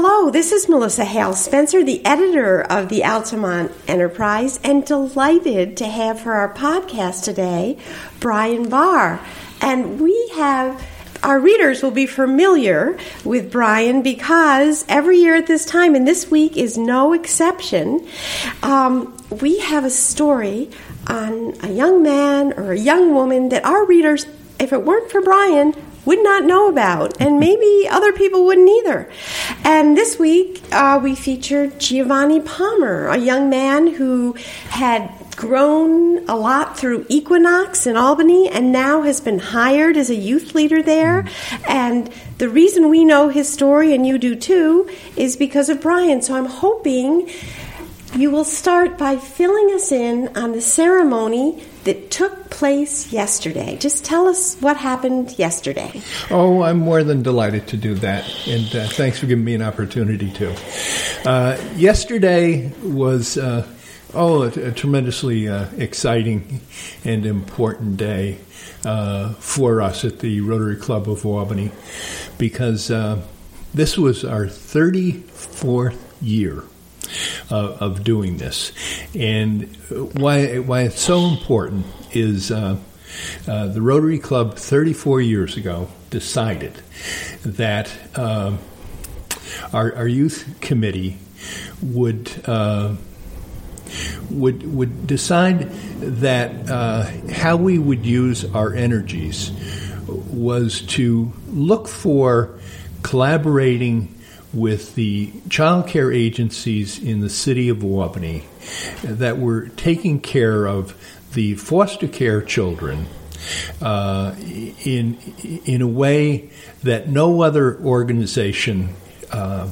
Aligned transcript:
Hello, 0.00 0.30
this 0.30 0.52
is 0.52 0.68
Melissa 0.68 1.04
Hale 1.04 1.34
Spencer, 1.34 1.82
the 1.82 2.06
editor 2.06 2.62
of 2.62 2.88
the 2.88 3.02
Altamont 3.02 3.72
Enterprise, 3.88 4.60
and 4.62 4.84
delighted 4.84 5.76
to 5.78 5.88
have 5.88 6.20
for 6.20 6.34
our 6.34 6.54
podcast 6.54 7.24
today 7.24 7.76
Brian 8.20 8.68
Barr. 8.68 9.18
And 9.60 10.00
we 10.00 10.30
have 10.36 10.80
our 11.24 11.40
readers 11.40 11.82
will 11.82 11.90
be 11.90 12.06
familiar 12.06 12.96
with 13.24 13.50
Brian 13.50 14.02
because 14.02 14.84
every 14.88 15.18
year 15.18 15.34
at 15.34 15.48
this 15.48 15.64
time, 15.64 15.96
and 15.96 16.06
this 16.06 16.30
week 16.30 16.56
is 16.56 16.78
no 16.78 17.12
exception, 17.12 18.06
um, 18.62 19.16
we 19.42 19.58
have 19.58 19.84
a 19.84 19.90
story 19.90 20.70
on 21.08 21.54
a 21.64 21.72
young 21.72 22.04
man 22.04 22.52
or 22.52 22.70
a 22.70 22.78
young 22.78 23.12
woman 23.14 23.48
that 23.48 23.64
our 23.64 23.84
readers, 23.84 24.26
if 24.60 24.72
it 24.72 24.84
weren't 24.84 25.10
for 25.10 25.20
Brian, 25.22 25.74
would 26.08 26.24
not 26.24 26.44
know 26.44 26.68
about, 26.68 27.20
and 27.20 27.38
maybe 27.48 27.86
other 27.88 28.12
people 28.12 28.46
wouldn't 28.46 28.68
either. 28.68 29.10
And 29.62 29.96
this 29.96 30.18
week, 30.18 30.62
uh, 30.72 30.98
we 31.02 31.14
featured 31.14 31.78
Giovanni 31.78 32.40
Palmer, 32.40 33.08
a 33.08 33.18
young 33.18 33.50
man 33.50 33.86
who 33.86 34.32
had 34.70 35.12
grown 35.36 36.28
a 36.28 36.34
lot 36.34 36.76
through 36.76 37.06
Equinox 37.08 37.86
in 37.86 37.96
Albany 37.96 38.48
and 38.48 38.72
now 38.72 39.02
has 39.02 39.20
been 39.20 39.38
hired 39.38 39.96
as 39.96 40.10
a 40.10 40.14
youth 40.14 40.52
leader 40.54 40.82
there. 40.82 41.28
And 41.68 42.10
the 42.38 42.48
reason 42.48 42.88
we 42.88 43.04
know 43.04 43.28
his 43.28 43.52
story, 43.52 43.94
and 43.94 44.04
you 44.04 44.18
do 44.18 44.34
too, 44.34 44.90
is 45.14 45.36
because 45.36 45.68
of 45.68 45.80
Brian. 45.80 46.22
So 46.22 46.34
I'm 46.34 46.46
hoping 46.46 47.30
you 48.16 48.30
will 48.30 48.44
start 48.44 48.98
by 48.98 49.16
filling 49.16 49.74
us 49.74 49.92
in 49.92 50.36
on 50.36 50.52
the 50.52 50.60
ceremony 50.60 51.62
that 51.88 52.10
took 52.10 52.50
place 52.50 53.10
yesterday. 53.10 53.74
Just 53.78 54.04
tell 54.04 54.28
us 54.28 54.56
what 54.60 54.76
happened 54.76 55.38
yesterday. 55.38 56.02
Oh, 56.30 56.62
I'm 56.62 56.76
more 56.76 57.02
than 57.02 57.22
delighted 57.22 57.66
to 57.68 57.78
do 57.78 57.94
that, 57.94 58.28
and 58.46 58.66
uh, 58.76 58.88
thanks 58.88 59.18
for 59.18 59.24
giving 59.24 59.42
me 59.42 59.54
an 59.54 59.62
opportunity 59.62 60.30
to. 60.32 60.54
Uh, 61.24 61.58
yesterday 61.76 62.70
was. 62.82 63.38
Uh, 63.38 63.66
Oh, 64.14 64.44
a, 64.44 64.46
a 64.48 64.72
tremendously 64.72 65.48
uh, 65.48 65.66
exciting 65.76 66.62
and 67.04 67.26
important 67.26 67.98
day 67.98 68.38
uh, 68.82 69.34
for 69.34 69.82
us 69.82 70.02
at 70.02 70.20
the 70.20 70.40
Rotary 70.40 70.76
Club 70.76 71.10
of 71.10 71.26
Albany 71.26 71.70
because 72.38 72.90
uh, 72.90 73.20
this 73.74 73.98
was 73.98 74.24
our 74.24 74.46
34th 74.46 75.98
year 76.22 76.64
uh, 77.50 77.76
of 77.80 78.04
doing 78.04 78.36
this. 78.36 78.72
And 79.14 79.74
why, 80.14 80.58
why 80.58 80.82
it's 80.82 81.00
so 81.00 81.26
important 81.26 81.86
is 82.12 82.50
uh, 82.50 82.78
uh, 83.46 83.66
the 83.68 83.82
Rotary 83.82 84.18
Club 84.18 84.56
34 84.56 85.20
years 85.20 85.56
ago 85.56 85.88
decided 86.10 86.74
that 87.44 87.90
our, 88.16 89.94
our 89.94 90.08
youth 90.08 90.60
committee 90.60 91.18
would 91.82 92.30
would 94.30 94.74
would 94.74 95.06
decide 95.06 95.70
that 96.00 96.70
uh, 96.70 97.04
how 97.32 97.56
we 97.56 97.78
would 97.78 98.04
use 98.04 98.44
our 98.44 98.74
energies 98.74 99.50
was 100.06 100.82
to 100.82 101.32
look 101.48 101.88
for 101.88 102.58
collaborating 103.02 104.14
with 104.52 104.94
the 104.94 105.32
child 105.48 105.86
care 105.88 106.12
agencies 106.12 106.98
in 106.98 107.20
the 107.20 107.28
city 107.28 107.68
of 107.68 107.84
Albany 107.84 108.44
that 109.02 109.38
were 109.38 109.68
taking 109.68 110.20
care 110.20 110.66
of 110.66 110.94
the 111.34 111.54
foster 111.56 112.08
care 112.08 112.40
children 112.40 113.06
uh, 113.80 114.34
in 114.38 115.18
in 115.64 115.82
a 115.82 115.86
way 115.86 116.50
that 116.82 117.08
no 117.08 117.42
other 117.42 117.78
organization 117.80 118.94
uh, 119.30 119.68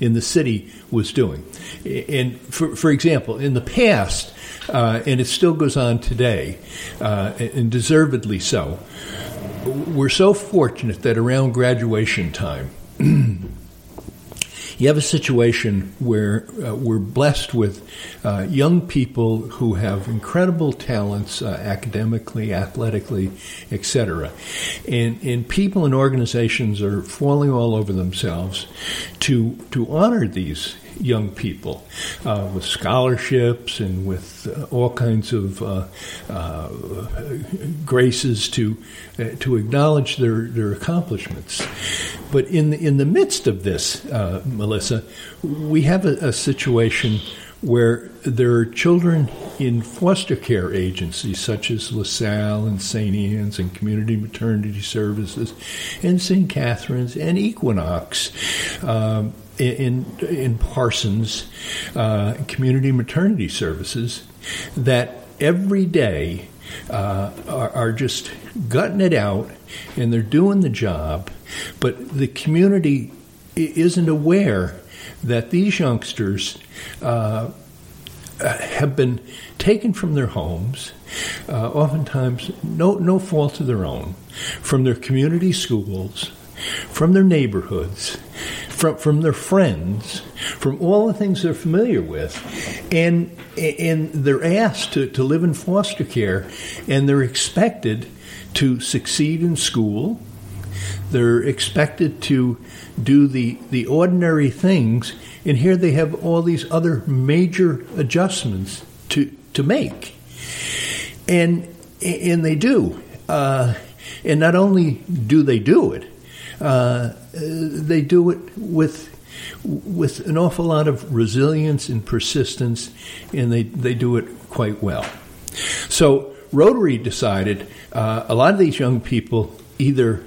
in 0.00 0.14
the 0.14 0.20
city 0.20 0.70
was 0.90 1.12
doing. 1.12 1.44
And 1.84 2.38
for, 2.40 2.74
for 2.76 2.90
example, 2.90 3.38
in 3.38 3.54
the 3.54 3.60
past, 3.60 4.34
uh, 4.68 5.00
and 5.06 5.20
it 5.20 5.26
still 5.26 5.54
goes 5.54 5.76
on 5.76 6.00
today, 6.00 6.58
uh, 7.00 7.32
and 7.38 7.70
deservedly 7.70 8.40
so, 8.40 8.78
we're 9.64 10.08
so 10.08 10.34
fortunate 10.34 11.02
that 11.02 11.16
around 11.16 11.52
graduation 11.52 12.32
time, 12.32 12.70
you 14.82 14.88
have 14.88 14.96
a 14.96 15.00
situation 15.00 15.94
where 16.00 16.44
uh, 16.60 16.74
we're 16.74 16.98
blessed 16.98 17.54
with 17.54 17.88
uh, 18.24 18.44
young 18.48 18.80
people 18.80 19.38
who 19.42 19.74
have 19.74 20.08
incredible 20.08 20.72
talents 20.72 21.40
uh, 21.40 21.50
academically, 21.62 22.52
athletically, 22.52 23.30
etc. 23.70 24.32
And, 24.88 25.22
and 25.22 25.48
people 25.48 25.84
and 25.84 25.94
organizations 25.94 26.82
are 26.82 27.00
falling 27.00 27.52
all 27.52 27.76
over 27.76 27.92
themselves 27.92 28.66
to, 29.20 29.54
to 29.70 29.88
honor 29.88 30.26
these 30.26 30.74
young 31.00 31.30
people 31.30 31.86
uh, 32.24 32.48
with 32.54 32.64
scholarships 32.64 33.80
and 33.80 34.06
with 34.06 34.46
uh, 34.46 34.64
all 34.70 34.90
kinds 34.90 35.32
of 35.32 35.62
uh, 35.62 35.86
uh 36.28 36.68
graces 37.84 38.48
to 38.48 38.76
uh, 39.18 39.24
to 39.40 39.56
acknowledge 39.56 40.16
their, 40.16 40.42
their 40.42 40.72
accomplishments. 40.72 41.66
But 42.30 42.46
in 42.46 42.70
the, 42.70 42.78
in 42.78 42.96
the 42.96 43.04
midst 43.04 43.46
of 43.46 43.62
this, 43.62 44.04
uh, 44.06 44.42
Melissa, 44.46 45.04
we 45.42 45.82
have 45.82 46.06
a, 46.06 46.28
a 46.28 46.32
situation 46.32 47.20
where 47.62 48.08
there 48.24 48.52
are 48.54 48.66
children 48.66 49.28
in 49.58 49.82
foster 49.82 50.34
care 50.34 50.74
agencies 50.74 51.38
such 51.38 51.70
as 51.70 51.92
LaSalle 51.92 52.66
and 52.66 52.82
St. 52.82 53.14
Anne's 53.14 53.58
and 53.58 53.72
Community 53.72 54.16
Maternity 54.16 54.80
Services 54.80 55.54
and 56.02 56.20
St. 56.20 56.50
Catherine's 56.50 57.16
and 57.16 57.38
Equinox 57.38 58.32
um, 58.82 59.32
in, 59.58 60.04
in 60.20 60.58
Parsons 60.58 61.48
uh, 61.94 62.34
Community 62.48 62.92
Maternity 62.92 63.48
Services 63.48 64.26
that 64.76 65.26
every 65.40 65.86
day 65.86 66.48
uh, 66.90 67.30
are, 67.48 67.70
are, 67.70 67.92
just 67.92 68.30
gutting 68.68 69.00
it 69.00 69.12
out 69.12 69.50
and 69.96 70.12
they're 70.12 70.22
doing 70.22 70.60
the 70.60 70.68
job, 70.68 71.30
but 71.80 72.08
the 72.10 72.26
community 72.26 73.12
isn't 73.56 74.08
aware 74.08 74.80
that 75.22 75.50
these 75.50 75.78
youngsters 75.78 76.58
uh, 77.02 77.50
have 78.40 78.96
been 78.96 79.20
taken 79.58 79.92
from 79.92 80.14
their 80.14 80.26
homes, 80.26 80.92
uh, 81.48 81.70
oftentimes 81.70 82.50
no, 82.62 82.94
no 82.94 83.18
fault 83.18 83.60
of 83.60 83.66
their 83.66 83.84
own, 83.84 84.14
from 84.60 84.84
their 84.84 84.94
community 84.94 85.52
schools, 85.52 86.30
from 86.88 87.12
their 87.12 87.24
neighborhoods, 87.24 88.18
from, 88.82 88.96
from 88.96 89.20
their 89.20 89.32
friends, 89.32 90.22
from 90.58 90.82
all 90.82 91.06
the 91.06 91.14
things 91.14 91.44
they're 91.44 91.54
familiar 91.54 92.02
with, 92.02 92.34
and 92.90 93.30
and 93.56 94.12
they're 94.12 94.42
asked 94.42 94.94
to, 94.94 95.06
to 95.06 95.22
live 95.22 95.44
in 95.44 95.54
foster 95.54 96.02
care, 96.02 96.48
and 96.88 97.08
they're 97.08 97.22
expected 97.22 98.08
to 98.54 98.80
succeed 98.80 99.40
in 99.40 99.54
school. 99.54 100.20
They're 101.12 101.44
expected 101.44 102.22
to 102.22 102.58
do 103.00 103.28
the, 103.28 103.56
the 103.70 103.86
ordinary 103.86 104.50
things, 104.50 105.14
and 105.44 105.56
here 105.56 105.76
they 105.76 105.92
have 105.92 106.24
all 106.24 106.42
these 106.42 106.68
other 106.68 107.04
major 107.06 107.86
adjustments 107.96 108.84
to, 109.10 109.30
to 109.54 109.62
make. 109.62 110.16
And, 111.28 111.72
and 112.04 112.44
they 112.44 112.56
do. 112.56 113.00
Uh, 113.28 113.74
and 114.24 114.40
not 114.40 114.56
only 114.56 114.92
do 114.92 115.44
they 115.44 115.60
do 115.60 115.92
it, 115.92 116.08
uh, 116.60 117.12
they 117.32 118.02
do 118.02 118.30
it 118.30 118.38
with 118.56 119.10
with 119.64 120.26
an 120.26 120.36
awful 120.36 120.66
lot 120.66 120.88
of 120.88 121.14
resilience 121.14 121.88
and 121.88 122.04
persistence, 122.04 122.90
and 123.32 123.52
they, 123.52 123.62
they 123.62 123.94
do 123.94 124.16
it 124.16 124.26
quite 124.50 124.82
well. 124.82 125.04
So 125.88 126.34
Rotary 126.52 126.98
decided 126.98 127.66
uh, 127.92 128.26
a 128.28 128.34
lot 128.34 128.52
of 128.52 128.58
these 128.58 128.78
young 128.78 129.00
people 129.00 129.56
either 129.78 130.24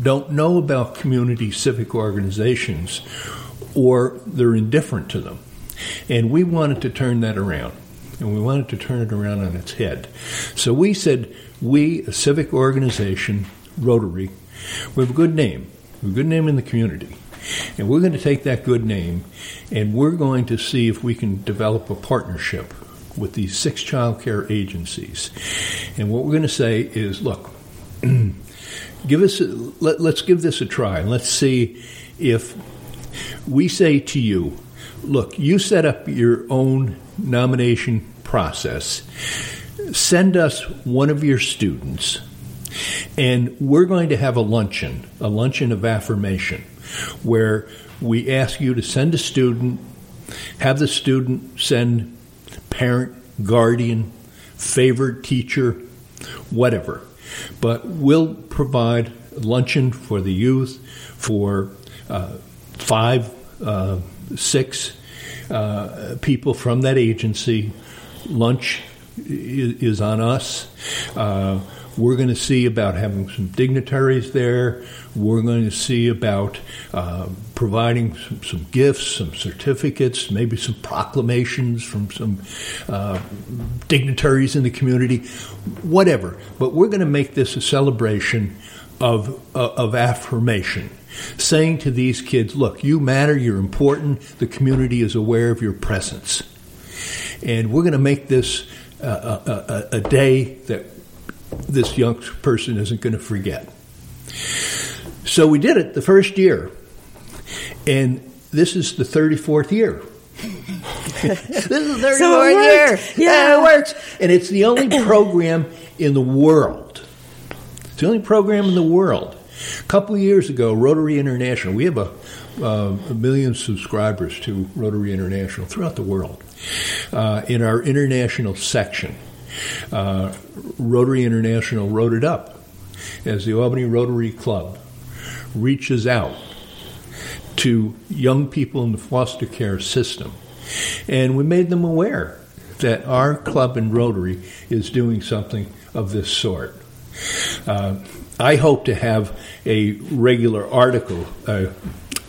don't 0.00 0.30
know 0.30 0.56
about 0.56 0.94
community 0.94 1.50
civic 1.50 1.94
organizations 1.94 3.02
or 3.74 4.18
they're 4.26 4.54
indifferent 4.54 5.10
to 5.10 5.20
them. 5.20 5.38
And 6.08 6.30
we 6.30 6.44
wanted 6.44 6.82
to 6.82 6.90
turn 6.90 7.20
that 7.20 7.36
around. 7.36 7.74
And 8.18 8.34
we 8.34 8.40
wanted 8.40 8.68
to 8.70 8.76
turn 8.76 9.00
it 9.00 9.12
around 9.12 9.44
on 9.44 9.56
its 9.56 9.72
head. 9.72 10.08
So 10.54 10.74
we 10.74 10.92
said, 10.92 11.34
we, 11.62 12.02
a 12.02 12.12
civic 12.12 12.52
organization, 12.52 13.46
Rotary, 13.78 14.30
we 14.94 15.02
have 15.02 15.10
a 15.10 15.14
good 15.14 15.34
name. 15.34 15.70
A 16.02 16.06
good 16.06 16.26
name 16.26 16.48
in 16.48 16.56
the 16.56 16.62
community. 16.62 17.16
And 17.78 17.88
we're 17.88 18.00
going 18.00 18.12
to 18.12 18.18
take 18.18 18.44
that 18.44 18.64
good 18.64 18.84
name 18.84 19.24
and 19.70 19.94
we're 19.94 20.12
going 20.12 20.46
to 20.46 20.58
see 20.58 20.88
if 20.88 21.02
we 21.02 21.14
can 21.14 21.42
develop 21.42 21.90
a 21.90 21.94
partnership 21.94 22.74
with 23.16 23.34
these 23.34 23.58
six 23.58 23.82
child 23.82 24.20
care 24.20 24.50
agencies. 24.50 25.30
And 25.96 26.10
what 26.10 26.24
we're 26.24 26.32
going 26.32 26.42
to 26.42 26.48
say 26.48 26.80
is 26.80 27.22
look, 27.22 27.50
give 29.06 29.22
us 29.22 29.40
a, 29.40 29.46
let, 29.80 30.00
let's 30.00 30.22
give 30.22 30.42
this 30.42 30.60
a 30.60 30.66
try 30.66 31.00
and 31.00 31.10
let's 31.10 31.28
see 31.28 31.84
if 32.18 32.56
we 33.48 33.68
say 33.68 34.00
to 34.00 34.20
you, 34.20 34.56
look, 35.02 35.38
you 35.38 35.58
set 35.58 35.84
up 35.84 36.08
your 36.08 36.46
own 36.50 36.96
nomination 37.18 38.06
process. 38.24 39.02
Send 39.92 40.36
us 40.36 40.62
one 40.84 41.10
of 41.10 41.24
your 41.24 41.38
students 41.38 42.20
and 43.16 43.56
we're 43.60 43.84
going 43.84 44.08
to 44.10 44.16
have 44.16 44.36
a 44.36 44.40
luncheon, 44.40 45.08
a 45.20 45.28
luncheon 45.28 45.72
of 45.72 45.84
affirmation, 45.84 46.62
where 47.22 47.68
we 48.00 48.30
ask 48.30 48.60
you 48.60 48.74
to 48.74 48.82
send 48.82 49.14
a 49.14 49.18
student, 49.18 49.80
have 50.58 50.78
the 50.78 50.88
student 50.88 51.60
send 51.60 52.16
parent, 52.70 53.14
guardian, 53.44 54.10
favored 54.56 55.24
teacher, 55.24 55.72
whatever. 56.50 57.02
But 57.60 57.86
we'll 57.86 58.34
provide 58.34 59.12
luncheon 59.32 59.92
for 59.92 60.20
the 60.20 60.32
youth 60.32 60.84
for 61.16 61.70
uh, 62.08 62.36
five, 62.72 63.32
uh, 63.62 64.00
six 64.36 64.96
uh, 65.50 66.16
people 66.20 66.54
from 66.54 66.82
that 66.82 66.98
agency. 66.98 67.72
Lunch 68.26 68.82
is, 69.16 69.82
is 69.82 70.00
on 70.00 70.20
us. 70.20 70.68
We're 71.96 72.16
going 72.16 72.28
to 72.28 72.36
see 72.36 72.66
about 72.66 72.94
having 72.94 73.28
some 73.28 73.48
dignitaries 73.48 74.32
there. 74.32 74.84
We're 75.14 75.42
going 75.42 75.64
to 75.64 75.70
see 75.70 76.08
about 76.08 76.58
uh, 76.94 77.28
providing 77.54 78.16
some, 78.16 78.42
some, 78.42 78.66
gifts, 78.70 79.06
some 79.06 79.34
certificates, 79.34 80.30
maybe 80.30 80.56
some 80.56 80.74
proclamations 80.76 81.82
from 81.82 82.10
some 82.10 82.42
uh, 82.88 83.20
dignitaries 83.88 84.56
in 84.56 84.62
the 84.62 84.70
community, 84.70 85.18
whatever. 85.82 86.38
But 86.58 86.74
we're 86.74 86.88
going 86.88 87.00
to 87.00 87.06
make 87.06 87.34
this 87.34 87.56
a 87.56 87.60
celebration 87.60 88.56
of, 89.00 89.40
uh, 89.56 89.70
of 89.74 89.94
affirmation 89.94 90.90
saying 91.38 91.78
to 91.78 91.90
these 91.90 92.22
kids, 92.22 92.54
look, 92.54 92.84
you 92.84 93.00
matter, 93.00 93.36
you're 93.36 93.58
important, 93.58 94.20
the 94.38 94.46
community 94.46 95.02
is 95.02 95.14
aware 95.14 95.50
of 95.50 95.60
your 95.60 95.72
presence. 95.72 96.42
And 97.42 97.72
we're 97.72 97.82
going 97.82 97.92
to 97.92 97.98
make 97.98 98.28
this 98.28 98.66
a, 99.00 99.88
a, 99.92 99.96
a, 99.96 100.00
day 100.00 100.54
that 100.66 100.84
this 101.70 101.96
young 101.96 102.16
person 102.42 102.76
isn't 102.76 103.00
going 103.00 103.12
to 103.12 103.18
forget. 103.18 103.68
So 105.24 105.46
we 105.46 105.58
did 105.58 105.76
it 105.76 105.94
the 105.94 106.02
first 106.02 106.38
year, 106.38 106.70
and 107.86 108.30
this 108.50 108.76
is 108.76 108.96
the 108.96 109.04
34th 109.04 109.70
year. 109.70 110.02
this 111.22 111.70
is 111.70 112.00
the 112.00 112.08
34th 112.08 112.18
so 112.18 112.46
year. 112.46 112.98
Yeah. 113.16 113.58
it 113.58 113.62
works. 113.62 113.94
And 114.20 114.32
it's 114.32 114.48
the 114.48 114.64
only 114.64 114.88
program 115.04 115.70
in 115.98 116.14
the 116.14 116.20
world. 116.20 117.06
It's 117.84 117.96
the 117.96 118.06
only 118.06 118.20
program 118.20 118.66
in 118.66 118.74
the 118.74 118.82
world. 118.82 119.36
A 119.78 119.82
couple 119.84 120.14
of 120.14 120.20
years 120.20 120.48
ago, 120.48 120.72
Rotary 120.72 121.18
International, 121.18 121.74
we 121.74 121.84
have 121.84 121.98
a, 121.98 122.10
uh, 122.62 122.96
a 123.10 123.14
million 123.14 123.54
subscribers 123.54 124.40
to 124.40 124.68
Rotary 124.74 125.12
International 125.12 125.66
throughout 125.66 125.96
the 125.96 126.02
world. 126.02 126.42
Uh, 127.12 127.42
in 127.46 127.62
our 127.62 127.82
international 127.82 128.54
section, 128.54 129.16
uh, 129.92 130.32
Rotary 130.78 131.24
International 131.24 131.88
wrote 131.88 132.12
it 132.12 132.24
up 132.24 132.60
as 133.24 133.44
the 133.44 133.54
Albany 133.54 133.84
Rotary 133.84 134.32
Club 134.32 134.78
reaches 135.54 136.06
out 136.06 136.34
to 137.56 137.94
young 138.08 138.48
people 138.48 138.82
in 138.84 138.92
the 138.92 138.98
foster 138.98 139.46
care 139.46 139.78
system. 139.80 140.32
And 141.08 141.36
we 141.36 141.44
made 141.44 141.68
them 141.68 141.84
aware 141.84 142.38
that 142.78 143.04
our 143.04 143.36
club 143.36 143.76
and 143.76 143.92
Rotary 143.94 144.42
is 144.70 144.90
doing 144.90 145.20
something 145.20 145.70
of 145.92 146.12
this 146.12 146.30
sort. 146.30 146.74
Uh, 147.66 147.96
I 148.38 148.56
hope 148.56 148.86
to 148.86 148.94
have 148.94 149.38
a 149.66 149.92
regular 149.92 150.66
article. 150.70 151.26
a 151.46 151.72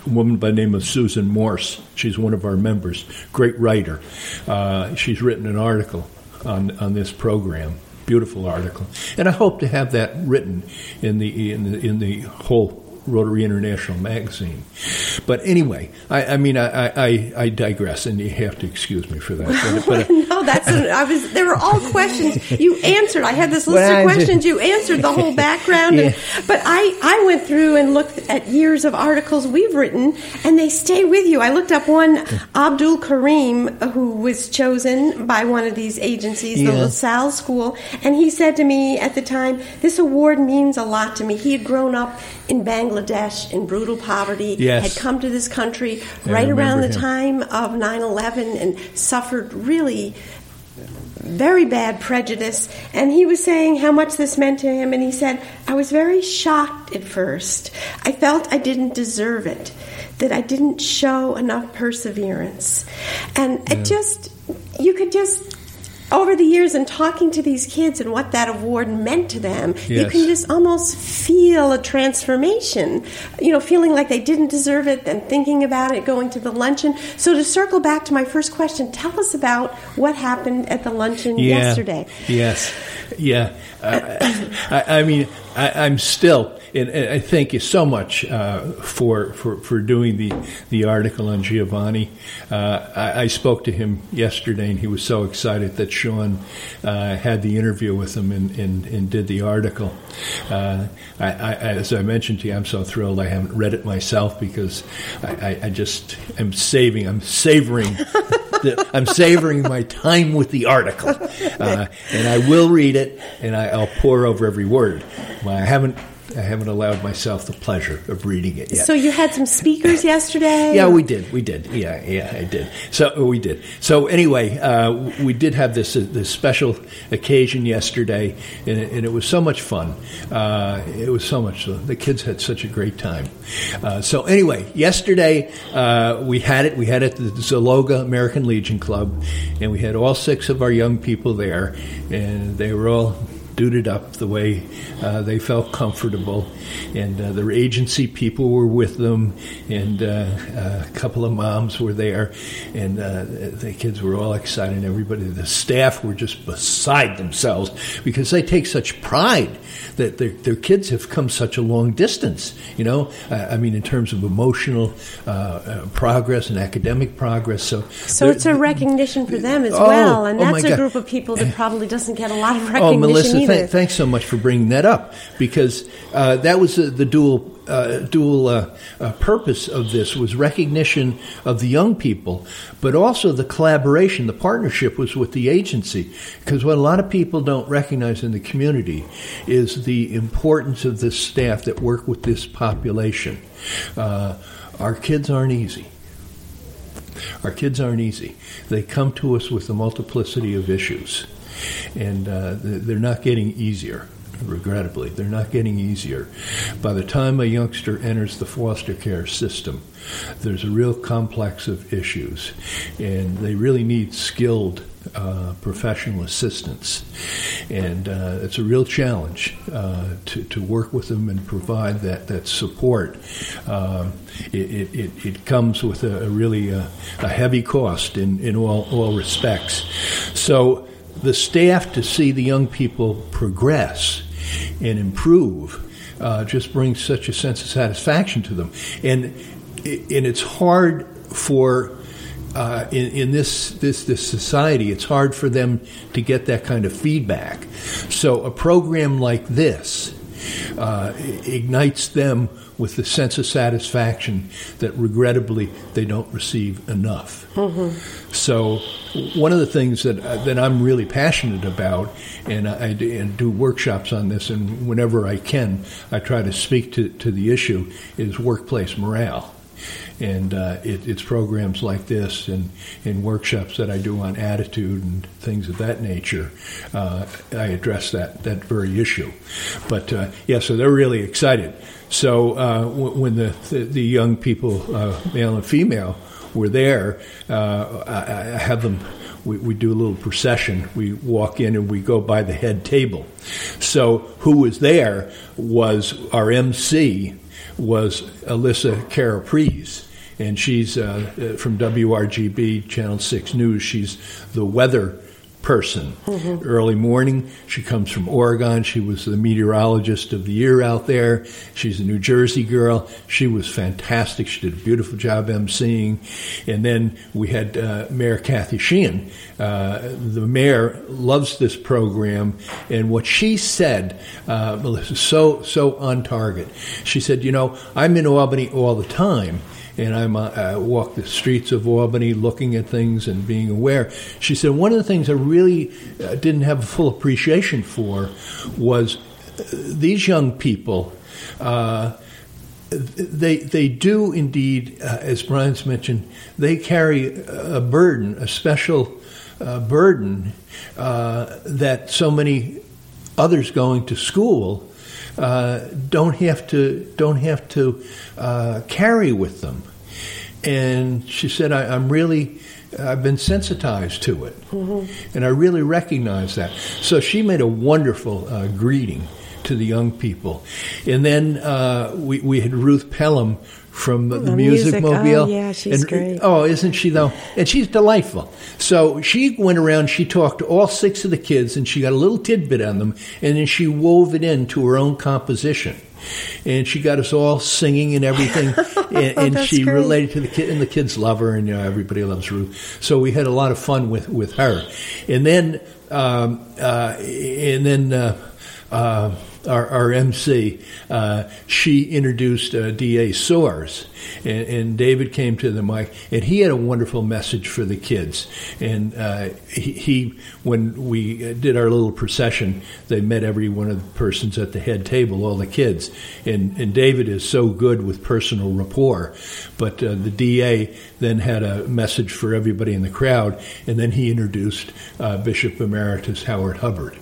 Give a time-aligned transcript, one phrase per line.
[0.07, 1.79] woman by the name of Susan Morse.
[1.95, 4.01] She's one of our members, great writer.
[4.47, 6.09] Uh, she's written an article
[6.45, 7.75] on, on this program.
[8.05, 10.63] Beautiful article, and I hope to have that written
[11.01, 14.63] in the in the, in the whole Rotary International magazine.
[15.25, 19.19] But anyway, I, I mean, I, I, I, digress, and you have to excuse me
[19.19, 19.51] for that.
[19.91, 21.33] But, but, no, that's an, I was.
[21.33, 23.23] There were all questions you answered.
[23.23, 25.97] I had this list of questions you answered the whole background.
[25.97, 26.03] yeah.
[26.03, 30.57] and, but I, I went through and looked at years of articles we've written, and
[30.57, 31.41] they stay with you.
[31.41, 32.25] I looked up one
[32.55, 38.29] Abdul Karim, who was chosen by one of these agencies, the LaSalle School, and he
[38.29, 41.63] said to me at the time, "This award means a lot to me." He had
[41.63, 42.19] grown up
[42.51, 44.93] in Bangladesh in brutal poverty, yes.
[44.93, 46.99] had come to this country I right around the him.
[46.99, 50.13] time of 9 11 and suffered really
[51.15, 52.67] very bad prejudice.
[52.93, 54.91] And he was saying how much this meant to him.
[54.91, 57.71] And he said, I was very shocked at first.
[58.03, 59.71] I felt I didn't deserve it,
[60.17, 62.85] that I didn't show enough perseverance.
[63.37, 63.77] And yeah.
[63.77, 64.29] it just,
[64.77, 65.50] you could just
[66.11, 69.73] over the years and talking to these kids and what that award meant to them,
[69.75, 69.89] yes.
[69.89, 73.05] you can just almost feel a transformation.
[73.41, 76.51] You know, feeling like they didn't deserve it, and thinking about it, going to the
[76.51, 76.95] luncheon.
[77.17, 80.91] So to circle back to my first question, tell us about what happened at the
[80.91, 81.57] luncheon yeah.
[81.57, 82.07] yesterday.
[82.27, 82.73] Yes,
[83.17, 83.53] yeah.
[83.81, 84.17] Uh,
[84.69, 89.33] I, I, mean, I, I'm still and, and I thank you so much uh, for,
[89.33, 90.33] for for doing the
[90.69, 92.09] the article on Giovanni.
[92.49, 96.39] Uh, I, I, spoke to him yesterday, and he was so excited that Sean
[96.83, 99.93] uh, had the interview with him and, and, and did the article.
[100.49, 100.87] Uh,
[101.19, 103.19] I, I, as I mentioned to you, I'm so thrilled.
[103.19, 104.83] I haven't read it myself because
[105.23, 107.93] I, I just am saving, I'm savoring.
[108.61, 113.55] the, I'm savoring my time with the article, uh, and I will read it, and
[113.55, 115.03] I, will pour over every word.
[115.45, 115.97] I haven't
[116.37, 118.85] I haven't allowed myself the pleasure of reading it yet.
[118.85, 120.75] So you had some speakers yesterday.
[120.75, 121.31] Yeah, we did.
[121.31, 121.67] We did.
[121.67, 122.69] Yeah, yeah, I did.
[122.91, 123.63] So we did.
[123.79, 124.91] So anyway, uh,
[125.23, 126.75] we did have this uh, this special
[127.11, 128.35] occasion yesterday,
[128.67, 129.95] and it, and it was so much fun.
[130.31, 131.65] Uh, it was so much.
[131.65, 131.85] fun.
[131.85, 133.25] The kids had such a great time.
[133.83, 136.77] Uh, so anyway, yesterday uh, we had it.
[136.77, 139.23] We had it at the Zaloga American Legion Club,
[139.59, 141.75] and we had all six of our young people there,
[142.09, 143.15] and they were all
[143.55, 144.63] duded up the way
[145.01, 146.45] uh, they felt comfortable.
[146.95, 149.35] And uh, their agency people were with them,
[149.69, 152.33] and uh, a couple of moms were there,
[152.73, 154.77] and uh, the kids were all excited.
[154.77, 159.57] And everybody, the staff were just beside themselves because they take such pride
[159.97, 162.57] that their, their kids have come such a long distance.
[162.77, 164.93] You know, I mean, in terms of emotional
[165.27, 167.63] uh, uh, progress and academic progress.
[167.63, 170.77] So, so it's a recognition for them as oh, well, and oh that's a God.
[170.77, 172.95] group of people that probably doesn't get a lot of oh, recognition.
[172.95, 173.50] Oh, Melissa, either.
[173.57, 177.51] Th- thanks so much for bringing that up because uh, that was the, the dual
[177.67, 182.45] uh, dual uh, uh, purpose of this was recognition of the young people,
[182.81, 186.11] but also the collaboration, the partnership was with the agency.
[186.39, 189.05] Because what a lot of people don't recognize in the community
[189.47, 193.41] is the importance of the staff that work with this population.
[193.95, 194.37] Uh,
[194.79, 195.87] our kids aren't easy.
[197.43, 198.35] Our kids aren't easy.
[198.69, 201.25] They come to us with a multiplicity of issues,
[201.95, 204.07] and uh, they're not getting easier
[204.45, 205.09] regrettably.
[205.09, 206.27] They're not getting easier.
[206.81, 209.81] By the time a youngster enters the foster care system,
[210.39, 212.51] there's a real complex of issues,
[212.99, 214.83] and they really need skilled
[215.15, 217.03] uh, professional assistance.
[217.71, 222.27] And uh, it's a real challenge uh, to, to work with them and provide that,
[222.27, 223.17] that support.
[223.67, 224.13] Um,
[224.53, 226.85] it, it, it, comes with a, a really uh,
[227.19, 229.85] a heavy cost in, in all, all respects.
[230.39, 230.87] So
[231.21, 234.23] the staff to see the young people progress
[234.81, 235.87] and improve
[236.19, 238.71] uh, just brings such a sense of satisfaction to them.
[239.03, 239.25] And,
[239.85, 241.97] and it's hard for
[242.53, 245.79] uh, in, in, this, this this society, it's hard for them
[246.13, 247.63] to get that kind of feedback.
[248.09, 250.13] So a program like this
[250.77, 251.13] uh,
[251.45, 252.49] ignites them
[252.81, 257.45] with the sense of satisfaction that regrettably they don't receive enough.
[257.53, 257.97] Mm-hmm.
[258.33, 258.79] So,
[259.39, 262.13] one of the things that uh, that I'm really passionate about,
[262.47, 266.93] and I, and do workshops on this, and whenever I can, I try to speak
[266.93, 269.53] to, to the issue, is workplace morale
[270.19, 272.69] and uh, it, it's programs like this and,
[273.03, 276.51] and workshops that I do on attitude and things of that nature.
[276.93, 279.31] Uh, I address that that very issue.
[279.89, 281.73] But uh, yeah, so they're really excited.
[282.11, 286.17] So uh, w- when the, the, the young people, uh, male and female,
[286.53, 288.99] were there, uh, I, I have them
[289.45, 290.87] we, we, do a little procession.
[290.95, 293.25] We walk in and we go by the head table.
[293.79, 297.35] So who was there was our MC
[297.77, 303.81] was Alyssa Caraprese and she's uh, from WRGB Channel 6 News.
[303.81, 304.17] She's
[304.53, 305.19] the weather
[305.61, 306.13] person.
[306.25, 306.67] Mm-hmm.
[306.67, 308.83] Early morning, she comes from Oregon.
[308.83, 311.45] She was the meteorologist of the year out there.
[311.75, 313.09] She's a New Jersey girl.
[313.27, 314.47] She was fantastic.
[314.47, 316.17] She did a beautiful job emceeing.
[316.67, 319.29] And then we had uh, Mayor Kathy Sheehan.
[319.59, 322.57] Uh, the mayor loves this program,
[322.89, 326.67] and what she said, uh, Melissa, so so on target.
[327.03, 329.61] She said, "You know, I'm in Albany all the time."
[329.97, 334.11] And I'm, uh, I walk the streets of Albany looking at things and being aware.
[334.39, 335.91] She said, one of the things I really
[336.23, 338.29] uh, didn't have a full appreciation for
[338.77, 341.13] was uh, these young people.
[341.59, 342.13] Uh,
[342.89, 349.17] they they do indeed, uh, as Brian's mentioned, they carry a burden, a special
[349.61, 350.51] uh, burden
[350.95, 352.81] that so many
[353.37, 354.90] others going to school
[355.41, 355.79] uh,
[356.09, 358.03] don't have to don't have to
[358.37, 359.83] uh, carry with them.
[360.63, 362.59] And she said, I, am really
[362.97, 365.35] I've been sensitized to it, mm-hmm.
[365.35, 366.71] and I really recognize that.
[366.71, 369.27] So she made a wonderful uh, greeting
[369.65, 370.63] to the young people,
[371.05, 373.57] and then uh, we we had Ruth Pelham
[373.91, 375.43] from the, the Music, music Mobile.
[375.43, 376.39] Oh, yeah, she's and, great.
[376.41, 377.31] Oh, isn't she though?
[377.57, 378.51] And she's delightful.
[378.77, 380.07] So she went around.
[380.07, 382.99] She talked to all six of the kids, and she got a little tidbit on
[382.99, 385.95] them, and then she wove it into her own composition.
[386.65, 388.73] And she got us all singing and everything,
[389.15, 389.93] and, and oh, she great.
[389.93, 392.97] related to the kid, and the kids love her, and you know, everybody loves Ruth.
[393.01, 394.87] So we had a lot of fun with with her,
[395.27, 398.13] and then um, uh, and then.
[398.13, 398.47] Uh,
[398.91, 399.33] uh,
[399.67, 403.29] our, our MC, uh, she introduced uh, D.A.
[403.29, 404.07] Soares,
[404.45, 407.97] and, and, David came to the mic, and he had a wonderful message for the
[407.97, 408.47] kids.
[408.79, 414.01] And uh, he, he, when we did our little procession, they met every one of
[414.01, 416.11] the persons at the head table, all the kids.
[416.45, 419.33] And, and David is so good with personal rapport,
[419.77, 424.11] but uh, the DA then had a message for everybody in the crowd, and then
[424.11, 427.17] he introduced uh, Bishop Emeritus Howard Hubbard.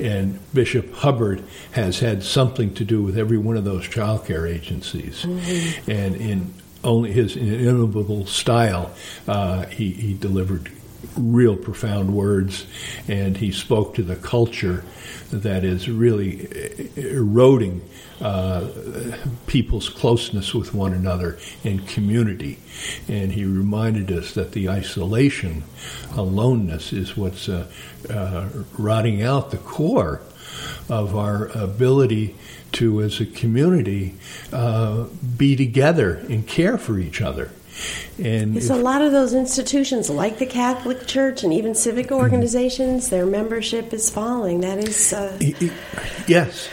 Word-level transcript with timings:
And 0.00 0.38
Bishop 0.52 0.92
Hubbard 0.92 1.42
has 1.72 2.00
had 2.00 2.22
something 2.22 2.74
to 2.74 2.84
do 2.84 3.02
with 3.02 3.16
every 3.18 3.38
one 3.38 3.56
of 3.56 3.64
those 3.64 3.88
child 3.88 4.26
care 4.26 4.46
agencies. 4.46 5.22
Mm-hmm. 5.24 5.90
And 5.90 6.16
in 6.16 6.54
only 6.84 7.12
his 7.12 7.36
inimitable 7.36 8.26
style, 8.26 8.92
uh, 9.26 9.66
he, 9.66 9.90
he 9.90 10.14
delivered 10.14 10.70
real 11.16 11.56
profound 11.56 12.14
words, 12.14 12.66
and 13.08 13.36
he 13.36 13.52
spoke 13.52 13.94
to 13.94 14.02
the 14.02 14.16
culture 14.16 14.84
that 15.30 15.64
is 15.64 15.88
really 15.88 16.48
eroding 16.96 17.82
uh, 18.20 18.66
people's 19.46 19.88
closeness 19.88 20.54
with 20.54 20.72
one 20.72 20.92
another 20.92 21.38
and 21.64 21.86
community. 21.86 22.58
And 23.08 23.32
he 23.32 23.44
reminded 23.44 24.10
us 24.10 24.34
that 24.34 24.52
the 24.52 24.68
isolation, 24.68 25.64
aloneness, 26.14 26.92
is 26.92 27.16
what's 27.16 27.48
uh, 27.48 27.70
uh, 28.08 28.48
rotting 28.78 29.22
out 29.22 29.50
the 29.50 29.58
core 29.58 30.22
of 30.88 31.16
our 31.16 31.46
ability 31.48 32.34
to, 32.72 33.02
as 33.02 33.20
a 33.20 33.26
community, 33.26 34.14
uh, 34.52 35.04
be 35.36 35.56
together 35.56 36.14
and 36.14 36.46
care 36.46 36.78
for 36.78 36.98
each 36.98 37.20
other. 37.20 37.50
And 38.22 38.54
There's 38.54 38.70
if- 38.70 38.76
a 38.76 38.80
lot 38.80 39.02
of 39.02 39.12
those 39.12 39.34
institutions, 39.34 40.08
like 40.10 40.38
the 40.38 40.46
Catholic 40.46 41.06
Church 41.06 41.42
and 41.42 41.52
even 41.52 41.74
civic 41.74 42.10
organizations, 42.10 43.10
their 43.10 43.26
membership 43.26 43.92
is 43.92 44.10
falling. 44.10 44.60
That 44.60 44.78
is, 44.78 45.12
uh, 45.12 45.36
he- 45.40 45.52
he- 45.58 45.70
yes, 46.26 46.68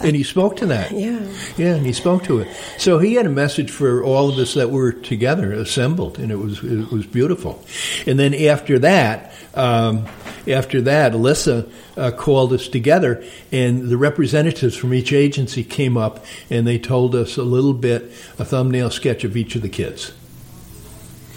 and 0.00 0.14
he 0.16 0.22
spoke 0.22 0.56
to 0.56 0.66
that. 0.66 0.92
yeah. 0.92 1.20
Yeah, 1.56 1.74
and 1.74 1.86
he 1.86 1.92
spoke 1.92 2.24
to 2.24 2.40
it. 2.40 2.48
So 2.78 2.98
he 2.98 3.14
had 3.14 3.26
a 3.26 3.30
message 3.30 3.70
for 3.70 4.02
all 4.04 4.28
of 4.28 4.38
us 4.38 4.54
that 4.54 4.70
were 4.70 4.92
together, 4.92 5.52
assembled, 5.52 6.18
and 6.18 6.30
it 6.30 6.38
was 6.38 6.62
it 6.62 6.90
was 6.90 7.06
beautiful. 7.06 7.62
And 8.06 8.18
then 8.18 8.34
after 8.34 8.78
that, 8.80 9.32
um, 9.54 10.04
after 10.48 10.80
that, 10.82 11.12
Alyssa 11.12 11.66
uh, 11.96 12.10
called 12.12 12.52
us 12.52 12.68
together, 12.68 13.24
and 13.50 13.88
the 13.88 13.96
representatives 13.96 14.76
from 14.76 14.92
each 14.94 15.12
agency 15.12 15.64
came 15.64 15.96
up, 15.96 16.24
and 16.50 16.66
they 16.66 16.78
told 16.78 17.14
us 17.14 17.36
a 17.36 17.42
little 17.42 17.72
bit, 17.72 18.12
a 18.38 18.44
thumbnail 18.44 18.90
sketch 18.90 19.24
of 19.24 19.36
each 19.36 19.56
of 19.56 19.62
the 19.62 19.68
kids. 19.68 20.12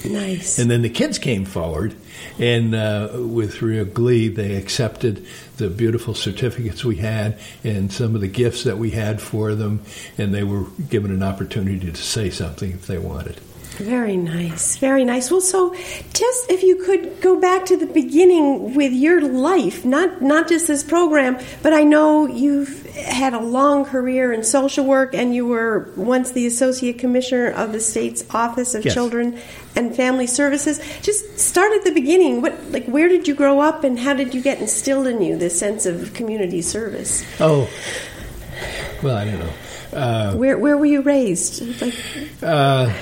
Nice. 0.05 0.59
And 0.59 0.69
then 0.71 0.81
the 0.81 0.89
kids 0.89 1.17
came 1.19 1.45
forward, 1.45 1.93
and 2.39 2.73
uh, 2.73 3.09
with 3.15 3.61
real 3.61 3.85
glee, 3.85 4.27
they 4.29 4.55
accepted 4.55 5.25
the 5.57 5.69
beautiful 5.69 6.13
certificates 6.13 6.85
we 6.85 6.97
had 6.97 7.37
and 7.63 7.91
some 7.91 8.15
of 8.15 8.21
the 8.21 8.27
gifts 8.27 8.63
that 8.63 8.77
we 8.77 8.91
had 8.91 9.21
for 9.21 9.55
them, 9.55 9.81
and 10.17 10.33
they 10.33 10.43
were 10.43 10.65
given 10.89 11.11
an 11.11 11.23
opportunity 11.23 11.91
to 11.91 11.97
say 11.97 12.29
something 12.29 12.71
if 12.71 12.87
they 12.87 12.97
wanted. 12.97 13.39
Very 13.77 14.17
nice. 14.17 14.75
Very 14.77 15.05
nice. 15.05 15.31
Well, 15.31 15.39
so 15.39 15.73
just 15.73 16.51
if 16.51 16.63
you 16.63 16.83
could 16.83 17.21
go 17.21 17.39
back 17.39 17.65
to 17.67 17.77
the 17.77 17.85
beginning 17.85 18.75
with 18.75 18.91
your 18.91 19.21
life, 19.21 19.85
not 19.85 20.21
not 20.21 20.49
just 20.49 20.67
this 20.67 20.83
program, 20.83 21.39
but 21.63 21.71
I 21.71 21.83
know 21.83 22.27
you've 22.27 22.85
had 22.95 23.33
a 23.33 23.39
long 23.39 23.85
career 23.85 24.33
in 24.33 24.43
social 24.43 24.83
work 24.83 25.15
and 25.15 25.33
you 25.33 25.45
were 25.47 25.93
once 25.95 26.31
the 26.31 26.45
associate 26.45 26.99
commissioner 26.99 27.51
of 27.51 27.71
the 27.71 27.79
state's 27.79 28.25
office 28.31 28.75
of 28.75 28.83
Yes. 28.83 28.93
children 28.93 29.39
and 29.75 29.95
family 29.95 30.27
services. 30.27 30.79
Just 31.01 31.39
start 31.39 31.71
at 31.73 31.83
the 31.83 31.91
beginning. 31.91 32.41
What 32.41 32.71
like 32.71 32.85
where 32.85 33.07
did 33.07 33.27
you 33.27 33.35
grow 33.35 33.59
up 33.59 33.83
and 33.83 33.97
how 33.99 34.13
did 34.13 34.33
you 34.33 34.41
get 34.41 34.59
instilled 34.59 35.07
in 35.07 35.21
you 35.21 35.37
this 35.37 35.57
sense 35.57 35.85
of 35.85 36.13
community 36.13 36.61
service? 36.61 37.23
Oh, 37.39 37.69
well, 39.03 39.15
I 39.15 39.25
don't 39.25 39.39
know. 39.39 39.53
Uh, 39.91 40.35
Where 40.35 40.57
where 40.57 40.77
were 40.77 40.85
you 40.85 41.01
raised? 41.01 41.81
Like 41.81 41.95
uh, 42.43 42.93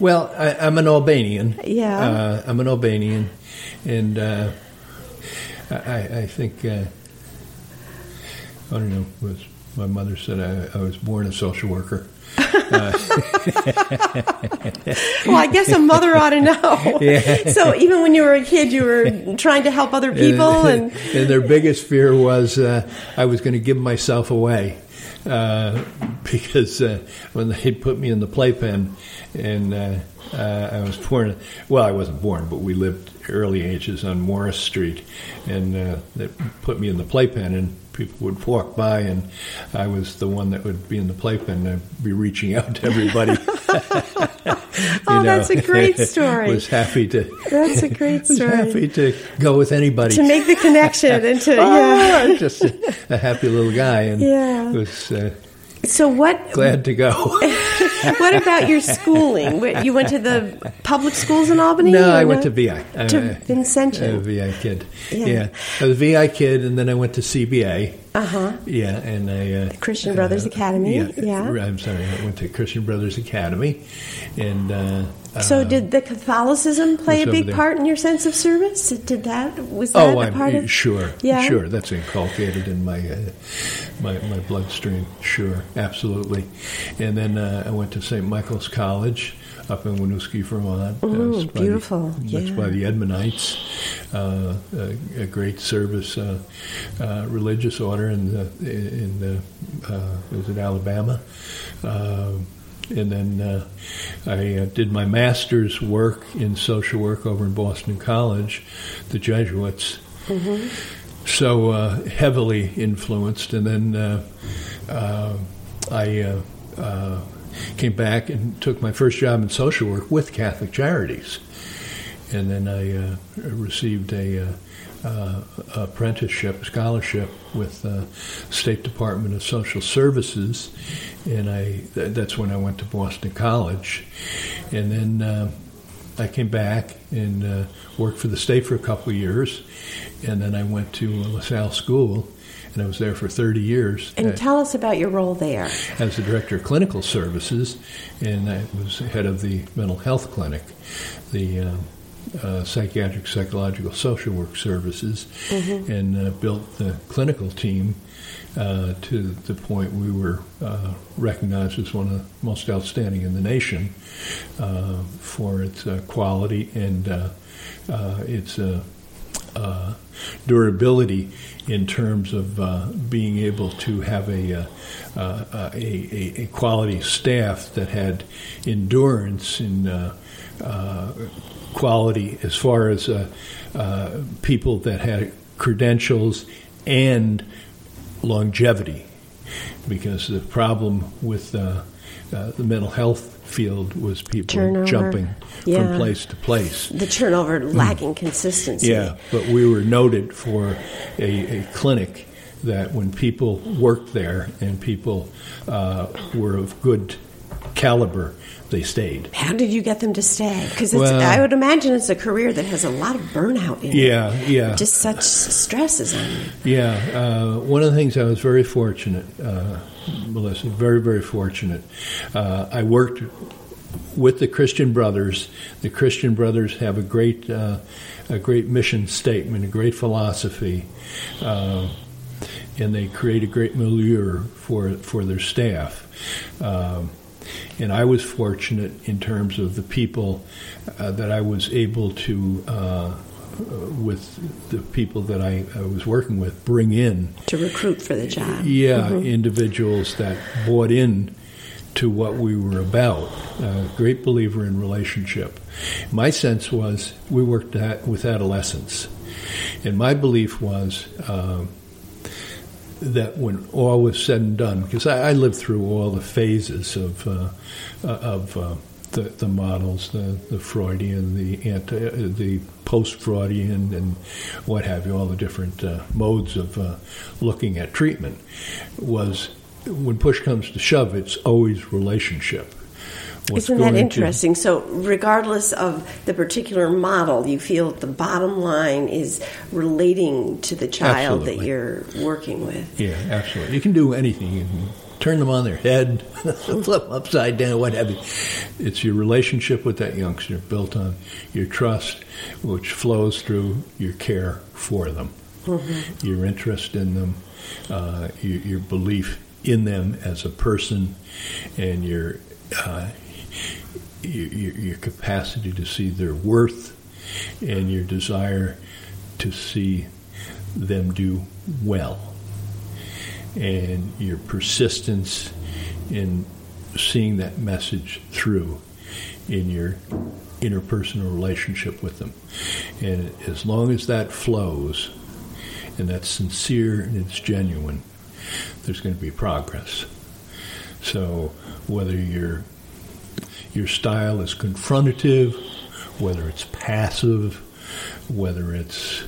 well, 0.00 0.32
I, 0.36 0.54
I'm 0.66 0.78
an 0.78 0.88
Albanian. 0.88 1.60
Yeah. 1.62 1.98
Uh, 1.98 2.42
I'm 2.46 2.58
an 2.58 2.66
Albanian, 2.66 3.30
and 3.84 4.18
uh, 4.18 4.50
I, 5.70 5.98
I 6.22 6.26
think 6.26 6.64
uh, 6.64 6.84
I 8.70 8.72
don't 8.72 8.88
know. 8.90 9.06
Was 9.20 9.44
my 9.76 9.86
mother 9.86 10.16
said 10.16 10.40
I, 10.40 10.76
I 10.78 10.82
was 10.82 10.96
born 10.96 11.26
a 11.26 11.32
social 11.32 11.68
worker. 11.68 12.06
Well, 15.26 15.36
I 15.36 15.48
guess 15.52 15.70
a 15.70 15.78
mother 15.78 16.16
ought 16.16 16.30
to 16.30 16.40
know. 16.40 16.98
Yeah. 17.10 17.50
So 17.50 17.74
even 17.74 18.02
when 18.02 18.14
you 18.14 18.22
were 18.22 18.34
a 18.34 18.44
kid, 18.44 18.72
you 18.72 18.84
were 18.84 19.36
trying 19.36 19.64
to 19.64 19.70
help 19.70 19.92
other 19.94 20.12
people, 20.12 20.66
and 20.66 20.92
and 21.14 21.28
their 21.28 21.40
biggest 21.40 21.86
fear 21.86 22.14
was 22.14 22.58
uh, 22.58 22.88
I 23.16 23.24
was 23.26 23.40
going 23.40 23.54
to 23.54 23.60
give 23.60 23.76
myself 23.76 24.30
away 24.30 24.78
uh, 25.26 25.82
because 26.24 26.80
uh, 26.82 27.00
when 27.32 27.48
they 27.48 27.72
put 27.72 27.98
me 27.98 28.10
in 28.10 28.20
the 28.20 28.26
playpen 28.26 28.96
and 29.34 29.74
uh, 29.74 29.98
uh, 30.32 30.68
I 30.72 30.80
was 30.82 30.96
born, 30.96 31.36
well, 31.68 31.84
I 31.84 31.92
wasn't 31.92 32.22
born, 32.22 32.48
but 32.48 32.58
we 32.58 32.74
lived 32.74 33.10
early 33.28 33.62
ages 33.62 34.04
on 34.04 34.20
Morris 34.20 34.58
Street, 34.58 35.02
and 35.46 35.76
uh, 35.76 35.96
they 36.16 36.28
put 36.62 36.78
me 36.80 36.88
in 36.88 36.96
the 36.98 37.04
playpen 37.04 37.54
and. 37.54 37.76
People 38.00 38.24
would 38.28 38.46
walk 38.46 38.76
by, 38.76 39.00
and 39.00 39.28
I 39.74 39.86
was 39.86 40.16
the 40.18 40.26
one 40.26 40.48
that 40.52 40.64
would 40.64 40.88
be 40.88 40.96
in 40.96 41.06
the 41.06 41.12
playpen 41.12 41.66
and 41.66 41.82
be 42.02 42.12
reaching 42.12 42.54
out 42.54 42.76
to 42.76 42.86
everybody. 42.86 43.36
Oh, 45.06 45.22
that's 45.22 45.50
a 45.50 45.60
great 45.60 45.98
story. 46.12 46.50
was 46.50 46.66
happy 46.66 47.06
to. 47.08 47.24
That's 47.50 47.82
a 47.82 47.88
great 47.90 48.20
was 48.26 48.36
story. 48.36 48.56
happy 48.56 48.88
to 48.88 49.14
go 49.38 49.58
with 49.58 49.72
anybody 49.72 50.14
to 50.14 50.22
make 50.22 50.46
the 50.46 50.56
connection 50.56 51.24
and 51.26 51.40
to 51.42 51.54
yeah. 51.56 52.26
Ah, 52.30 52.34
just 52.38 52.64
a, 52.64 52.94
a 53.10 53.16
happy 53.18 53.48
little 53.50 53.72
guy, 53.72 54.02
and 54.02 54.22
Yeah. 54.22 54.70
was 54.72 55.12
uh, 55.12 55.34
So 55.84 56.08
what? 56.08 56.52
glad 56.52 56.84
to 56.86 56.94
go. 56.94 57.10
What 58.18 58.34
about 58.34 58.68
your 58.68 58.80
schooling? 58.80 59.84
You 59.84 59.92
went 59.92 60.08
to 60.08 60.18
the 60.18 60.72
public 60.82 61.14
schools 61.14 61.50
in 61.50 61.60
Albany? 61.60 61.92
no, 61.92 62.10
I 62.10 62.24
went 62.24 62.42
to 62.44 62.50
VI. 62.50 62.82
To 62.94 63.00
Uh, 63.00 63.34
Vincentian. 63.46 64.16
a 64.16 64.20
VI 64.20 64.52
kid. 64.60 64.84
Yeah. 65.10 65.26
Yeah. 65.26 65.48
I 65.80 65.86
was 65.86 65.96
a 65.96 66.00
VI 66.00 66.28
kid, 66.28 66.64
and 66.64 66.78
then 66.78 66.88
I 66.88 66.94
went 66.94 67.14
to 67.14 67.20
CBA. 67.22 67.92
Uh 68.12 68.26
huh. 68.26 68.52
Yeah, 68.66 68.96
and 68.98 69.30
I 69.30 69.52
uh, 69.52 69.72
Christian 69.78 70.16
Brothers 70.16 70.44
Academy, 70.44 70.96
yeah. 71.16 71.42
I'm 71.42 71.78
sorry, 71.78 72.04
I 72.04 72.24
went 72.24 72.38
to 72.38 72.48
Christian 72.48 72.84
Brothers 72.84 73.18
Academy, 73.18 73.82
and 74.36 74.72
uh, 74.72 75.40
So 75.40 75.60
uh, 75.60 75.64
did 75.64 75.92
the 75.92 76.02
Catholicism 76.02 76.96
play 76.96 77.22
a 77.22 77.26
big 77.26 77.46
there. 77.46 77.54
part 77.54 77.78
in 77.78 77.86
your 77.86 77.94
sense 77.94 78.26
of 78.26 78.34
service? 78.34 78.88
Did 78.90 79.22
that 79.24 79.56
was 79.70 79.92
that 79.92 80.02
Oh, 80.16 80.20
a 80.20 80.24
I'm 80.24 80.34
part 80.34 80.56
of? 80.56 80.68
sure. 80.68 81.12
Yeah. 81.22 81.42
sure. 81.42 81.68
That's 81.68 81.92
inculcated 81.92 82.66
in 82.66 82.84
my 82.84 82.98
uh, 82.98 83.16
my 84.02 84.18
my 84.26 84.40
bloodstream. 84.40 85.06
Sure, 85.20 85.62
absolutely. 85.76 86.46
And 86.98 87.16
then 87.16 87.38
uh, 87.38 87.62
I 87.64 87.70
went 87.70 87.92
to 87.92 88.02
St. 88.02 88.26
Michael's 88.26 88.66
College 88.66 89.36
up 89.70 89.86
in 89.86 89.96
Winooski, 89.96 90.42
Vermont. 90.42 90.96
Ooh, 91.04 91.32
That's 91.40 91.52
by 91.52 91.60
beautiful. 91.60 92.08
The, 92.08 92.28
that's 92.38 92.50
Yeah. 92.50 92.56
by 92.56 92.68
the 92.70 92.82
Edmundites, 92.82 93.56
uh, 94.14 94.56
a, 94.76 95.22
a 95.22 95.26
great 95.26 95.60
service 95.60 96.18
uh, 96.18 96.38
uh, 97.00 97.26
religious 97.28 97.80
order 97.80 98.08
in 98.10 98.32
the 98.32 98.50
in 98.60 99.20
the 99.20 99.38
uh, 99.92 100.16
was 100.32 100.48
it 100.48 100.58
Alabama. 100.58 101.20
Uh, 101.84 102.32
and 102.90 103.12
then 103.12 103.40
uh, 103.40 103.68
I 104.26 104.56
uh, 104.58 104.64
did 104.64 104.90
my 104.90 105.04
master's 105.06 105.80
work 105.80 106.24
in 106.34 106.56
social 106.56 107.00
work 107.00 107.24
over 107.24 107.44
in 107.44 107.54
Boston 107.54 107.98
College, 107.98 108.64
the 109.10 109.18
Jesuits. 109.20 109.98
So 111.26 111.70
uh, 111.70 112.02
heavily 112.08 112.72
influenced, 112.76 113.52
and 113.52 113.64
then 113.66 113.94
uh, 113.94 114.24
uh, 114.88 115.36
I 115.90 116.20
uh, 116.22 116.40
uh, 116.78 117.20
came 117.76 117.92
back 117.92 118.30
and 118.30 118.60
took 118.60 118.80
my 118.80 118.92
first 118.92 119.18
job 119.18 119.42
in 119.42 119.48
social 119.48 119.88
work 119.90 120.10
with 120.10 120.32
Catholic 120.32 120.72
Charities, 120.72 121.38
and 122.32 122.50
then 122.50 122.68
I 122.68 122.96
uh, 122.96 123.16
received 123.36 124.12
a. 124.12 124.48
Uh, 124.48 124.52
uh, 125.04 125.42
apprenticeship 125.76 126.64
scholarship 126.64 127.30
with 127.54 127.82
the 127.82 128.06
State 128.54 128.82
Department 128.82 129.34
of 129.34 129.42
Social 129.42 129.80
Services, 129.80 130.70
and 131.24 131.48
I 131.48 131.80
th- 131.94 132.12
that's 132.12 132.36
when 132.36 132.50
I 132.50 132.56
went 132.56 132.78
to 132.78 132.84
Boston 132.84 133.30
College, 133.30 134.04
and 134.72 134.92
then 134.92 135.22
uh, 135.22 135.50
I 136.18 136.28
came 136.28 136.48
back 136.48 136.96
and 137.10 137.44
uh, 137.44 137.64
worked 137.96 138.18
for 138.18 138.28
the 138.28 138.36
state 138.36 138.66
for 138.66 138.74
a 138.74 138.78
couple 138.78 139.10
of 139.10 139.16
years, 139.16 139.62
and 140.26 140.42
then 140.42 140.54
I 140.54 140.62
went 140.62 140.92
to 140.94 141.10
LaSalle 141.10 141.70
School, 141.70 142.28
and 142.74 142.82
I 142.82 142.86
was 142.86 142.98
there 142.98 143.14
for 143.14 143.28
30 143.28 143.60
years 143.60 144.12
And 144.16 144.28
uh, 144.28 144.32
tell 144.32 144.58
us 144.58 144.74
about 144.74 144.98
your 144.98 145.08
role 145.10 145.34
there. 145.34 145.68
as 145.98 146.16
the 146.16 146.22
director 146.22 146.56
of 146.56 146.64
clinical 146.64 147.02
services, 147.02 147.76
and 148.20 148.48
I 148.48 148.64
was 148.82 148.98
head 148.98 149.26
of 149.26 149.40
the 149.40 149.62
mental 149.76 149.96
health 149.98 150.30
clinic, 150.30 150.62
the 151.32 151.60
uh, 151.60 151.76
uh, 152.42 152.64
psychiatric, 152.64 153.26
psychological, 153.26 153.92
social 153.92 154.34
work 154.34 154.56
services, 154.56 155.26
and 155.50 156.16
uh, 156.16 156.30
built 156.30 156.78
the 156.78 156.96
clinical 157.08 157.50
team 157.50 157.94
uh, 158.56 158.94
to 159.02 159.22
the 159.46 159.54
point 159.54 159.92
we 159.92 160.10
were 160.10 160.40
uh, 160.62 160.92
recognized 161.16 161.78
as 161.78 161.94
one 161.94 162.08
of 162.08 162.18
the 162.18 162.24
most 162.46 162.68
outstanding 162.68 163.22
in 163.22 163.34
the 163.34 163.40
nation 163.40 163.94
uh, 164.58 165.02
for 165.20 165.62
its 165.62 165.86
uh, 165.86 166.00
quality 166.08 166.68
and 166.74 167.08
uh, 167.08 167.28
uh, 167.88 168.22
its 168.26 168.58
uh, 169.56 169.94
durability 170.46 171.30
in 171.66 171.86
terms 171.86 172.32
of 172.32 172.58
uh, 172.58 172.86
being 173.08 173.38
able 173.38 173.70
to 173.70 174.00
have 174.00 174.28
a, 174.28 174.54
uh, 174.54 174.66
uh, 175.16 175.70
a, 175.74 176.42
a, 176.42 176.46
quality 176.48 177.00
staff 177.00 177.72
that 177.74 177.88
had 177.88 178.24
endurance 178.66 179.60
in 179.60 179.86
uh, 179.86 180.14
uh, 180.62 181.12
quality 181.74 182.38
as 182.42 182.56
far 182.56 182.88
as 182.88 183.08
people 184.42 184.78
that 184.78 185.00
had 185.00 185.32
credentials 185.58 186.46
and 186.86 187.44
longevity. 188.22 189.06
Because 189.88 190.28
the 190.28 190.40
problem 190.40 191.12
with 191.22 191.52
the 191.52 191.84
mental 192.58 192.90
health 192.90 193.29
field 193.50 193.94
was 194.00 194.22
people 194.22 194.46
Turnover. 194.54 194.84
jumping 194.86 195.28
Yeah. 195.64 195.88
from 195.88 195.96
place 195.96 196.24
to 196.26 196.36
place. 196.36 196.88
The 196.88 197.06
turnover 197.06 197.60
lacking 197.64 198.14
consistency. 198.14 198.86
Hmm. 198.88 198.92
Yeah, 198.92 199.16
but 199.30 199.46
we 199.48 199.68
were 199.68 199.82
noted 199.82 200.32
for 200.34 200.76
a, 201.18 201.58
a 201.60 201.62
clinic 201.74 202.26
that 202.64 202.92
when 202.92 203.10
people 203.12 203.56
worked 203.58 204.12
there 204.12 204.48
and 204.60 204.80
people 204.80 205.28
uh, 205.68 206.06
were 206.34 206.56
of 206.56 206.80
good 206.82 207.16
caliber, 207.74 208.34
they 208.70 208.82
stayed. 208.82 209.28
How 209.34 209.52
did 209.52 209.70
you 209.72 209.82
get 209.82 210.00
them 210.00 210.12
to 210.12 210.22
stay? 210.22 210.66
Because 210.70 210.92
Well- 210.94 211.20
I 211.20 211.40
would 211.40 211.52
imagine 211.52 211.92
it's 211.94 212.08
a 212.10 212.14
career 212.14 212.52
that 212.52 212.64
has 212.66 212.84
a 212.84 212.90
lot 212.90 213.16
of 213.16 213.22
burnout 213.32 213.82
in 213.82 213.90
it. 213.90 213.94
Yeah, 213.94 214.32
yeah, 214.46 214.76
Just 214.76 214.94
such 214.94 215.22
stresses 215.22 216.14
on 216.14 216.30
you. 216.30 216.76
yeah. 216.76 216.94
Uh, 217.14 217.58
one 217.60 217.82
of 217.82 217.90
the 217.90 217.96
things 217.96 218.16
I 218.16 218.24
was 218.24 218.38
very 218.40 218.62
fortunate, 218.62 219.24
uh, 219.42 219.78
Melissa, 220.26 220.68
very, 220.68 221.00
very 221.00 221.22
fortunate. 221.22 221.82
Uh, 222.34 222.68
I 222.72 222.82
worked 222.82 223.22
with 224.16 224.38
the 224.38 224.48
Christian 224.48 224.92
Brothers. 224.92 225.48
The 225.82 225.90
Christian 225.90 226.34
Brothers 226.34 226.76
have 226.78 226.98
a 226.98 227.02
great, 227.02 227.48
uh, 227.50 227.78
a 228.28 228.38
great 228.38 228.66
mission 228.66 229.06
statement, 229.06 229.64
a 229.64 229.68
great 229.68 229.94
philosophy, 229.94 230.84
uh, 231.42 231.88
and 232.78 232.94
they 232.94 233.08
create 233.08 233.42
a 233.42 233.46
great 233.46 233.76
milieu 233.76 234.44
for 234.44 234.90
for 234.94 235.24
their 235.24 235.40
staff. 235.40 236.06
Um, 236.62 237.10
and 237.78 237.92
I 237.92 238.04
was 238.04 238.22
fortunate 238.22 239.08
in 239.08 239.18
terms 239.18 239.58
of 239.58 239.74
the 239.74 239.82
people 239.82 240.44
uh, 240.98 241.10
that 241.12 241.30
I 241.30 241.40
was 241.40 241.72
able 241.72 242.12
to. 242.12 242.64
Uh, 243.60 243.90
with 244.02 244.70
the 244.70 244.78
people 244.78 245.20
that 245.20 245.42
I, 245.42 245.64
I, 245.76 245.82
was 245.82 246.06
working 246.06 246.40
with, 246.40 246.64
bring 246.64 246.92
in 246.92 247.34
to 247.46 247.58
recruit 247.58 248.00
for 248.00 248.14
the 248.14 248.26
job. 248.26 248.64
Yeah, 248.64 249.10
mm-hmm. 249.10 249.26
individuals 249.26 250.14
that 250.16 250.38
bought 250.64 250.90
in 250.90 251.34
to 251.96 252.08
what 252.08 252.36
we 252.36 252.56
were 252.56 252.80
about. 252.80 253.30
A 253.60 253.90
great 253.98 254.24
believer 254.24 254.64
in 254.64 254.80
relationship. 254.80 255.60
My 256.10 256.30
sense 256.30 256.72
was 256.72 257.12
we 257.28 257.42
worked 257.42 257.76
at, 257.76 258.08
with 258.08 258.24
adolescents, 258.24 259.08
and 259.84 259.98
my 259.98 260.14
belief 260.14 260.60
was. 260.62 261.06
Uh, 261.28 261.66
that 263.02 263.38
when 263.38 263.66
all 263.72 264.02
was 264.02 264.22
said 264.22 264.42
and 264.42 264.58
done, 264.58 264.82
because 264.82 265.06
I, 265.06 265.30
I 265.30 265.32
lived 265.32 265.56
through 265.56 265.82
all 265.86 266.10
the 266.10 266.20
phases 266.20 266.96
of 266.96 267.26
uh, 267.26 267.48
uh 268.04 268.08
of 268.08 268.56
uh, 268.58 268.74
the, 269.12 269.22
the 269.22 269.48
models, 269.48 270.10
the, 270.10 270.38
the 270.50 270.58
Freudian, 270.58 271.34
the 271.34 271.70
anti, 271.70 271.98
the 272.28 272.60
post-Freudian, 272.84 273.92
and 273.94 274.16
what 274.66 274.84
have 274.84 275.06
you, 275.06 275.16
all 275.16 275.26
the 275.26 275.36
different 275.36 275.82
uh, 275.82 276.02
modes 276.14 276.56
of 276.56 276.78
uh, 276.78 276.96
looking 277.40 277.78
at 277.78 277.92
treatment, 277.92 278.38
was 278.98 279.50
when 279.86 280.18
push 280.18 280.40
comes 280.40 280.70
to 280.70 280.78
shove, 280.78 281.14
it's 281.14 281.36
always 281.38 281.92
relationship. 281.92 282.74
What's 283.48 283.64
Isn't 283.64 283.78
that 283.78 283.96
interesting? 283.96 284.54
To, 284.54 284.60
so, 284.60 284.80
regardless 284.86 285.72
of 285.72 286.24
the 286.24 286.34
particular 286.34 286.88
model, 286.88 287.46
you 287.46 287.58
feel 287.58 287.90
the 287.90 288.06
bottom 288.06 288.60
line 288.60 289.08
is 289.08 289.42
relating 289.72 290.60
to 290.62 290.76
the 290.76 290.86
child 290.86 291.40
absolutely. 291.40 291.56
that 291.56 291.64
you're 291.66 292.04
working 292.24 292.64
with. 292.64 293.00
Yeah, 293.00 293.16
absolutely. 293.30 293.74
You 293.74 293.80
can 293.80 293.92
do 293.92 294.14
anything. 294.14 294.52
You 294.52 294.60
can 294.60 294.88
turn 295.20 295.38
them 295.38 295.50
on 295.50 295.64
their 295.64 295.76
head, 295.76 296.22
flip 296.32 297.02
them 297.02 297.12
upside 297.12 297.58
down, 297.58 297.78
what 297.78 297.92
have 297.92 298.10
you. 298.10 298.16
It's 298.84 299.04
your 299.04 299.14
relationship 299.14 299.84
with 299.84 299.98
that 299.98 300.16
youngster 300.16 300.58
built 300.58 300.96
on 300.96 301.16
your 301.52 301.66
trust, 301.66 302.24
which 302.62 302.92
flows 302.92 303.42
through 303.42 303.84
your 303.98 304.14
care 304.14 304.54
for 304.72 305.10
them, 305.10 305.30
mm-hmm. 305.64 306.26
your 306.26 306.44
interest 306.46 306.96
in 306.96 307.14
them, 307.14 307.34
uh, 307.90 308.28
your, 308.40 308.60
your 308.62 308.80
belief 308.80 309.38
in 309.62 309.84
them 309.84 310.14
as 310.24 310.44
a 310.46 310.48
person 310.48 311.14
and 311.76 312.02
your, 312.02 312.40
uh, 312.78 313.10
your, 314.22 314.72
your 314.72 314.96
capacity 314.96 315.70
to 315.72 315.84
see 315.84 316.08
their 316.08 316.34
worth 316.34 316.96
and 317.60 317.92
your 317.92 318.04
desire 318.04 318.76
to 319.38 319.52
see 319.52 320.06
them 320.74 321.12
do 321.12 321.44
well 321.84 322.29
and 323.56 324.12
your 324.18 324.38
persistence 324.38 325.52
in 326.10 326.44
seeing 326.96 327.36
that 327.38 327.58
message 327.58 328.20
through 328.30 328.80
in 329.48 329.70
your 329.70 329.96
interpersonal 330.60 331.32
relationship 331.32 332.02
with 332.02 332.18
them. 332.18 332.32
And 333.00 333.34
as 333.48 333.64
long 333.64 333.90
as 333.90 334.06
that 334.06 334.30
flows 334.30 335.10
and 335.98 336.08
that's 336.08 336.28
sincere 336.28 337.00
and 337.00 337.16
it's 337.16 337.38
genuine, 337.38 338.02
there's 338.84 339.00
going 339.00 339.14
to 339.14 339.20
be 339.20 339.30
progress. 339.30 340.04
So 341.02 341.52
whether 341.86 342.16
your 342.16 342.64
your 343.72 343.86
style 343.86 344.40
is 344.40 344.54
confrontative, 344.54 345.54
whether 346.20 346.48
it's 346.48 346.64
passive, 346.72 347.62
whether 348.28 348.74
it's 348.74 349.22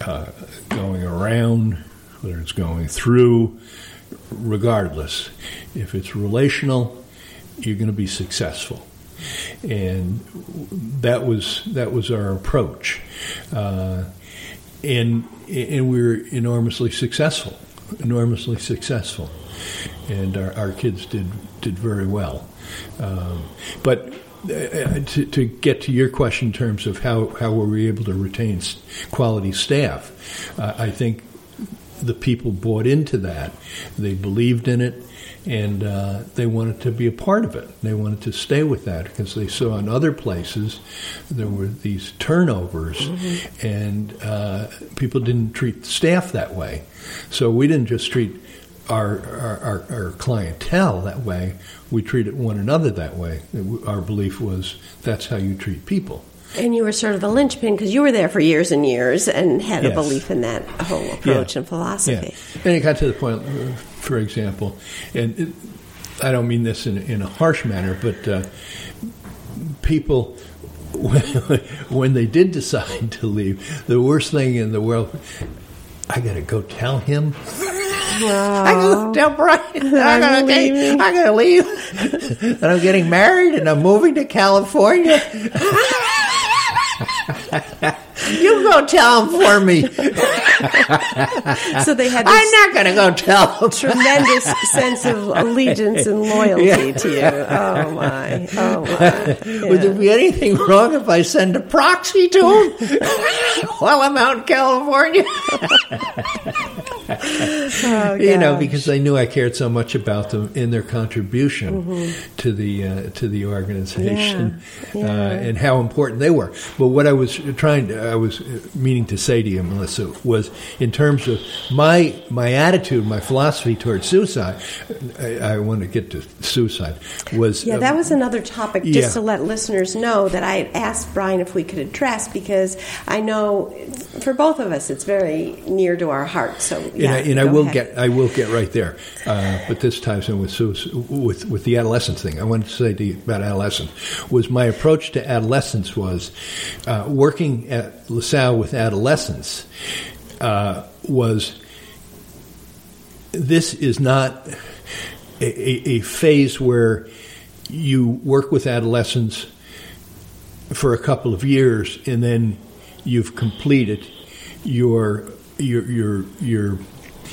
uh, 0.00 0.32
going 0.68 1.04
around, 1.04 1.82
whether 2.22 2.38
it's 2.40 2.52
going 2.52 2.88
through, 2.88 3.58
regardless, 4.30 5.30
if 5.74 5.94
it's 5.94 6.16
relational, 6.16 7.04
you're 7.58 7.76
going 7.76 7.86
to 7.86 7.92
be 7.92 8.06
successful. 8.06 8.86
And 9.62 10.20
that 11.00 11.26
was 11.26 11.62
that 11.68 11.90
was 11.90 12.10
our 12.10 12.32
approach, 12.32 13.00
uh, 13.52 14.04
and 14.84 15.26
and 15.48 15.88
we 15.88 16.02
were 16.02 16.16
enormously 16.30 16.90
successful 16.90 17.56
enormously 18.00 18.58
successful, 18.58 19.30
and 20.08 20.36
our, 20.36 20.52
our 20.54 20.72
kids 20.72 21.06
did 21.06 21.26
did 21.60 21.78
very 21.78 22.06
well. 22.06 22.46
Um, 22.98 23.44
but 23.82 24.12
uh, 24.44 25.00
to, 25.06 25.26
to, 25.26 25.44
get 25.44 25.80
to 25.82 25.92
your 25.92 26.08
question 26.08 26.48
in 26.48 26.52
terms 26.52 26.86
of 26.86 27.00
how, 27.00 27.28
how 27.28 27.52
were 27.52 27.64
we 27.64 27.88
able 27.88 28.04
to 28.04 28.14
retain 28.14 28.60
quality 29.10 29.50
staff, 29.50 30.56
uh, 30.58 30.74
I 30.78 30.90
think 30.90 31.24
the 32.02 32.14
people 32.14 32.52
bought 32.52 32.86
into 32.86 33.18
that. 33.18 33.52
They 33.98 34.14
believed 34.14 34.68
in 34.68 34.80
it, 34.80 35.02
and 35.46 35.82
uh, 35.82 36.22
they 36.34 36.46
wanted 36.46 36.80
to 36.82 36.90
be 36.90 37.06
a 37.06 37.12
part 37.12 37.44
of 37.44 37.54
it. 37.54 37.80
They 37.82 37.94
wanted 37.94 38.22
to 38.22 38.32
stay 38.32 38.62
with 38.62 38.84
that 38.84 39.04
because 39.04 39.34
they 39.34 39.48
saw 39.48 39.76
in 39.76 39.88
other 39.88 40.12
places 40.12 40.80
there 41.30 41.48
were 41.48 41.66
these 41.66 42.12
turnovers, 42.18 43.08
mm-hmm. 43.08 43.66
and 43.66 44.22
uh, 44.22 44.68
people 44.96 45.20
didn't 45.20 45.52
treat 45.52 45.82
the 45.82 45.88
staff 45.88 46.32
that 46.32 46.54
way. 46.54 46.84
So 47.30 47.50
we 47.50 47.66
didn't 47.66 47.86
just 47.86 48.10
treat 48.10 48.40
our, 48.88 49.18
our, 49.18 49.84
our, 49.90 50.10
clientele 50.12 51.00
that 51.02 51.20
way, 51.20 51.56
we 51.90 52.02
treated 52.02 52.38
one 52.38 52.58
another 52.58 52.90
that 52.90 53.16
way. 53.16 53.42
Our 53.86 54.00
belief 54.00 54.40
was 54.40 54.76
that's 55.02 55.26
how 55.26 55.36
you 55.36 55.56
treat 55.56 55.86
people. 55.86 56.24
And 56.56 56.74
you 56.74 56.84
were 56.84 56.92
sort 56.92 57.14
of 57.14 57.20
the 57.20 57.28
linchpin 57.28 57.74
because 57.74 57.92
you 57.92 58.02
were 58.02 58.12
there 58.12 58.28
for 58.28 58.40
years 58.40 58.72
and 58.72 58.86
years 58.86 59.28
and 59.28 59.60
had 59.60 59.84
yes. 59.84 59.92
a 59.92 59.94
belief 59.94 60.30
in 60.30 60.40
that 60.42 60.62
whole 60.82 61.12
approach 61.12 61.54
yeah. 61.54 61.60
and 61.60 61.68
philosophy. 61.68 62.34
Yeah. 62.34 62.62
And 62.64 62.72
it 62.74 62.80
got 62.80 62.96
to 62.98 63.06
the 63.08 63.12
point, 63.12 63.42
for 64.00 64.18
example, 64.18 64.78
and 65.14 65.38
it, 65.38 65.48
I 66.22 66.32
don't 66.32 66.48
mean 66.48 66.62
this 66.62 66.86
in, 66.86 66.98
in 66.98 67.20
a 67.20 67.28
harsh 67.28 67.64
manner, 67.64 67.98
but 68.00 68.26
uh, 68.26 68.42
people, 69.82 70.36
when 71.90 72.14
they 72.14 72.26
did 72.26 72.52
decide 72.52 73.12
to 73.12 73.26
leave, 73.26 73.86
the 73.86 74.00
worst 74.00 74.30
thing 74.30 74.54
in 74.54 74.72
the 74.72 74.80
world, 74.80 75.14
I 76.08 76.20
got 76.20 76.34
to 76.34 76.42
go 76.42 76.62
tell 76.62 76.98
him. 76.98 77.34
I 78.18 78.72
gotta 78.72 79.12
tell 79.12 79.30
Brian 79.30 79.62
I'm, 79.74 80.20
gonna 80.20 80.46
leave. 80.46 81.00
I'm 81.00 81.14
gonna 81.14 81.32
leave. 81.32 81.66
and 82.42 82.64
I'm 82.64 82.80
getting 82.80 83.10
married 83.10 83.54
and 83.54 83.68
I'm 83.68 83.82
moving 83.82 84.14
to 84.14 84.24
California. 84.24 85.20
you 88.30 88.62
go 88.62 88.86
tell 88.86 89.24
him 89.24 89.28
for 89.30 89.60
me. 89.60 89.82
so 91.82 91.94
they 91.94 92.08
had. 92.08 92.26
I'm 92.26 92.50
not 92.50 92.72
going 92.74 92.86
to 92.86 92.94
go 92.94 93.12
tell 93.14 93.60
them. 93.60 93.70
Tremendous 93.70 94.44
sense 94.72 95.04
of 95.04 95.28
allegiance 95.36 96.06
and 96.06 96.22
loyalty 96.22 96.64
yeah. 96.64 96.92
to 96.92 97.10
you. 97.10 97.20
Oh 97.20 97.90
my! 97.90 98.48
Oh 98.56 98.80
my! 98.82 99.38
Yeah. 99.44 99.68
Would 99.68 99.82
there 99.82 99.94
be 99.94 100.10
anything 100.10 100.56
wrong 100.56 100.94
if 100.94 101.08
I 101.08 101.22
send 101.22 101.56
a 101.56 101.60
proxy 101.60 102.28
to 102.28 102.38
him 102.38 102.70
while 103.78 104.00
I'm 104.00 104.16
out 104.16 104.38
in 104.38 104.44
California? 104.44 105.24
Oh, 107.08 108.14
you 108.20 108.36
know, 108.36 108.56
because 108.58 108.88
I 108.88 108.98
knew 108.98 109.16
I 109.16 109.26
cared 109.26 109.56
so 109.56 109.68
much 109.68 109.94
about 109.94 110.30
them 110.30 110.50
in 110.54 110.70
their 110.70 110.82
contribution 110.82 111.82
mm-hmm. 111.82 112.36
to 112.36 112.52
the 112.52 112.86
uh, 112.86 113.10
to 113.10 113.28
the 113.28 113.46
organization 113.46 114.62
yeah. 114.94 115.04
Uh, 115.06 115.30
and 115.30 115.58
how 115.58 115.80
important 115.80 116.20
they 116.20 116.30
were. 116.30 116.52
But 116.78 116.88
what 116.88 117.06
I 117.06 117.12
was 117.12 117.36
trying 117.56 117.88
to, 117.88 118.10
I 118.10 118.14
was 118.16 118.40
meaning 118.74 119.06
to 119.06 119.18
say 119.18 119.42
to 119.42 119.48
you, 119.48 119.62
Melissa, 119.62 120.12
was 120.24 120.50
in 120.80 120.92
terms 120.92 121.28
of 121.28 121.40
my 121.70 122.20
my 122.30 122.52
attitude, 122.52 123.06
my 123.06 123.20
philosophy 123.20 123.76
towards 123.76 124.06
suicide. 124.06 124.60
I, 125.18 125.38
I 125.38 125.58
want 125.58 125.80
to 125.80 125.86
get 125.86 126.10
to 126.10 126.22
suicide. 126.42 126.96
Was 127.32 127.64
yeah, 127.64 127.78
that 127.78 127.94
was 127.94 128.10
another 128.10 128.40
topic. 128.40 128.84
Just 128.84 128.94
yeah. 128.94 129.08
to 129.14 129.20
let 129.20 129.42
listeners 129.42 129.94
know 129.94 130.28
that 130.28 130.42
I 130.42 130.64
asked 130.74 131.12
Brian 131.14 131.40
if 131.40 131.54
we 131.54 131.64
could 131.64 131.78
address 131.78 132.28
because 132.28 132.76
I 133.06 133.20
know 133.20 133.70
for 134.20 134.32
both 134.32 134.60
of 134.60 134.72
us 134.72 134.90
it's 134.90 135.04
very 135.04 135.52
near 135.66 135.96
to 135.96 136.10
our 136.10 136.24
hearts. 136.24 136.64
So 136.64 136.80
yeah, 136.96 137.14
and 137.14 137.26
I, 137.26 137.30
and 137.30 137.40
I 137.40 137.44
will 137.44 137.62
ahead. 137.62 137.72
get 137.72 137.98
I 137.98 138.08
will 138.08 138.28
get 138.28 138.48
right 138.48 138.70
there. 138.70 138.96
Uh, 139.24 139.58
but 139.68 139.80
this 139.80 140.00
time, 140.00 140.22
so 140.22 140.36
with 140.36 140.58
with 141.10 141.44
with 141.44 141.64
the 141.64 141.76
adolescence 141.76 142.22
thing, 142.22 142.40
I 142.40 142.44
wanted 142.44 142.68
to 142.68 142.72
say 142.72 142.94
to 142.94 143.04
you 143.04 143.14
about 143.14 143.42
adolescence 143.42 144.30
was 144.30 144.50
my 144.50 144.64
approach 144.64 145.12
to 145.12 145.28
adolescence 145.28 145.96
was 145.96 146.32
uh, 146.86 147.04
working 147.08 147.68
at 147.70 148.08
LaSalle 148.10 148.58
with 148.58 148.74
adolescents 148.74 149.66
uh, 150.40 150.84
was 151.08 151.60
this 153.32 153.74
is 153.74 154.00
not 154.00 154.48
a, 155.40 155.88
a, 155.90 156.00
phase 156.00 156.60
where 156.60 157.08
you 157.68 158.08
work 158.08 158.50
with 158.50 158.66
adolescents 158.66 159.46
for 160.72 160.94
a 160.94 160.98
couple 160.98 161.34
of 161.34 161.44
years 161.44 161.98
and 162.06 162.22
then 162.22 162.56
you've 163.04 163.36
completed 163.36 164.06
your 164.64 165.28
your 165.58 165.84
your 165.84 166.24
your 166.40 166.78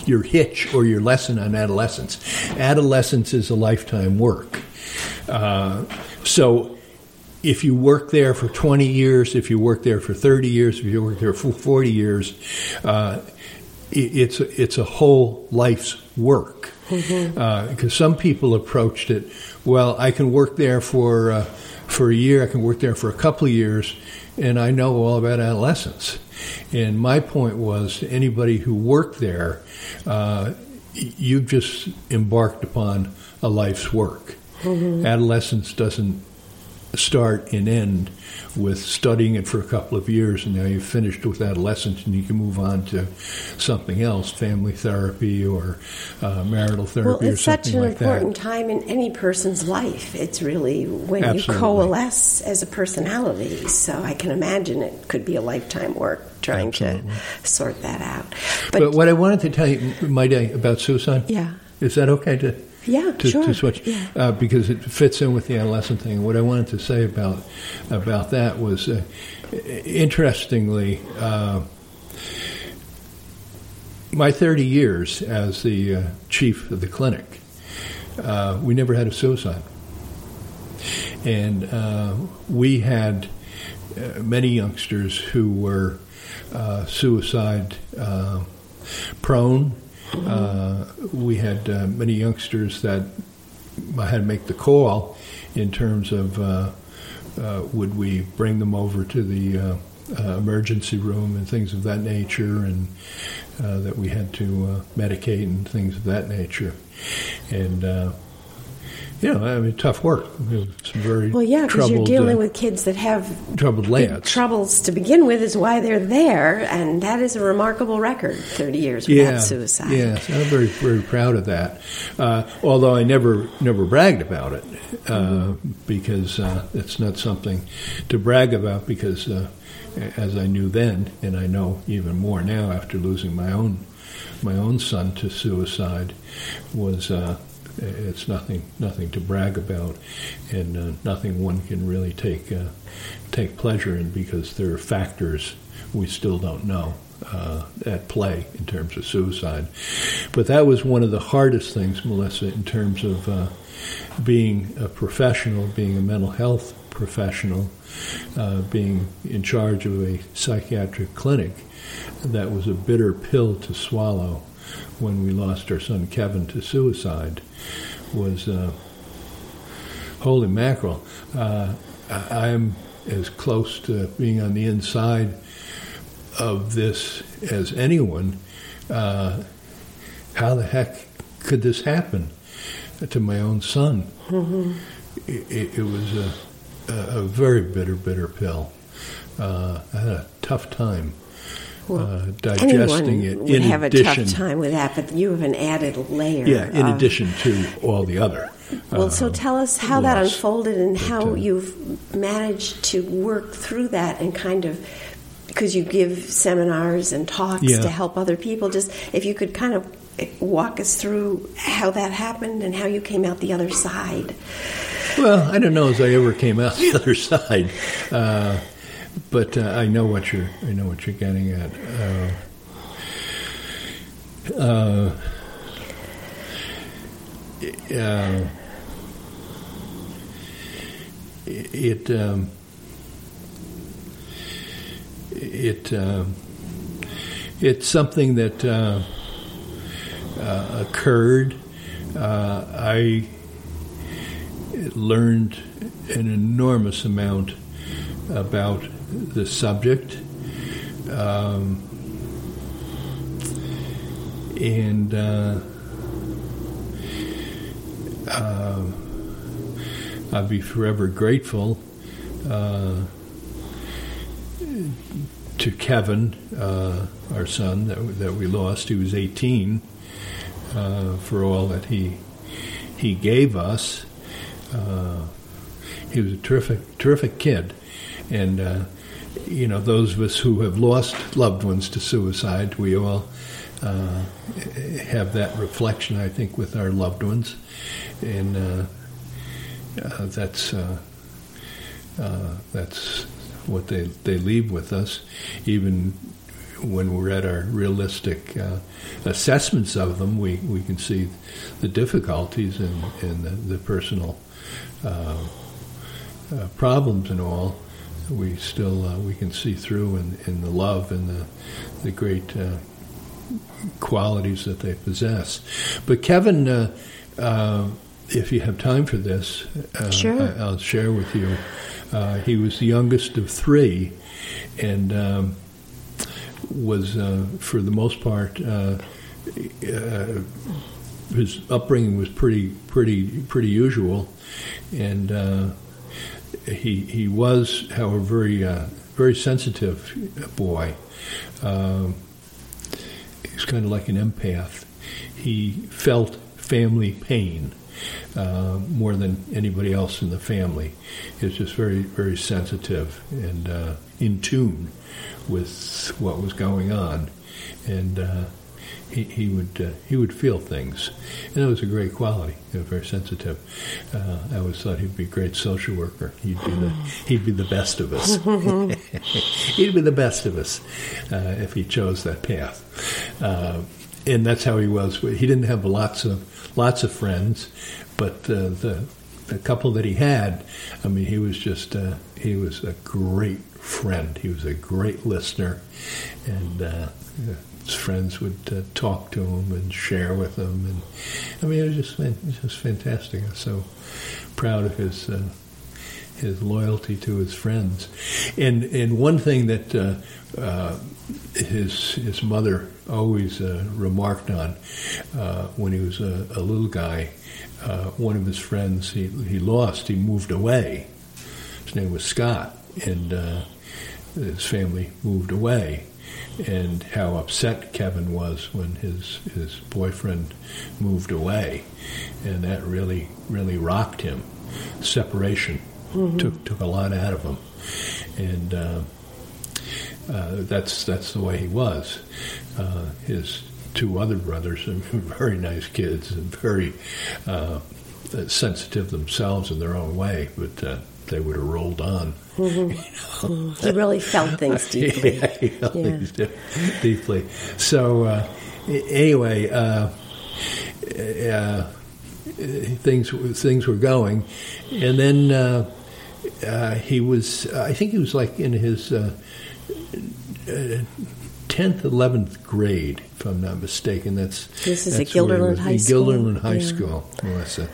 your 0.05 0.23
hitch 0.23 0.73
or 0.73 0.85
your 0.85 1.01
lesson 1.01 1.39
on 1.39 1.55
adolescence. 1.55 2.19
Adolescence 2.57 3.33
is 3.33 3.49
a 3.49 3.55
lifetime 3.55 4.17
work. 4.17 4.61
Uh, 5.27 5.85
so 6.23 6.77
if 7.41 7.63
you 7.63 7.75
work 7.75 8.11
there 8.11 8.33
for 8.33 8.47
20 8.47 8.85
years, 8.85 9.35
if 9.35 9.49
you 9.49 9.59
work 9.59 9.83
there 9.83 9.99
for 9.99 10.13
30 10.13 10.49
years, 10.49 10.79
if 10.79 10.85
you 10.85 11.03
work 11.03 11.19
there 11.19 11.33
for 11.33 11.51
40 11.51 11.91
years, 11.91 12.33
uh, 12.83 13.21
it, 13.91 14.17
it's 14.17 14.39
a, 14.39 14.61
it's 14.61 14.77
a 14.77 14.83
whole 14.83 15.47
life's 15.51 16.01
work. 16.17 16.71
Because 16.89 17.03
mm-hmm. 17.05 17.85
uh, 17.85 17.89
some 17.89 18.15
people 18.15 18.55
approached 18.55 19.09
it, 19.09 19.31
well, 19.63 19.95
I 19.97 20.11
can 20.11 20.31
work 20.31 20.57
there 20.57 20.81
for 20.81 21.31
uh, 21.31 21.45
for 21.87 22.09
a 22.09 22.15
year, 22.15 22.43
I 22.43 22.47
can 22.47 22.63
work 22.63 22.79
there 22.79 22.95
for 22.95 23.09
a 23.09 23.13
couple 23.13 23.45
of 23.45 23.53
years, 23.53 23.95
and 24.37 24.59
I 24.59 24.71
know 24.71 24.95
all 24.95 25.17
about 25.17 25.39
adolescence. 25.39 26.17
And 26.71 26.99
my 26.99 27.19
point 27.19 27.57
was, 27.57 27.99
to 27.99 28.09
anybody 28.09 28.57
who 28.57 28.73
worked 28.73 29.19
there, 29.19 29.61
uh, 30.05 30.53
you've 30.93 31.47
just 31.47 31.89
embarked 32.11 32.63
upon 32.63 33.13
a 33.41 33.49
life's 33.49 33.91
work. 33.93 34.35
Mm-hmm. 34.61 35.05
Adolescence 35.05 35.73
doesn't 35.73 36.23
start 36.95 37.51
and 37.53 37.67
end 37.67 38.09
with 38.55 38.77
studying 38.77 39.33
it 39.35 39.47
for 39.47 39.59
a 39.59 39.63
couple 39.63 39.97
of 39.97 40.07
years 40.07 40.45
and 40.45 40.55
now 40.55 40.63
you've 40.63 40.83
finished 40.83 41.25
with 41.25 41.41
adolescence 41.41 42.05
and 42.05 42.13
you 42.13 42.21
can 42.21 42.35
move 42.35 42.59
on 42.59 42.85
to 42.85 43.05
something 43.57 44.01
else, 44.03 44.31
family 44.31 44.73
therapy 44.73 45.45
or 45.45 45.77
uh, 46.21 46.43
marital 46.43 46.85
therapy 46.85 47.25
well, 47.25 47.33
or 47.33 47.35
something 47.35 47.79
like 47.79 47.97
that. 47.97 47.99
It's 47.99 48.03
such 48.03 48.07
an 48.07 48.07
important 48.07 48.35
time 48.35 48.69
in 48.69 48.83
any 48.83 49.09
person's 49.09 49.67
life. 49.67 50.13
It's 50.13 50.41
really 50.41 50.85
when 50.85 51.23
Absolutely. 51.23 51.55
you 51.55 51.59
coalesce 51.59 52.41
as 52.41 52.61
a 52.61 52.67
personality. 52.67 53.67
So 53.67 54.01
I 54.01 54.13
can 54.13 54.29
imagine 54.29 54.83
it 54.83 55.07
could 55.07 55.25
be 55.25 55.35
a 55.35 55.41
lifetime 55.41 55.95
work 55.95 56.41
trying 56.41 56.67
Absolutely. 56.67 57.11
to 57.11 57.47
sort 57.47 57.81
that 57.81 58.01
out. 58.01 58.25
But, 58.71 58.79
but, 58.79 58.93
what 58.93 59.07
I 59.07 59.13
wanted 59.13 59.39
to 59.41 59.49
tell 59.49 59.67
you, 59.67 59.93
my 60.07 60.27
day 60.27 60.51
about 60.51 60.79
suicide. 60.79 61.29
Yeah. 61.29 61.53
Is 61.79 61.95
that 61.95 62.07
okay 62.09 62.37
to? 62.37 62.72
Yeah, 62.85 63.11
to, 63.11 63.29
sure. 63.29 63.45
to 63.45 63.53
switch 63.53 63.85
yeah. 63.85 64.07
uh, 64.15 64.31
because 64.31 64.69
it 64.69 64.83
fits 64.83 65.21
in 65.21 65.33
with 65.33 65.47
the 65.47 65.57
adolescent 65.57 66.01
thing. 66.01 66.23
What 66.23 66.35
I 66.35 66.41
wanted 66.41 66.67
to 66.67 66.79
say 66.79 67.03
about 67.03 67.43
about 67.89 68.31
that 68.31 68.59
was, 68.59 68.89
uh, 68.89 69.03
interestingly, 69.85 70.99
uh, 71.19 71.61
my 74.11 74.31
30 74.31 74.65
years 74.65 75.21
as 75.21 75.63
the 75.63 75.95
uh, 75.95 76.03
chief 76.29 76.69
of 76.71 76.81
the 76.81 76.87
clinic, 76.87 77.39
uh, 78.21 78.59
we 78.61 78.73
never 78.73 78.93
had 78.93 79.07
a 79.07 79.11
suicide, 79.11 79.63
and 81.25 81.63
uh, 81.65 82.15
we 82.49 82.81
had 82.81 83.27
many 84.21 84.49
youngsters 84.49 85.17
who 85.17 85.51
were 85.51 85.97
suicide 86.87 87.75
prone 89.21 89.75
uh, 90.15 90.85
we 91.11 91.37
had 91.37 91.69
uh, 91.69 91.87
many 91.87 92.13
youngsters 92.13 92.81
that 92.81 93.03
I 93.97 94.05
had 94.05 94.17
to 94.17 94.23
make 94.23 94.45
the 94.45 94.53
call 94.53 95.17
in 95.55 95.71
terms 95.71 96.11
of 96.11 96.39
uh, 96.39 96.71
uh 97.39 97.63
would 97.73 97.97
we 97.97 98.21
bring 98.21 98.59
them 98.59 98.75
over 98.75 99.03
to 99.03 99.23
the 99.23 99.57
uh, 99.57 100.37
emergency 100.37 100.97
room 100.97 101.35
and 101.35 101.47
things 101.47 101.73
of 101.73 101.83
that 101.83 101.99
nature, 101.99 102.65
and 102.65 102.87
that 103.57 103.97
we 103.97 104.09
had 104.09 104.33
to 104.33 104.83
medicate 104.97 105.43
and 105.43 105.67
things 105.67 105.95
of 105.95 106.03
that 106.03 106.27
nature. 106.27 106.73
And 107.49 107.83
know, 109.23 109.45
I 109.45 109.59
mean, 109.59 109.75
tough 109.77 110.03
work. 110.03 110.25
Some 110.25 111.01
very 111.01 111.31
well, 111.31 111.43
yeah, 111.43 111.65
because 111.65 111.89
you're 111.89 112.05
dealing 112.05 112.35
uh, 112.35 112.39
with 112.39 112.53
kids 112.53 112.85
that 112.85 112.95
have 112.95 113.55
troubled 113.55 113.87
lads. 113.87 114.29
Troubles 114.29 114.81
to 114.81 114.91
begin 114.91 115.25
with 115.25 115.41
is 115.41 115.55
why 115.55 115.79
they're 115.79 116.05
there, 116.05 116.59
and 116.59 117.01
that 117.03 117.19
is 117.19 117.35
a 117.35 117.41
remarkable 117.41 117.99
record. 117.99 118.37
Thirty 118.37 118.79
years 118.79 119.07
without 119.07 119.21
yeah, 119.21 119.39
suicide. 119.39 119.91
Yes, 119.91 120.29
I'm 120.29 120.43
very 120.45 120.67
very 120.67 121.01
proud 121.01 121.35
of 121.35 121.45
that. 121.45 121.81
Uh, 122.17 122.49
although 122.63 122.95
I 122.95 123.03
never 123.03 123.49
never 123.61 123.85
bragged 123.85 124.21
about 124.21 124.53
it 124.53 124.63
uh, 125.07 125.53
because 125.87 126.39
uh, 126.39 126.67
it's 126.73 126.99
not 126.99 127.17
something 127.17 127.61
to 128.09 128.17
brag 128.17 128.53
about 128.53 128.87
because. 128.87 129.29
Uh, 129.29 129.47
as 130.17 130.35
I 130.35 130.47
knew 130.47 130.69
then, 130.69 131.11
and 131.21 131.37
I 131.37 131.45
know 131.45 131.83
even 131.85 132.17
more 132.17 132.41
now 132.41 132.71
after 132.71 132.97
losing 132.97 133.35
my 133.35 133.51
own 133.51 133.85
my 134.41 134.55
own 134.55 134.79
son 134.79 135.13
to 135.15 135.29
suicide, 135.29 136.13
was 136.73 137.09
uh, 137.11 137.37
it's 137.77 138.27
nothing 138.27 138.63
nothing 138.79 139.09
to 139.11 139.19
brag 139.19 139.57
about, 139.57 139.97
and 140.51 140.77
uh, 140.77 140.91
nothing 141.03 141.43
one 141.43 141.61
can 141.61 141.87
really 141.87 142.13
take 142.13 142.51
uh, 142.51 142.65
take 143.31 143.57
pleasure 143.57 143.95
in 143.95 144.11
because 144.11 144.55
there 144.55 144.73
are 144.73 144.77
factors 144.77 145.55
we 145.93 146.07
still 146.07 146.37
don't 146.37 146.65
know 146.65 146.93
uh, 147.31 147.65
at 147.85 148.07
play 148.07 148.45
in 148.57 148.65
terms 148.65 148.97
of 148.97 149.05
suicide. 149.05 149.67
But 150.31 150.47
that 150.47 150.65
was 150.65 150.83
one 150.83 151.03
of 151.03 151.11
the 151.11 151.19
hardest 151.19 151.73
things, 151.73 152.03
Melissa, 152.05 152.47
in 152.47 152.63
terms 152.63 153.03
of 153.03 153.29
uh, 153.29 153.47
being 154.23 154.73
a 154.79 154.87
professional, 154.87 155.67
being 155.67 155.97
a 155.97 156.01
mental 156.01 156.31
health 156.31 156.73
professional, 156.89 157.69
uh, 158.37 158.61
being 158.61 159.07
in 159.27 159.41
charge 159.41 159.85
of 159.85 160.01
a 160.01 160.19
psychiatric 160.35 161.15
clinic. 161.15 161.53
That 162.23 162.51
was 162.51 162.67
a 162.67 162.73
bitter 162.73 163.13
pill 163.13 163.55
to 163.55 163.73
swallow 163.73 164.43
when 164.99 165.23
we 165.23 165.31
lost 165.31 165.71
our 165.71 165.79
son 165.79 166.07
Kevin 166.07 166.47
to 166.47 166.61
suicide 166.61 167.41
was 168.13 168.47
uh, 168.47 168.71
holy 170.19 170.47
mackerel. 170.47 171.03
Uh, 171.35 171.73
I'm 172.09 172.75
as 173.07 173.29
close 173.29 173.79
to 173.81 174.07
being 174.07 174.39
on 174.41 174.53
the 174.53 174.65
inside 174.65 175.35
of 176.39 176.73
this 176.73 177.23
as 177.43 177.73
anyone. 177.73 178.39
Uh, 178.89 179.43
how 180.35 180.55
the 180.55 180.63
heck 180.63 181.05
could 181.39 181.61
this 181.61 181.83
happen 181.83 182.29
to 183.09 183.19
my 183.19 183.39
own 183.39 183.61
son? 183.61 184.03
Mm-hmm. 184.27 184.73
It, 185.27 185.77
it, 185.77 185.83
was 185.83 186.17
a, 186.17 186.33
a, 186.87 187.21
very 187.21 187.61
bitter, 187.61 187.95
bitter 187.95 188.27
pill. 188.27 188.71
Uh, 189.37 189.81
I 189.93 189.97
had 189.97 190.07
a 190.09 190.27
tough 190.41 190.69
time 190.69 191.13
well, 191.87 191.99
uh, 191.99 192.25
digesting 192.41 193.23
it. 193.23 193.39
Would 193.39 193.49
in 193.49 193.61
have 193.63 193.83
addition, 193.83 194.23
a 194.23 194.25
tough 194.25 194.33
time 194.35 194.59
with 194.59 194.71
that, 194.71 194.95
but 194.95 195.11
you 195.11 195.31
have 195.31 195.41
an 195.41 195.55
added 195.55 195.97
layer. 196.09 196.45
Yeah, 196.45 196.69
in 196.69 196.85
of, 196.87 196.95
addition 196.95 197.31
to 197.39 197.65
all 197.81 198.03
the 198.03 198.17
other. 198.17 198.49
Well, 198.91 199.03
uh, 199.03 199.09
so 199.09 199.29
tell 199.29 199.57
us 199.57 199.77
how 199.77 200.01
loss. 200.01 200.03
that 200.03 200.23
unfolded 200.23 200.77
and 200.77 200.97
but, 200.97 201.07
how 201.07 201.31
uh, 201.31 201.35
you've 201.35 202.15
managed 202.15 202.83
to 202.85 203.03
work 203.03 203.53
through 203.53 203.89
that 203.89 204.21
and 204.21 204.33
kind 204.33 204.65
of 204.65 204.87
because 205.47 205.75
you 205.75 205.83
give 205.83 206.17
seminars 206.17 207.13
and 207.13 207.27
talks 207.27 207.63
yeah. 207.63 207.81
to 207.81 207.89
help 207.89 208.17
other 208.17 208.35
people. 208.35 208.69
Just 208.69 208.91
if 209.13 209.25
you 209.25 209.33
could 209.33 209.53
kind 209.53 209.73
of 209.73 210.41
walk 210.41 210.79
us 210.79 210.99
through 210.99 211.49
how 211.57 211.91
that 211.91 212.11
happened 212.11 212.63
and 212.63 212.75
how 212.75 212.85
you 212.85 213.01
came 213.01 213.25
out 213.25 213.39
the 213.39 213.53
other 213.53 213.69
side. 213.69 214.35
Well, 215.17 215.51
I 215.51 215.59
don't 215.59 215.73
know 215.73 215.89
as 215.89 216.01
I 216.01 216.09
ever 216.09 216.33
came 216.33 216.59
out 216.59 216.75
the 216.75 216.93
other 216.95 217.15
side. 217.15 217.69
Uh, 218.11 218.59
but 219.29 219.57
uh, 219.57 219.61
I 219.61 219.87
know 219.87 220.05
what 220.05 220.31
you're 220.31 220.49
I 220.61 220.73
know 220.73 220.85
what 220.85 221.05
you're 221.05 221.15
getting 221.15 221.51
at. 221.51 221.71
Uh, 221.99 222.31
uh, 224.57 225.15
uh 227.93 228.47
it 231.45 232.09
um, 232.11 232.49
it 235.31 235.93
um, 235.93 236.35
it's 237.61 237.87
something 237.87 238.35
that 238.35 238.65
uh, 238.65 239.01
uh, 240.39 240.85
occurred. 240.87 241.55
I 242.15 243.27
learned 244.95 245.57
an 246.09 246.31
enormous 246.31 247.05
amount 247.05 247.53
about 248.29 248.83
the 249.13 249.45
subject. 249.45 250.17
Um, 251.09 251.83
and 254.59 255.13
uh, 255.13 255.59
uh, 258.27 258.83
I'll 260.31 260.47
be 260.47 260.61
forever 260.61 261.07
grateful 261.07 261.79
uh, 262.49 263.05
to 265.57 265.71
Kevin, 265.71 266.33
uh, 266.57 267.07
our 267.33 267.45
son 267.45 267.87
that, 267.87 267.97
that 268.19 268.33
we 268.33 268.47
lost. 268.47 268.89
He 268.89 268.95
was 268.95 269.13
18 269.13 269.81
uh, 270.75 271.17
for 271.17 271.43
all 271.43 271.67
that 271.67 271.85
he 271.85 272.17
he 272.97 273.15
gave 273.15 273.55
us. 273.55 274.05
Uh, 274.73 275.27
he 276.11 276.21
was 276.21 276.33
a 276.33 276.37
terrific, 276.37 276.97
terrific 276.97 277.37
kid, 277.37 277.73
and 278.31 278.59
you 279.47 279.67
know, 279.67 279.79
those 279.79 280.13
of 280.13 280.21
us 280.21 280.37
who 280.37 280.61
have 280.61 280.77
lost 280.77 281.35
loved 281.35 281.63
ones 281.63 281.89
to 281.89 281.99
suicide, 281.99 282.75
we 282.75 282.95
all 282.95 283.27
uh, 283.81 284.23
have 285.05 285.33
that 285.33 285.57
reflection, 285.57 286.17
I 286.19 286.29
think, 286.29 286.57
with 286.57 286.75
our 286.75 286.89
loved 286.89 287.23
ones, 287.23 287.55
and 288.21 288.55
uh, 288.55 288.85
uh, 290.03 290.25
that's 290.27 290.73
uh, 290.73 290.97
uh, 292.19 292.55
that's 292.71 293.23
what 293.67 293.87
they 293.87 294.03
they 294.23 294.37
leave 294.37 294.71
with 294.71 294.93
us, 294.93 295.21
even 295.65 296.13
when 296.83 297.15
we're 297.15 297.29
at 297.29 297.45
our 297.45 297.61
realistic 297.69 298.57
uh, 298.57 298.77
assessments 299.25 299.95
of 299.95 300.19
them, 300.19 300.37
we, 300.37 300.57
we 300.57 300.81
can 300.83 300.97
see 300.97 301.29
the 301.81 301.87
difficulties 301.87 302.79
and, 302.79 303.03
and 303.21 303.43
the, 303.43 303.49
the 303.49 303.77
personal 303.77 304.37
uh, 305.03 305.37
uh, 306.53 306.67
problems 306.75 307.31
and 307.31 307.39
all, 307.39 307.75
we 308.29 308.55
still 308.55 309.05
uh, 309.05 309.19
we 309.19 309.33
can 309.33 309.51
see 309.51 309.73
through 309.73 310.15
in, 310.17 310.37
in 310.45 310.61
the 310.61 310.69
love 310.69 311.11
and 311.11 311.29
the 311.29 311.45
the 312.03 312.11
great 312.11 312.55
uh, 312.55 312.77
qualities 313.99 314.65
that 314.65 314.79
they 314.79 314.95
possess. 314.95 315.61
But 316.05 316.21
Kevin, 316.21 316.67
uh, 316.67 316.95
uh, 317.37 317.89
if 318.29 318.51
you 318.51 318.61
have 318.61 318.77
time 318.77 319.05
for 319.05 319.17
this, 319.17 319.67
sure. 320.11 320.41
I, 320.41 320.65
will 320.65 320.77
share 320.77 321.11
with 321.11 321.35
you. 321.35 321.57
he 322.45 322.55
was 322.55 322.79
the 322.79 322.85
youngest 322.85 323.37
of 323.37 323.49
three, 323.49 324.13
and 324.81 325.13
um, 325.13 325.55
was 326.69 327.13
for 327.59 327.81
the 327.81 327.91
most 327.91 328.21
part 328.21 328.59
his 331.33 331.59
upbringing 331.69 332.17
was 332.17 332.29
pretty 332.29 332.69
pretty 332.87 333.41
pretty 333.43 333.69
usual, 333.69 334.27
and 334.91 335.31
uh, 335.31 335.69
he 336.65 337.01
he 337.01 337.27
was, 337.27 337.89
however, 337.91 338.19
very 338.19 338.63
uh, 338.63 338.85
very 339.15 339.35
sensitive 339.35 340.53
boy. 340.55 340.95
Um, 341.61 342.15
he's 343.49 343.65
kind 343.65 343.85
of 343.85 343.91
like 343.91 344.07
an 344.07 344.17
empath. 344.17 344.85
He 345.35 345.71
felt 345.89 346.35
family 346.57 347.11
pain 347.11 347.73
uh, 348.35 348.79
more 348.89 349.15
than 349.15 349.43
anybody 349.53 349.93
else 349.93 350.21
in 350.21 350.29
the 350.29 350.39
family. 350.39 350.93
He 351.39 351.45
was 351.45 351.57
just 351.57 351.75
very 351.75 352.01
very 352.01 352.37
sensitive 352.37 353.23
and 353.31 353.69
uh, 353.69 353.95
in 354.19 354.41
tune 354.41 354.91
with 355.47 356.13
what 356.19 356.41
was 356.41 356.53
going 356.53 356.91
on, 356.91 357.29
and 357.85 358.19
uh, 358.19 358.45
he, 359.13 359.23
he 359.23 359.49
would 359.49 359.79
uh, 359.79 359.91
he 360.07 360.15
would 360.15 360.33
feel 360.33 360.59
things, 360.59 361.11
and 361.47 361.55
that 361.55 361.67
was 361.67 361.81
a 361.81 361.85
great 361.85 362.13
quality. 362.13 362.55
He 362.71 362.79
was 362.79 362.87
very 362.87 363.05
sensitive. 363.05 363.59
Uh, 364.13 364.39
I 364.51 364.59
always 364.59 364.81
thought 364.81 364.99
he'd 364.99 365.15
be 365.15 365.23
a 365.23 365.27
great 365.27 365.55
social 365.55 365.95
worker. 365.95 366.33
He'd 366.41 366.59
be 366.63 366.71
the 366.71 366.89
he'd 367.27 367.45
be 367.45 367.51
the 367.51 367.65
best 367.65 367.99
of 367.99 368.13
us. 368.13 368.35
he'd 369.75 369.93
be 369.93 370.01
the 370.01 370.11
best 370.11 370.45
of 370.45 370.57
us 370.57 370.81
uh, 371.31 371.55
if 371.59 371.73
he 371.73 371.83
chose 371.83 372.23
that 372.23 372.41
path. 372.41 373.41
Uh, 373.41 373.81
and 374.25 374.45
that's 374.45 374.63
how 374.63 374.77
he 374.77 374.87
was. 374.87 375.17
He 375.19 375.45
didn't 375.45 375.63
have 375.63 375.85
lots 375.85 376.25
of 376.25 376.77
lots 376.77 377.03
of 377.03 377.11
friends, 377.11 377.69
but 378.17 378.49
uh, 378.49 378.69
the 378.69 379.05
the 379.47 379.59
couple 379.59 379.91
that 379.91 380.05
he 380.05 380.13
had, 380.13 380.63
I 381.03 381.09
mean, 381.09 381.25
he 381.25 381.37
was 381.37 381.57
just 381.57 381.95
uh, 381.95 382.15
he 382.37 382.55
was 382.55 382.83
a 382.83 382.93
great 383.03 383.59
friend. 383.59 384.37
He 384.37 384.49
was 384.49 384.65
a 384.65 384.73
great 384.73 385.25
listener, 385.25 385.81
and 386.45 386.81
his 387.85 387.93
friends 387.93 388.39
would 388.39 388.59
uh, 388.71 388.81
talk 388.93 389.31
to 389.31 389.43
him 389.43 389.71
and 389.71 389.93
share 389.93 390.33
with 390.33 390.57
him, 390.57 390.85
and 390.85 391.01
I 391.61 391.65
mean, 391.65 391.79
it 391.79 391.95
was 391.95 391.95
just 391.95 392.61
just 392.61 392.77
fantastic. 392.77 393.43
I 393.43 393.49
was 393.49 393.59
so 393.59 393.83
proud 394.55 394.85
of 394.85 394.95
his 394.95 395.29
uh, 395.29 395.49
his 396.37 396.61
loyalty 396.61 397.17
to 397.17 397.37
his 397.37 397.53
friends, 397.53 398.07
and 398.57 398.83
and 398.83 399.17
one 399.17 399.37
thing 399.37 399.67
that 399.67 399.93
uh, 399.95 400.15
uh 400.59 400.97
his 401.55 402.15
his 402.15 402.41
mother 402.41 402.89
always 403.09 403.61
uh, 403.61 403.83
remarked 403.95 404.49
on 404.49 404.75
uh, 405.35 405.67
when 405.75 405.91
he 405.91 405.99
was 405.99 406.21
a, 406.21 406.47
a 406.55 406.61
little 406.61 406.87
guy. 406.87 407.29
one 408.17 408.37
of 408.37 408.45
his 408.45 408.59
friends 408.59 409.11
he 409.11 409.27
he 409.27 409.59
lost. 409.59 410.07
He 410.07 410.15
moved 410.15 410.51
away. 410.51 411.07
His 411.85 411.95
name 411.95 412.11
was 412.13 412.23
Scott, 412.23 412.77
and 413.05 413.33
his 414.35 414.65
family 414.65 415.11
moved 415.21 415.51
away 415.51 416.05
and 416.67 417.03
how 417.03 417.35
upset 417.35 417.93
Kevin 417.93 418.33
was 418.33 418.73
when 418.73 418.95
his 418.95 419.37
his 419.53 419.75
boyfriend 419.89 420.53
moved 420.99 421.31
away, 421.31 421.83
and 422.43 422.63
that 422.63 422.83
really 422.83 423.29
really 423.49 423.77
rocked 423.77 424.21
him. 424.21 424.43
Separation 425.01 425.81
mm-hmm. 426.13 426.37
took 426.37 426.63
took 426.65 426.79
a 426.79 426.85
lot 426.85 427.13
out 427.13 427.33
of 427.33 427.43
him, 427.43 427.57
and 428.37 428.73
uh, 428.73 429.01
uh, 430.31 430.55
that's 430.61 431.05
that's 431.05 431.33
the 431.33 431.41
way 431.41 431.57
he 431.57 431.67
was. 431.67 432.19
Uh, 432.77 433.05
his 433.25 433.63
two 433.93 434.19
other 434.19 434.37
brothers 434.37 434.87
are 434.87 434.93
very 435.11 435.57
nice 435.57 435.87
kids 435.87 436.31
and 436.31 436.43
very 436.55 436.93
uh, 437.47 437.79
sensitive 438.47 439.11
themselves 439.11 439.71
in 439.71 439.79
their 439.79 439.95
own 439.95 440.15
way, 440.15 440.49
but 440.57 440.83
uh, 440.83 440.97
they 441.27 441.39
would 441.39 441.55
have 441.55 441.65
rolled 441.65 442.01
on. 442.01 442.33
Mm-hmm. 442.57 443.73
He 443.83 443.91
really 443.91 444.19
felt 444.19 444.57
things 444.59 444.89
deeply. 444.89 445.37
yeah, 445.37 445.57
he 445.59 445.69
felt 445.69 445.95
yeah. 445.95 446.03
things 446.03 446.31
deeply. 447.01 447.47
So 447.77 448.23
uh, 448.23 448.47
anyway, 448.87 449.69
uh, 449.69 450.09
uh, 451.17 451.83
things 453.01 453.31
things 453.61 453.87
were 453.87 453.95
going, 453.95 454.45
and 454.91 455.19
then 455.19 455.51
uh, 455.51 455.91
uh, 456.65 456.95
he 456.95 457.19
was. 457.19 457.71
I 457.73 457.93
think 457.93 458.11
he 458.11 458.19
was 458.19 458.33
like 458.33 458.59
in 458.59 458.73
his. 458.73 459.11
Uh, 459.11 459.31
tenth, 461.73 462.05
eleventh 462.05 462.63
grade, 462.63 463.19
if 463.35 463.45
I'm 463.45 463.61
not 463.61 463.77
mistaken. 463.81 464.35
That's 464.35 464.67
this 464.85 465.07
is 465.07 465.19
at 465.19 465.27
Guilderland 465.27 465.79
High 465.79 465.97
School. 465.97 466.25
Guilderland 466.25 466.59
High 466.59 466.75
yeah. 466.75 466.85
School, 466.85 467.29
Melissa. 467.41 467.89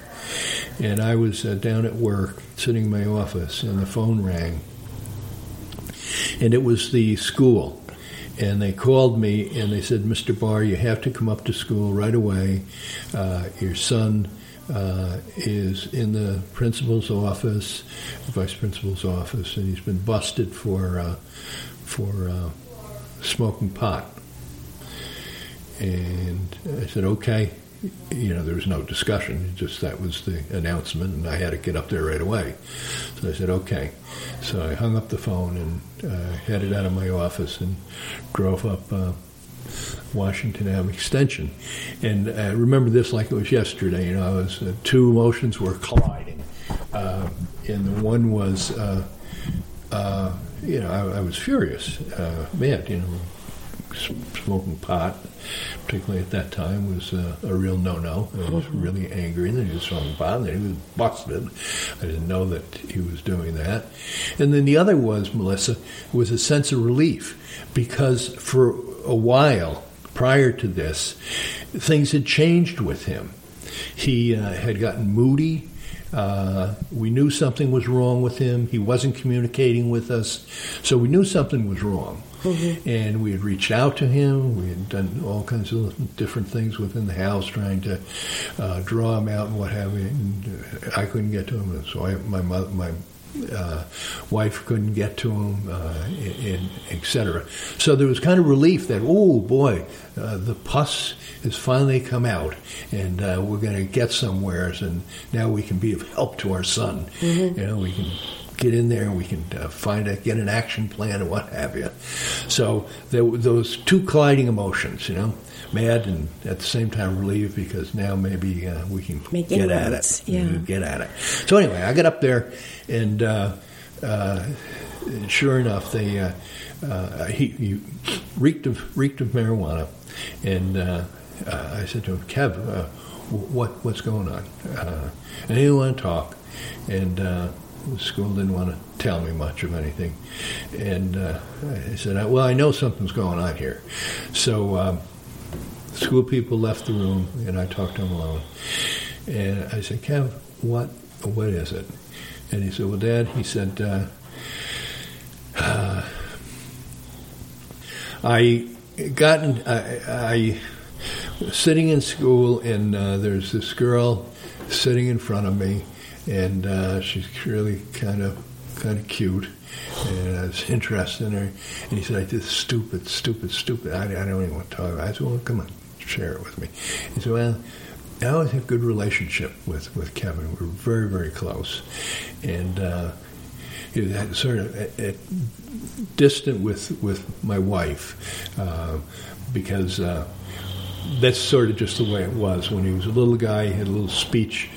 And 0.79 1.01
I 1.01 1.15
was 1.15 1.45
uh, 1.45 1.55
down 1.55 1.85
at 1.85 1.95
work, 1.95 2.41
sitting 2.55 2.85
in 2.85 2.89
my 2.89 3.05
office, 3.05 3.63
and 3.63 3.79
the 3.79 3.85
phone 3.85 4.23
rang. 4.23 4.61
And 6.39 6.53
it 6.53 6.63
was 6.63 6.91
the 6.91 7.15
school. 7.17 7.81
And 8.39 8.61
they 8.61 8.71
called 8.71 9.19
me 9.19 9.59
and 9.59 9.71
they 9.73 9.81
said, 9.81 10.03
Mr. 10.03 10.37
Barr, 10.37 10.63
you 10.63 10.77
have 10.77 11.01
to 11.01 11.11
come 11.11 11.27
up 11.27 11.43
to 11.45 11.53
school 11.53 11.91
right 11.91 12.15
away. 12.15 12.63
Uh, 13.13 13.49
your 13.59 13.75
son 13.75 14.29
uh, 14.73 15.17
is 15.35 15.93
in 15.93 16.13
the 16.13 16.39
principal's 16.53 17.11
office, 17.11 17.83
the 18.25 18.31
vice 18.31 18.53
principal's 18.53 19.03
office, 19.03 19.57
and 19.57 19.67
he's 19.67 19.83
been 19.83 19.99
busted 19.99 20.53
for 20.53 20.99
uh, 20.99 21.15
for 21.83 22.29
uh, 22.29 22.49
smoking 23.21 23.71
pot. 23.71 24.05
And 25.79 26.55
I 26.81 26.85
said, 26.85 27.03
okay 27.03 27.51
you 28.11 28.33
know, 28.33 28.43
there 28.43 28.55
was 28.55 28.67
no 28.67 28.81
discussion. 28.81 29.53
Just 29.55 29.81
that 29.81 30.01
was 30.01 30.25
the 30.25 30.43
announcement, 30.55 31.13
and 31.13 31.27
I 31.27 31.35
had 31.35 31.51
to 31.51 31.57
get 31.57 31.75
up 31.75 31.89
there 31.89 32.03
right 32.03 32.19
away. 32.21 32.55
So 33.19 33.29
I 33.29 33.33
said, 33.33 33.49
okay. 33.49 33.91
So 34.41 34.61
I 34.67 34.73
hung 34.73 34.97
up 34.97 35.09
the 35.09 35.17
phone 35.17 35.57
and 35.57 36.11
uh, 36.11 36.33
headed 36.37 36.73
out 36.73 36.85
of 36.85 36.93
my 36.93 37.09
office 37.09 37.61
and 37.61 37.75
drove 38.33 38.65
up 38.65 38.91
uh, 38.91 39.13
Washington 40.13 40.67
Avenue 40.67 40.93
Extension. 40.93 41.51
And 42.01 42.29
I 42.29 42.51
remember 42.51 42.89
this 42.89 43.13
like 43.13 43.31
it 43.31 43.35
was 43.35 43.51
yesterday. 43.51 44.07
You 44.07 44.15
know, 44.15 44.27
I 44.27 44.33
was 44.33 44.61
uh, 44.61 44.73
two 44.83 45.09
emotions 45.09 45.59
were 45.61 45.75
colliding, 45.75 46.43
uh, 46.93 47.29
and 47.67 47.85
the 47.85 48.03
one 48.03 48.31
was, 48.31 48.77
uh, 48.77 49.07
uh, 49.91 50.35
you 50.63 50.81
know, 50.81 50.91
I, 50.91 51.17
I 51.17 51.21
was 51.21 51.37
furious, 51.37 51.97
mad. 52.53 52.89
You 52.89 52.97
know, 52.97 53.19
smoking 53.95 54.77
pot, 54.77 55.17
particularly 55.85 56.21
at 56.21 56.31
that 56.31 56.51
time, 56.51 56.93
was 56.95 57.13
uh, 57.13 57.35
a 57.43 57.53
real 57.53 57.77
no-no. 57.77 58.29
I 58.33 58.49
was 58.49 58.65
mm-hmm. 58.65 58.81
really 58.81 59.11
angry 59.11 59.51
that 59.51 59.65
he 59.65 59.73
was 59.73 59.83
smoking 59.83 60.15
pot, 60.15 60.41
and 60.41 60.47
he 60.47 60.67
was 60.69 60.77
busted. 60.95 61.49
I 62.01 62.05
didn't 62.05 62.27
know 62.27 62.45
that 62.45 62.75
he 62.75 62.99
was 62.99 63.21
doing 63.21 63.55
that. 63.55 63.85
And 64.37 64.53
then 64.53 64.65
the 64.65 64.77
other 64.77 64.97
was, 64.97 65.33
Melissa, 65.33 65.77
was 66.13 66.31
a 66.31 66.37
sense 66.37 66.71
of 66.71 66.83
relief 66.83 67.35
because 67.73 68.27
for 68.35 68.71
a 69.05 69.15
while 69.15 69.83
prior 70.13 70.51
to 70.51 70.67
this, 70.67 71.13
things 71.71 72.11
had 72.11 72.25
changed 72.25 72.79
with 72.79 73.05
him. 73.05 73.31
He 73.95 74.35
uh, 74.35 74.51
had 74.51 74.79
gotten 74.79 75.13
moody. 75.13 75.69
Uh, 76.13 76.75
we 76.91 77.09
knew 77.09 77.29
something 77.29 77.71
was 77.71 77.87
wrong 77.87 78.21
with 78.21 78.37
him. 78.37 78.67
He 78.67 78.79
wasn't 78.79 79.15
communicating 79.15 79.89
with 79.89 80.09
us. 80.09 80.45
So 80.83 80.97
we 80.97 81.07
knew 81.07 81.23
something 81.23 81.69
was 81.69 81.83
wrong. 81.83 82.23
Mm-hmm. 82.43 82.87
And 82.87 83.21
we 83.21 83.33
had 83.33 83.43
reached 83.43 83.69
out 83.69 83.97
to 83.97 84.07
him. 84.07 84.55
We 84.55 84.69
had 84.69 84.87
done 84.87 85.21
all 85.25 85.43
kinds 85.43 85.73
of 85.73 86.15
different 86.15 86.47
things 86.47 86.79
within 86.79 87.05
the 87.05 87.13
house, 87.13 87.45
trying 87.45 87.81
to 87.81 87.99
uh, 88.57 88.81
draw 88.85 89.17
him 89.17 89.27
out 89.27 89.47
and 89.47 89.59
what 89.59 89.71
have 89.71 89.93
you. 89.93 90.07
And 90.07 90.63
I 90.95 91.05
couldn't 91.05 91.31
get 91.31 91.47
to 91.47 91.55
him, 91.55 91.75
and 91.75 91.85
so 91.85 92.05
I, 92.05 92.15
my 92.15 92.41
mother, 92.41 92.69
my 92.69 92.91
uh, 93.51 93.83
wife 94.29 94.65
couldn't 94.65 94.93
get 94.93 95.17
to 95.17 95.31
him, 95.31 95.69
uh, 95.69 96.05
and, 96.43 96.69
etc. 96.89 97.45
So 97.77 97.95
there 97.95 98.07
was 98.07 98.19
kind 98.19 98.39
of 98.39 98.47
relief 98.47 98.87
that, 98.87 99.01
oh 99.03 99.39
boy, 99.39 99.85
uh, 100.17 100.37
the 100.37 100.55
pus 100.55 101.13
has 101.43 101.55
finally 101.55 101.99
come 101.99 102.25
out, 102.25 102.55
and 102.91 103.21
uh, 103.21 103.41
we're 103.43 103.57
going 103.57 103.75
to 103.77 103.83
get 103.83 104.11
somewheres, 104.11 104.81
and 104.81 105.01
now 105.31 105.49
we 105.49 105.61
can 105.61 105.77
be 105.77 105.93
of 105.93 106.07
help 106.13 106.37
to 106.39 106.53
our 106.53 106.63
son. 106.63 107.05
Mm-hmm. 107.19 107.59
You 107.59 107.67
know, 107.67 107.77
we 107.77 107.91
can 107.91 108.11
get 108.59 108.73
in 108.73 108.89
there 108.89 109.03
and 109.03 109.17
we 109.17 109.23
can 109.23 109.43
uh, 109.57 109.69
find 109.69 110.07
a, 110.07 110.15
get 110.17 110.37
an 110.37 110.49
action 110.49 110.89
plan 110.89 111.21
and 111.21 111.29
what 111.29 111.49
have 111.49 111.75
you. 111.75 111.89
So 112.49 112.87
there 113.09 113.23
were 113.23 113.37
those 113.37 113.77
two 113.77 114.01
colliding 114.01 114.47
emotions, 114.47 115.07
you 115.07 115.15
know, 115.15 115.33
mad 115.73 116.07
and 116.07 116.27
at 116.45 116.59
the 116.59 116.65
same 116.65 116.89
time 116.89 117.19
relieved 117.19 117.55
because 117.55 117.93
now 117.93 118.15
maybe 118.15 118.67
uh, 118.67 118.85
we 118.87 119.01
can 119.03 119.21
Make 119.31 119.49
get 119.49 119.69
at 119.69 119.93
it. 119.93 120.23
Yeah. 120.25 120.45
Get 120.45 120.83
at 120.83 121.01
it. 121.01 121.09
So 121.19 121.57
anyway, 121.57 121.81
I 121.81 121.93
get 121.93 122.05
up 122.05 122.21
there 122.21 122.51
and 122.87 123.21
uh, 123.21 123.55
uh 124.03 124.45
sure 125.27 125.59
enough, 125.59 125.91
they 125.91 126.19
uh, 126.19 126.31
uh, 126.85 127.25
he, 127.25 127.47
he, 127.47 127.81
reeked 128.37 128.67
of 128.67 128.97
reeked 128.97 129.21
of 129.21 129.29
marijuana, 129.29 129.87
and 130.43 130.77
I 130.77 131.85
said 131.85 132.03
to 132.05 132.15
him, 132.15 132.23
Kev 132.27 132.89
what 133.29 133.83
what's 133.85 134.01
going 134.01 134.27
on? 134.27 134.43
Uh, 134.75 135.09
and 135.47 135.57
he 135.57 135.63
didn't 135.65 135.77
want 135.77 135.97
to 135.97 136.03
talk, 136.03 136.37
and 136.87 137.19
uh, 137.19 137.49
the 137.87 137.99
school 137.99 138.29
didn't 138.29 138.53
want 138.53 138.69
to 138.69 138.97
tell 138.97 139.21
me 139.21 139.31
much 139.31 139.63
of 139.63 139.73
anything. 139.75 140.15
And 140.77 141.15
uh, 141.15 141.39
I 141.91 141.95
said, 141.95 142.15
"Well, 142.29 142.45
I 142.45 142.53
know 142.53 142.71
something's 142.71 143.11
going 143.11 143.39
on 143.39 143.55
here." 143.55 143.81
So 144.33 144.77
um, 144.77 144.99
school 145.93 146.23
people 146.23 146.59
left 146.59 146.85
the 146.85 146.93
room, 146.93 147.27
and 147.47 147.59
I 147.59 147.65
talked 147.65 147.95
to 147.95 148.01
him 148.01 148.11
alone. 148.11 148.41
And 149.27 149.65
I 149.73 149.81
said, 149.81 150.01
"Kev, 150.01 150.31
what 150.61 150.87
what 151.23 151.49
is 151.49 151.71
it?" 151.71 151.85
And 152.51 152.63
he 152.63 152.71
said, 152.71 152.87
"Well, 152.87 152.99
Dad," 152.99 153.27
he 153.29 153.43
said. 153.43 153.81
Uh, 153.81 154.05
uh, 155.57 156.03
I 158.23 158.67
gotten 159.15 159.63
I, 159.65 159.99
I 160.07 160.59
was 161.39 161.55
sitting 161.55 161.89
in 161.89 162.01
school 162.01 162.59
and 162.59 162.95
uh, 162.95 163.17
there's 163.17 163.51
this 163.51 163.73
girl 163.73 164.25
sitting 164.67 165.07
in 165.07 165.19
front 165.19 165.47
of 165.47 165.57
me 165.57 165.83
and 166.27 166.65
uh, 166.65 167.01
she's 167.01 167.45
really 167.45 167.81
kind 167.93 168.21
of 168.21 168.43
kind 168.79 168.99
of 168.99 169.07
cute 169.07 169.47
and 170.07 170.37
I 170.37 170.41
was 170.43 170.69
interested 170.69 171.27
in 171.27 171.33
her 171.33 171.51
and 171.89 171.91
he 171.91 172.03
said 172.03 172.17
I 172.17 172.25
did 172.25 172.43
stupid 172.43 173.07
stupid 173.07 173.51
stupid 173.51 173.93
I, 173.93 174.03
I 174.03 174.25
don't 174.25 174.43
even 174.43 174.55
want 174.55 174.69
to 174.69 174.75
talk 174.75 174.93
about 174.93 175.07
it. 175.07 175.09
I 175.09 175.13
said 175.13 175.21
well 175.21 175.39
come 175.39 175.61
on 175.61 175.69
share 176.09 176.33
it 176.33 176.43
with 176.43 176.57
me 176.57 176.67
he 177.13 177.21
said 177.21 177.31
well 177.31 177.55
I 178.21 178.25
always 178.25 178.51
have 178.51 178.63
a 178.63 178.67
good 178.67 178.83
relationship 178.83 179.53
with, 179.65 179.95
with 179.95 180.13
Kevin. 180.13 180.51
We're 180.59 180.67
very, 180.67 181.07
very 181.07 181.29
close. 181.29 181.81
And 182.43 182.77
uh, 182.77 183.11
sort 184.33 184.57
of 184.57 184.75
at, 184.75 184.99
at 184.99 185.15
distant 186.15 186.61
with 186.61 187.01
with 187.01 187.43
my 187.43 187.57
wife 187.57 188.49
uh, 188.59 188.97
because 189.53 189.99
uh, 189.99 190.27
that's 191.19 191.39
sort 191.39 191.69
of 191.69 191.77
just 191.77 191.97
the 191.97 192.03
way 192.03 192.23
it 192.23 192.33
was. 192.33 192.69
When 192.69 192.83
he 192.83 192.91
was 192.91 193.05
a 193.05 193.11
little 193.11 193.35
guy, 193.35 193.67
he 193.67 193.73
had 193.73 193.87
a 193.87 193.91
little 193.91 194.09
speech. 194.09 194.69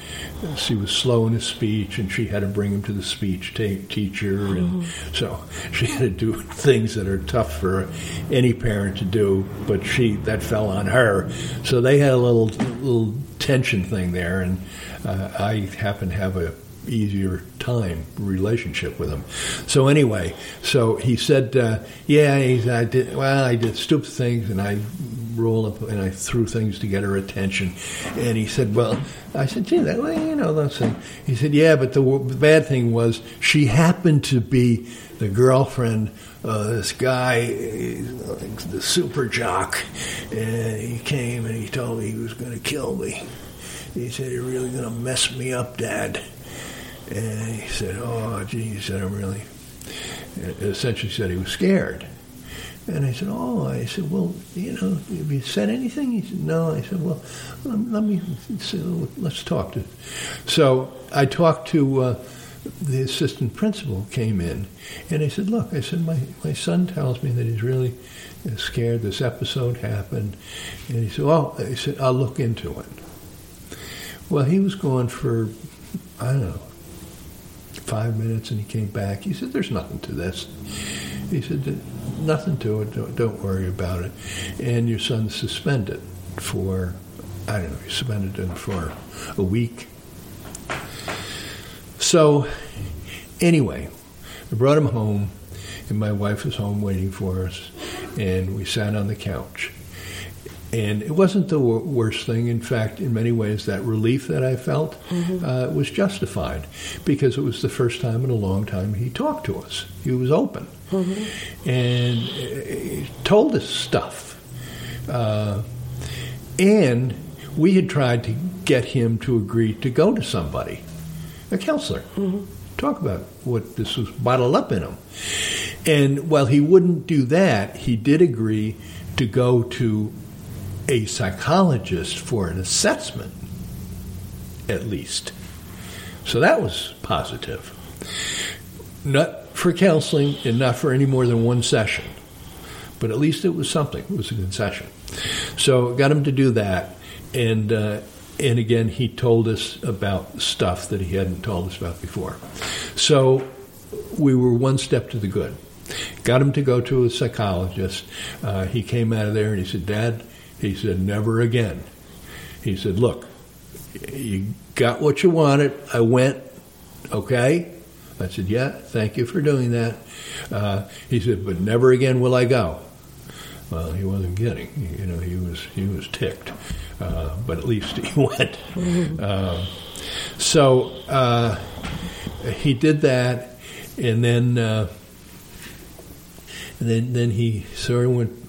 He 0.56 0.74
was 0.74 0.90
slow 0.90 1.26
in 1.26 1.32
his 1.32 1.44
speech, 1.44 1.98
and 1.98 2.10
she 2.10 2.26
had 2.26 2.40
to 2.40 2.48
bring 2.48 2.72
him 2.72 2.82
to 2.84 2.92
the 2.92 3.02
speech 3.02 3.54
t- 3.54 3.82
teacher, 3.88 4.46
and 4.46 4.82
mm-hmm. 4.82 5.14
so 5.14 5.42
she 5.72 5.86
had 5.86 6.00
to 6.00 6.10
do 6.10 6.40
things 6.40 6.94
that 6.96 7.06
are 7.06 7.18
tough 7.18 7.60
for 7.60 7.88
any 8.30 8.52
parent 8.52 8.98
to 8.98 9.04
do. 9.04 9.46
But 9.66 9.84
she 9.84 10.16
that 10.16 10.42
fell 10.42 10.68
on 10.68 10.86
her, 10.86 11.30
so 11.64 11.80
they 11.80 11.98
had 11.98 12.12
a 12.12 12.16
little 12.16 12.46
little 12.46 13.14
tension 13.38 13.84
thing 13.84 14.12
there, 14.12 14.40
and 14.40 14.60
uh, 15.04 15.30
I 15.38 15.60
happen 15.76 16.08
to 16.08 16.14
have 16.14 16.36
a 16.36 16.52
easier 16.88 17.42
time 17.58 18.04
relationship 18.18 18.98
with 18.98 19.10
him. 19.10 19.24
So 19.68 19.88
anyway, 19.88 20.34
so 20.62 20.96
he 20.96 21.16
said, 21.16 21.56
uh, 21.56 21.80
"Yeah, 22.06 22.34
I 22.34 22.84
did. 22.84 23.14
Well, 23.14 23.44
I 23.44 23.56
did 23.56 23.76
stupid 23.76 24.08
things, 24.08 24.50
and 24.50 24.60
I 24.60 24.78
roll 25.34 25.66
up 25.66 25.82
and 25.82 26.00
I 26.00 26.10
threw 26.10 26.46
things 26.46 26.78
to 26.80 26.86
get 26.86 27.02
her 27.02 27.16
attention." 27.16 27.74
And 28.16 28.36
he 28.36 28.46
said, 28.46 28.74
"Well," 28.74 29.00
I 29.34 29.46
said, 29.46 29.64
"Gee, 29.64 29.78
that 29.78 29.98
well, 29.98 30.12
you 30.12 30.36
know 30.36 30.52
those 30.52 30.78
things." 30.78 30.96
He 31.26 31.34
said, 31.34 31.54
"Yeah, 31.54 31.76
but 31.76 31.92
the, 31.92 32.00
the 32.00 32.36
bad 32.36 32.66
thing 32.66 32.92
was 32.92 33.20
she 33.40 33.66
happened 33.66 34.24
to 34.24 34.40
be 34.40 34.88
the 35.18 35.28
girlfriend." 35.28 36.10
of 36.44 36.66
this 36.66 36.90
guy, 36.90 37.46
the 37.46 38.80
super 38.82 39.26
jock, 39.26 39.78
and 40.32 40.80
he 40.80 40.98
came 40.98 41.46
and 41.46 41.54
he 41.54 41.68
told 41.68 42.00
me 42.00 42.10
he 42.10 42.18
was 42.18 42.34
going 42.34 42.50
to 42.50 42.58
kill 42.58 42.96
me. 42.96 43.22
He 43.94 44.08
said, 44.08 44.32
You're 44.32 44.42
really 44.42 44.70
going 44.70 44.82
to 44.82 44.90
mess 44.90 45.32
me 45.36 45.52
up, 45.52 45.76
Dad. 45.76 46.20
And 47.10 47.54
he 47.54 47.68
said, 47.68 47.98
"Oh, 48.02 48.42
gee," 48.44 48.62
he 48.62 48.80
said, 48.80 49.02
"I'm 49.02 49.14
really." 49.14 49.42
Essentially, 50.60 51.12
said 51.12 51.30
he 51.30 51.36
was 51.36 51.48
scared. 51.48 52.06
And 52.86 53.06
I 53.06 53.12
said, 53.12 53.28
"Oh," 53.30 53.68
I 53.68 53.84
said, 53.84 54.10
"Well, 54.10 54.34
you 54.54 54.72
know, 54.72 54.94
have 54.94 55.30
you 55.30 55.40
said 55.40 55.70
anything?" 55.70 56.12
He 56.12 56.22
said, 56.22 56.44
"No." 56.44 56.72
I 56.72 56.82
said, 56.82 57.04
"Well, 57.04 57.22
let 57.64 58.02
me 58.02 58.20
let's 59.18 59.44
talk 59.44 59.72
to." 59.72 59.84
So 60.46 60.92
I 61.14 61.26
talked 61.26 61.68
to 61.68 62.02
uh, 62.02 62.24
the 62.80 63.02
assistant 63.02 63.54
principal. 63.54 64.06
Came 64.10 64.40
in, 64.40 64.66
and 65.10 65.22
I 65.22 65.28
said, 65.28 65.48
"Look," 65.48 65.72
I 65.72 65.80
said, 65.80 66.04
"My 66.04 66.18
my 66.44 66.52
son 66.52 66.88
tells 66.88 67.22
me 67.22 67.30
that 67.30 67.46
he's 67.46 67.62
really 67.62 67.94
scared. 68.56 69.02
This 69.02 69.20
episode 69.20 69.76
happened," 69.76 70.36
and 70.88 70.98
he 71.04 71.08
said, 71.08 71.24
"Well," 71.24 71.54
I 71.58 71.74
said, 71.74 71.98
"I'll 72.00 72.12
look 72.12 72.40
into 72.40 72.80
it." 72.80 72.86
Well, 74.28 74.44
he 74.44 74.58
was 74.58 74.74
gone 74.74 75.06
for 75.06 75.50
I 76.20 76.32
don't 76.32 76.40
know 76.40 76.60
five 77.80 78.18
minutes 78.18 78.50
and 78.50 78.58
he 78.58 78.66
came 78.66 78.86
back. 78.86 79.22
He 79.22 79.34
said, 79.34 79.52
There's 79.52 79.70
nothing 79.70 79.98
to 80.00 80.12
this. 80.12 80.46
He 81.32 81.40
said, 81.40 81.80
Nothing 82.20 82.58
to 82.58 82.82
it. 82.82 82.92
Don't, 82.92 83.16
don't 83.16 83.42
worry 83.42 83.66
about 83.66 84.04
it. 84.04 84.12
And 84.60 84.86
your 84.86 84.98
son's 84.98 85.34
suspended 85.34 86.00
for, 86.36 86.94
I 87.48 87.62
don't 87.62 87.72
know, 87.72 87.78
he 87.78 87.90
suspended 87.90 88.36
him 88.36 88.54
for 88.54 88.92
a 89.38 89.42
week. 89.42 89.88
So, 91.98 92.46
anyway, 93.40 93.88
I 94.50 94.54
brought 94.54 94.76
him 94.76 94.86
home, 94.86 95.30
and 95.88 95.98
my 95.98 96.12
wife 96.12 96.44
was 96.44 96.56
home 96.56 96.82
waiting 96.82 97.10
for 97.10 97.46
us, 97.46 97.70
and 98.18 98.54
we 98.54 98.66
sat 98.66 98.94
on 98.94 99.06
the 99.06 99.16
couch. 99.16 99.72
And 100.72 101.02
it 101.02 101.10
wasn't 101.10 101.48
the 101.48 101.58
wor- 101.58 101.80
worst 101.80 102.24
thing. 102.24 102.46
In 102.46 102.60
fact, 102.60 102.98
in 102.98 103.12
many 103.12 103.30
ways, 103.30 103.66
that 103.66 103.82
relief 103.82 104.28
that 104.28 104.42
I 104.42 104.56
felt 104.56 104.98
mm-hmm. 105.08 105.44
uh, 105.44 105.68
was 105.68 105.90
justified 105.90 106.66
because 107.04 107.36
it 107.36 107.42
was 107.42 107.60
the 107.60 107.68
first 107.68 108.00
time 108.00 108.24
in 108.24 108.30
a 108.30 108.34
long 108.34 108.64
time 108.64 108.94
he 108.94 109.10
talked 109.10 109.46
to 109.46 109.58
us. 109.58 109.84
He 110.02 110.12
was 110.12 110.30
open 110.30 110.66
mm-hmm. 110.92 111.68
and 111.68 112.18
he 112.18 113.08
told 113.24 113.54
us 113.54 113.68
stuff. 113.68 114.40
Uh, 115.08 115.62
and 116.58 117.14
we 117.56 117.74
had 117.74 117.88
tried 117.88 118.24
to 118.24 118.32
get 118.64 118.84
him 118.84 119.18
to 119.18 119.36
agree 119.36 119.74
to 119.74 119.90
go 119.90 120.14
to 120.14 120.22
somebody, 120.22 120.80
a 121.50 121.58
counselor, 121.58 122.00
mm-hmm. 122.16 122.44
talk 122.76 123.00
about 123.00 123.20
what 123.44 123.76
this 123.76 123.96
was 123.96 124.10
bottled 124.10 124.54
up 124.54 124.70
in 124.72 124.82
him. 124.82 124.96
And 125.84 126.30
while 126.30 126.46
he 126.46 126.60
wouldn't 126.60 127.06
do 127.06 127.24
that, 127.24 127.76
he 127.76 127.96
did 127.96 128.22
agree 128.22 128.76
to 129.16 129.26
go 129.26 129.64
to 129.64 130.12
a 130.92 131.06
psychologist 131.06 132.18
for 132.18 132.48
an 132.48 132.58
assessment, 132.58 133.32
at 134.68 134.86
least. 134.86 135.32
So 136.26 136.40
that 136.40 136.60
was 136.60 136.92
positive. 137.02 137.72
Not 139.02 139.48
for 139.56 139.72
counseling 139.72 140.36
and 140.44 140.58
not 140.58 140.76
for 140.76 140.92
any 140.92 141.06
more 141.06 141.26
than 141.26 141.44
one 141.44 141.62
session, 141.62 142.04
but 143.00 143.10
at 143.10 143.18
least 143.18 143.46
it 143.46 143.54
was 143.54 143.70
something. 143.70 144.04
It 144.04 144.10
was 144.10 144.30
a 144.32 144.34
concession. 144.34 144.86
So 145.56 145.94
got 145.94 146.12
him 146.12 146.24
to 146.24 146.32
do 146.32 146.50
that, 146.52 146.94
and 147.32 147.72
uh, 147.72 148.00
and 148.38 148.58
again 148.58 148.88
he 148.88 149.08
told 149.08 149.48
us 149.48 149.82
about 149.82 150.42
stuff 150.42 150.90
that 150.90 151.00
he 151.00 151.16
hadn't 151.16 151.42
told 151.42 151.68
us 151.68 151.78
about 151.78 152.02
before. 152.02 152.36
So 152.96 153.48
we 154.18 154.34
were 154.34 154.52
one 154.52 154.76
step 154.76 155.08
to 155.10 155.18
the 155.18 155.26
good. 155.26 155.56
Got 156.22 156.42
him 156.42 156.52
to 156.52 156.62
go 156.62 156.82
to 156.82 157.04
a 157.04 157.10
psychologist. 157.10 158.04
Uh, 158.42 158.66
he 158.66 158.82
came 158.82 159.12
out 159.12 159.26
of 159.26 159.34
there 159.34 159.50
and 159.54 159.58
he 159.58 159.64
said, 159.64 159.86
"Dad, 159.86 160.22
he 160.62 160.74
said, 160.76 161.00
Never 161.00 161.40
again. 161.40 161.82
He 162.62 162.76
said, 162.76 162.98
Look, 162.98 163.26
you 164.12 164.54
got 164.76 165.00
what 165.00 165.22
you 165.22 165.28
wanted. 165.28 165.74
I 165.92 166.00
went, 166.00 166.40
okay? 167.10 167.72
I 168.20 168.28
said, 168.28 168.46
Yeah, 168.46 168.70
thank 168.70 169.16
you 169.16 169.26
for 169.26 169.42
doing 169.42 169.72
that. 169.72 169.96
Uh, 170.50 170.88
he 171.10 171.18
said, 171.18 171.44
But 171.44 171.60
never 171.60 171.90
again 171.90 172.20
will 172.20 172.34
I 172.34 172.44
go. 172.44 172.78
Well, 173.70 173.92
he 173.92 174.04
wasn't 174.04 174.36
kidding. 174.38 174.96
You 174.98 175.06
know, 175.06 175.18
he 175.18 175.34
was 175.34 175.60
he 175.74 175.86
was 175.86 176.06
ticked, 176.08 176.52
uh, 177.00 177.36
but 177.46 177.58
at 177.58 177.64
least 177.64 177.96
he 177.96 178.20
went. 178.20 178.56
Uh, 179.20 179.66
so 180.38 180.90
uh, 181.08 181.58
he 182.56 182.74
did 182.74 183.00
that, 183.00 183.56
and 183.98 184.22
then 184.22 184.58
uh, 184.58 184.88
and 186.78 186.88
then 186.88 187.12
then 187.14 187.30
he 187.30 187.64
sort 187.74 188.04
of 188.04 188.14
went 188.14 188.41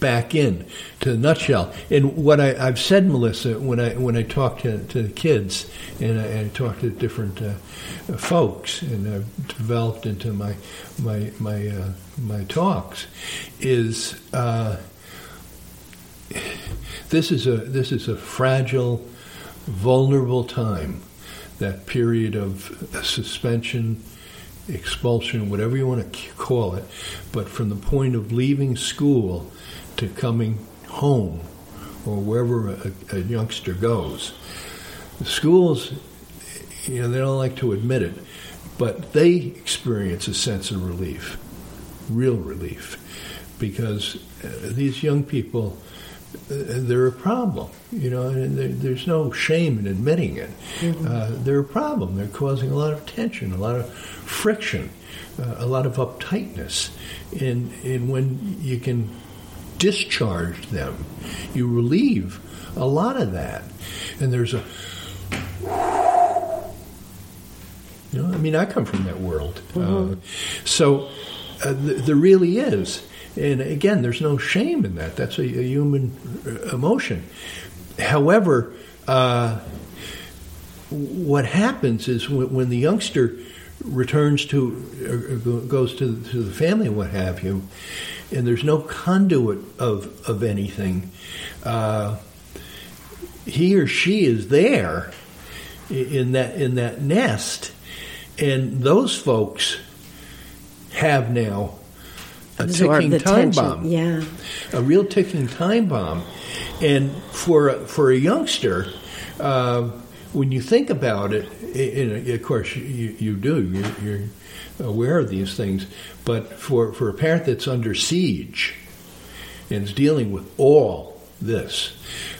back 0.00 0.34
in 0.34 0.66
to 1.00 1.12
the 1.12 1.18
nutshell. 1.18 1.72
And 1.90 2.16
what 2.16 2.40
I, 2.40 2.54
have 2.54 2.78
said, 2.78 3.06
Melissa, 3.06 3.58
when 3.58 3.80
I 3.80 3.94
when 3.94 4.16
I 4.16 4.22
talk 4.22 4.60
to, 4.60 4.78
to 4.78 5.08
kids 5.10 5.70
and 6.00 6.20
I, 6.20 6.40
I 6.40 6.48
talk 6.48 6.80
to 6.80 6.90
different 6.90 7.40
uh, 7.42 7.54
folks, 8.16 8.82
and 8.82 9.12
I've 9.12 9.48
developed 9.48 10.06
into 10.06 10.32
my 10.32 10.54
my 11.02 11.30
my 11.38 11.68
uh, 11.68 11.92
my 12.18 12.44
talks, 12.44 13.06
is 13.60 14.20
uh, 14.32 14.76
this 17.08 17.30
is 17.30 17.46
a 17.46 17.56
this 17.56 17.92
is 17.92 18.08
a 18.08 18.16
fragile, 18.16 19.04
vulnerable 19.64 20.44
time. 20.44 21.02
That 21.58 21.86
period 21.86 22.36
of 22.36 22.86
suspension 23.02 24.02
expulsion, 24.68 25.48
whatever 25.48 25.76
you 25.76 25.86
want 25.86 26.12
to 26.12 26.32
call 26.32 26.74
it, 26.74 26.84
but 27.32 27.48
from 27.48 27.68
the 27.68 27.76
point 27.76 28.14
of 28.14 28.32
leaving 28.32 28.76
school 28.76 29.50
to 29.96 30.08
coming 30.08 30.58
home 30.88 31.40
or 32.06 32.16
wherever 32.16 32.70
a, 32.70 32.92
a 33.12 33.18
youngster 33.20 33.74
goes. 33.74 34.32
The 35.18 35.24
schools, 35.24 35.92
you 36.84 37.02
know, 37.02 37.08
they 37.08 37.18
don't 37.18 37.38
like 37.38 37.56
to 37.56 37.72
admit 37.72 38.02
it, 38.02 38.14
but 38.78 39.12
they 39.12 39.34
experience 39.36 40.28
a 40.28 40.34
sense 40.34 40.70
of 40.70 40.86
relief, 40.86 41.38
real 42.10 42.36
relief, 42.36 42.98
because 43.58 44.16
uh, 44.44 44.48
these 44.62 45.02
young 45.02 45.24
people 45.24 45.78
they're 46.48 47.06
a 47.06 47.12
problem, 47.12 47.70
you 47.92 48.10
know, 48.10 48.28
and 48.28 48.56
there's 48.56 49.06
no 49.06 49.32
shame 49.32 49.78
in 49.78 49.86
admitting 49.86 50.36
it. 50.36 50.50
Mm-hmm. 50.80 51.06
Uh, 51.06 51.30
they're 51.30 51.60
a 51.60 51.64
problem. 51.64 52.16
They're 52.16 52.26
causing 52.28 52.70
a 52.70 52.74
lot 52.74 52.92
of 52.92 53.06
tension, 53.06 53.52
a 53.52 53.56
lot 53.56 53.76
of 53.76 53.92
friction, 53.92 54.90
uh, 55.40 55.56
a 55.58 55.66
lot 55.66 55.86
of 55.86 55.96
uptightness. 55.96 56.90
And, 57.40 57.72
and 57.84 58.10
when 58.10 58.58
you 58.60 58.78
can 58.78 59.10
discharge 59.78 60.66
them, 60.68 61.04
you 61.54 61.68
relieve 61.68 62.40
a 62.76 62.86
lot 62.86 63.16
of 63.16 63.32
that. 63.32 63.62
And 64.20 64.32
there's 64.32 64.54
a, 64.54 64.62
you 68.12 68.22
know, 68.22 68.32
I 68.32 68.38
mean, 68.38 68.54
I 68.56 68.64
come 68.64 68.84
from 68.84 69.04
that 69.04 69.20
world. 69.20 69.60
Mm-hmm. 69.74 70.12
Uh, 70.12 70.16
so 70.64 71.08
uh, 71.64 71.74
th- 71.74 72.04
there 72.04 72.16
really 72.16 72.58
is 72.58 73.06
and 73.36 73.60
again, 73.60 74.02
there's 74.02 74.20
no 74.20 74.38
shame 74.38 74.84
in 74.84 74.94
that. 74.96 75.16
That's 75.16 75.38
a, 75.38 75.42
a 75.42 75.62
human 75.62 76.16
uh, 76.46 76.74
emotion. 76.74 77.24
However, 77.98 78.72
uh, 79.06 79.60
what 80.90 81.44
happens 81.44 82.08
is 82.08 82.30
when, 82.30 82.52
when, 82.52 82.68
the 82.70 82.78
youngster 82.78 83.36
returns 83.84 84.46
to, 84.46 85.40
uh, 85.44 85.66
goes 85.68 85.94
to, 85.96 86.20
to 86.30 86.42
the 86.42 86.52
family, 86.52 86.88
what 86.88 87.10
have 87.10 87.42
you, 87.42 87.62
and 88.32 88.46
there's 88.46 88.64
no 88.64 88.78
conduit 88.78 89.58
of, 89.78 90.28
of 90.28 90.42
anything, 90.42 91.10
uh, 91.64 92.16
he 93.44 93.76
or 93.76 93.86
she 93.86 94.24
is 94.24 94.48
there 94.48 95.12
in 95.88 96.32
that 96.32 96.60
in 96.60 96.74
that 96.76 97.00
nest, 97.00 97.72
and 98.38 98.82
those 98.82 99.16
folks 99.16 99.78
have 100.92 101.30
now 101.30 101.74
a 102.58 102.66
ticking 102.66 103.10
time 103.18 103.52
tension. 103.52 103.64
bomb. 103.64 103.84
Yeah, 103.84 104.24
a 104.72 104.82
real 104.82 105.04
ticking 105.04 105.46
time 105.46 105.86
bomb. 105.86 106.24
And 106.82 107.14
for 107.30 107.68
a, 107.68 107.86
for 107.86 108.10
a 108.10 108.16
youngster, 108.16 108.86
uh, 109.40 109.90
when 110.32 110.52
you 110.52 110.60
think 110.60 110.90
about 110.90 111.32
it, 111.32 111.50
and 111.74 112.28
of 112.28 112.42
course 112.42 112.74
you, 112.76 113.16
you 113.18 113.36
do, 113.36 113.62
you're, 113.62 113.92
you're, 114.02 114.28
aware 114.78 115.18
of 115.18 115.28
these 115.28 115.56
things. 115.56 115.86
But 116.24 116.52
for 116.52 116.92
for 116.92 117.08
a 117.08 117.14
parent 117.14 117.46
that's 117.46 117.68
under 117.68 117.94
siege 117.94 118.74
and 119.70 119.84
is 119.84 119.92
dealing 119.92 120.32
with 120.32 120.52
all 120.58 121.20
this, 121.40 121.96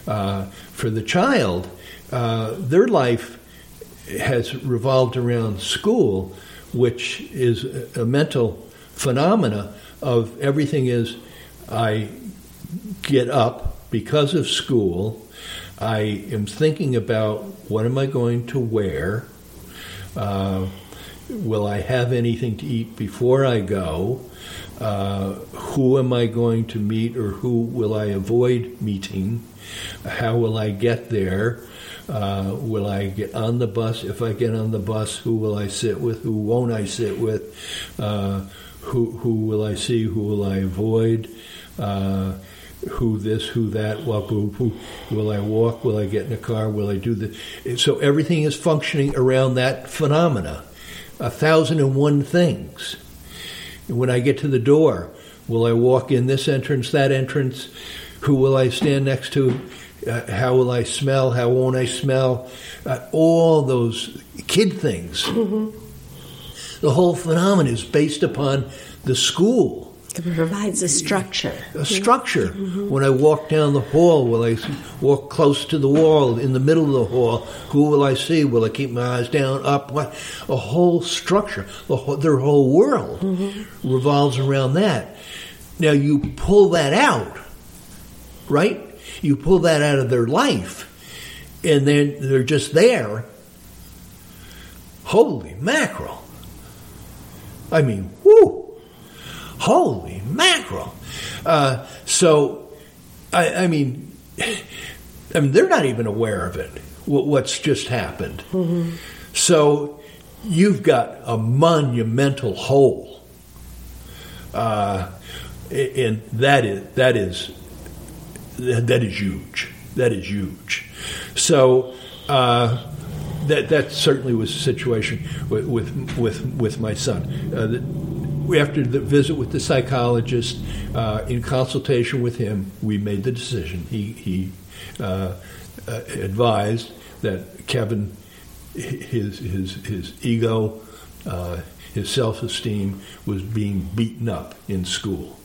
uh, 0.07 0.47
for 0.73 0.91
the 0.91 1.03
child, 1.03 1.69
uh, 2.13 2.55
their 2.59 2.89
life 2.89 3.39
has 4.09 4.55
revolved 4.65 5.17
around 5.17 5.61
school, 5.61 6.35
which 6.73 7.21
is 7.33 7.65
a 7.97 8.05
mental 8.05 8.53
phenomena 8.93 9.75
of 10.01 10.39
everything 10.41 10.87
is 10.87 11.17
I 11.69 12.09
get 13.03 13.29
up 13.29 13.91
because 13.91 14.35
of 14.35 14.47
school. 14.47 15.23
I 15.79 16.25
am 16.31 16.47
thinking 16.47 16.97
about 16.97 17.43
what 17.69 17.85
am 17.87 17.99
I 17.99 18.07
going 18.07 18.47
to 18.49 18.59
wear. 18.59 19.27
Uh, 20.17 20.67
will 21.29 21.67
I 21.67 21.81
have 21.81 22.13
anything 22.13 22.57
to 22.59 22.67
eat 22.67 22.97
before 22.97 23.45
I 23.45 23.61
go? 23.61 24.21
Uh, 24.81 25.33
who 25.33 25.99
am 25.99 26.13
I 26.13 26.27
going 26.27 26.67
to 26.69 26.79
meet 26.79 27.17
or 27.17 27.31
who 27.31 27.63
will 27.63 27.95
I 27.95 28.07
avoid 28.07 28.81
meeting? 28.81 29.43
How 30.05 30.37
will 30.37 30.57
I 30.57 30.71
get 30.71 31.11
there? 31.11 31.61
Uh, 32.09 32.55
will 32.59 32.87
I 32.87 33.09
get 33.09 33.35
on 33.35 33.59
the 33.59 33.67
bus? 33.67 34.05
If 34.05 34.23
I 34.23 34.33
get 34.33 34.55
on 34.55 34.71
the 34.71 34.79
bus, 34.79 35.17
who 35.17 35.37
will 35.37 35.57
I 35.57 35.69
sit 35.69 36.01
with? 36.01 36.23
Who 36.23 36.33
won't 36.33 36.73
I 36.73 36.85
sit 36.85 37.19
with? 37.19 37.57
Uh, 37.99 38.45
who 38.83 39.11
who 39.19 39.35
will 39.47 39.65
I 39.65 39.75
see? 39.75 40.05
Who 40.05 40.23
will 40.23 40.45
I 40.45 40.59
avoid? 40.59 41.29
Uh, 41.79 42.35
who 42.89 43.19
this? 43.19 43.49
Who 43.49 43.71
that? 43.71 44.05
What? 44.05 44.29
Who, 44.29 44.51
who 44.51 44.73
will 45.11 45.33
I 45.33 45.41
walk? 45.41 45.85
Will 45.85 45.99
I 45.99 46.07
get 46.07 46.27
in 46.27 46.33
a 46.33 46.37
car? 46.37 46.71
Will 46.71 46.89
I 46.89 46.97
do 46.97 47.15
the? 47.15 47.77
So 47.77 47.99
everything 47.99 48.45
is 48.45 48.55
functioning 48.55 49.17
around 49.17 49.55
that 49.55 49.91
phenomena. 49.91 50.63
A 51.19 51.31
thousand 51.31 51.81
and 51.81 51.95
one 51.95 52.23
things. 52.23 52.97
When 53.89 54.11
I 54.11 54.21
get 54.21 54.39
to 54.39 54.49
the 54.49 54.59
door, 54.59 55.11
will 55.49 55.65
I 55.65 55.73
walk 55.73 56.11
in 56.11 56.27
this 56.27 56.49
entrance, 56.49 56.91
that 56.91 57.13
entrance? 57.13 57.69
Who 58.21 58.35
will 58.35 58.57
I 58.57 58.69
stand 58.69 59.05
next 59.05 59.33
to? 59.35 59.61
Uh, 60.07 60.31
how 60.31 60.57
will 60.57 60.71
I 60.71 60.83
smell? 60.83 61.31
How 61.31 61.49
won't 61.49 61.77
I 61.77 61.87
smell? 61.87 62.51
Uh, 62.85 63.01
all 63.13 63.63
those 63.63 64.23
kid 64.47 64.75
things. 64.75 65.25
Mm-hmm 65.25 65.85
the 66.81 66.93
whole 66.93 67.15
phenomenon 67.15 67.73
is 67.73 67.85
based 67.85 68.23
upon 68.23 68.69
the 69.05 69.17
school. 69.17 69.96
It 70.19 70.35
provides 70.35 70.83
a 70.83 70.89
structure. 70.89 71.53
A 71.75 71.85
structure. 71.85 72.49
Mm-hmm. 72.49 72.89
When 72.89 73.05
I 73.05 73.11
walk 73.11 73.51
down 73.51 73.75
the 73.75 73.81
hall, 73.81 74.27
will 74.27 74.45
I 74.45 74.57
walk 75.03 75.29
close 75.29 75.67
to 75.67 75.79
the 75.79 75.89
wall 75.89 76.39
in 76.39 76.55
the 76.55 76.61
middle 76.61 76.85
of 76.97 77.11
the 77.11 77.15
hall? 77.15 77.39
Who 77.71 77.91
will 77.91 78.03
I 78.03 78.15
see? 78.15 78.45
Will 78.45 78.65
I 78.65 78.71
keep 78.71 78.91
my 78.91 79.03
eyes 79.03 79.29
down, 79.29 79.67
up? 79.67 79.93
What? 79.93 80.15
A 80.49 80.57
whole 80.57 81.03
structure. 81.03 81.67
The 81.87 81.97
whole, 81.97 82.17
their 82.17 82.39
whole 82.39 82.73
world 82.73 83.21
mm-hmm. 83.21 83.93
revolves 83.93 84.39
around 84.39 84.75
that. 84.75 85.17
Now 85.79 85.93
you 85.93 86.21
pull 86.21 86.71
that 86.71 86.95
out, 86.95 87.39
right? 88.49 88.81
You 89.21 89.37
pull 89.37 89.61
that 89.61 89.83
out 89.83 89.99
of 89.99 90.09
their 90.09 90.27
life, 90.27 91.61
and 91.63 91.87
then 91.87 92.17
they're 92.21 92.43
just 92.43 92.73
there. 92.73 93.27
Holy 95.05 95.55
mackerel! 95.61 96.23
I 97.71 97.83
mean, 97.83 98.11
whoo! 98.25 98.66
Holy 99.59 100.23
mackerel! 100.29 100.95
Uh, 101.45 101.87
so, 102.05 102.69
I, 103.33 103.65
I, 103.65 103.67
mean, 103.67 104.13
I 105.35 105.41
mean, 105.41 105.53
they're 105.53 105.69
not 105.69 105.87
even 105.87 106.07
aware 106.07 106.47
of 106.47 106.57
it. 106.57 106.71
What's 107.07 107.59
just 107.59 107.89
happened? 107.89 108.43
Mm-hmm. 108.51 108.97
So, 109.33 110.01
you've 110.45 110.83
got 110.83 111.19
a 111.25 111.37
monumental 111.37 112.55
hole, 112.55 113.21
uh, 114.53 115.11
and 115.71 116.23
that 116.33 116.65
is 116.65 116.95
that 116.95 117.17
is 117.17 117.53
that 118.59 119.03
is 119.03 119.21
huge. 119.21 119.73
That 119.97 120.13
is 120.13 120.29
huge. 120.29 120.89
So. 121.35 121.95
Uh, 122.29 122.93
that 123.47 123.69
that 123.69 123.93
certainly 123.93 124.35
was 124.35 124.51
a 124.51 124.59
situation 124.59 125.29
with 125.49 125.67
with 125.67 126.19
with, 126.19 126.45
with 126.57 126.81
my 126.81 126.95
son. 126.95 127.23
Uh, 127.55 128.26
after 128.55 128.85
the 128.85 129.01
visit 129.01 129.37
with 129.37 129.53
the 129.53 129.61
psychologist, 129.61 130.59
uh, 130.95 131.25
in 131.29 131.43
consultation 131.43 132.23
with 132.23 132.37
him, 132.39 132.73
we 132.83 132.99
made 132.99 133.25
the 133.25 133.33
decision. 133.33 133.87
He 133.91 134.13
he 134.13 134.53
uh, 135.01 135.35
uh 135.89 136.01
advised 136.09 136.93
that 137.23 137.67
Kevin, 137.67 138.17
his 138.75 139.39
his 139.39 139.75
his 139.87 140.25
ego, 140.25 140.81
uh, 141.25 141.61
his 141.95 142.11
self 142.11 142.43
esteem 142.43 143.01
was 143.25 143.43
being 143.43 143.89
beaten 143.95 144.29
up 144.29 144.55
in 144.69 144.85
school, 144.85 145.39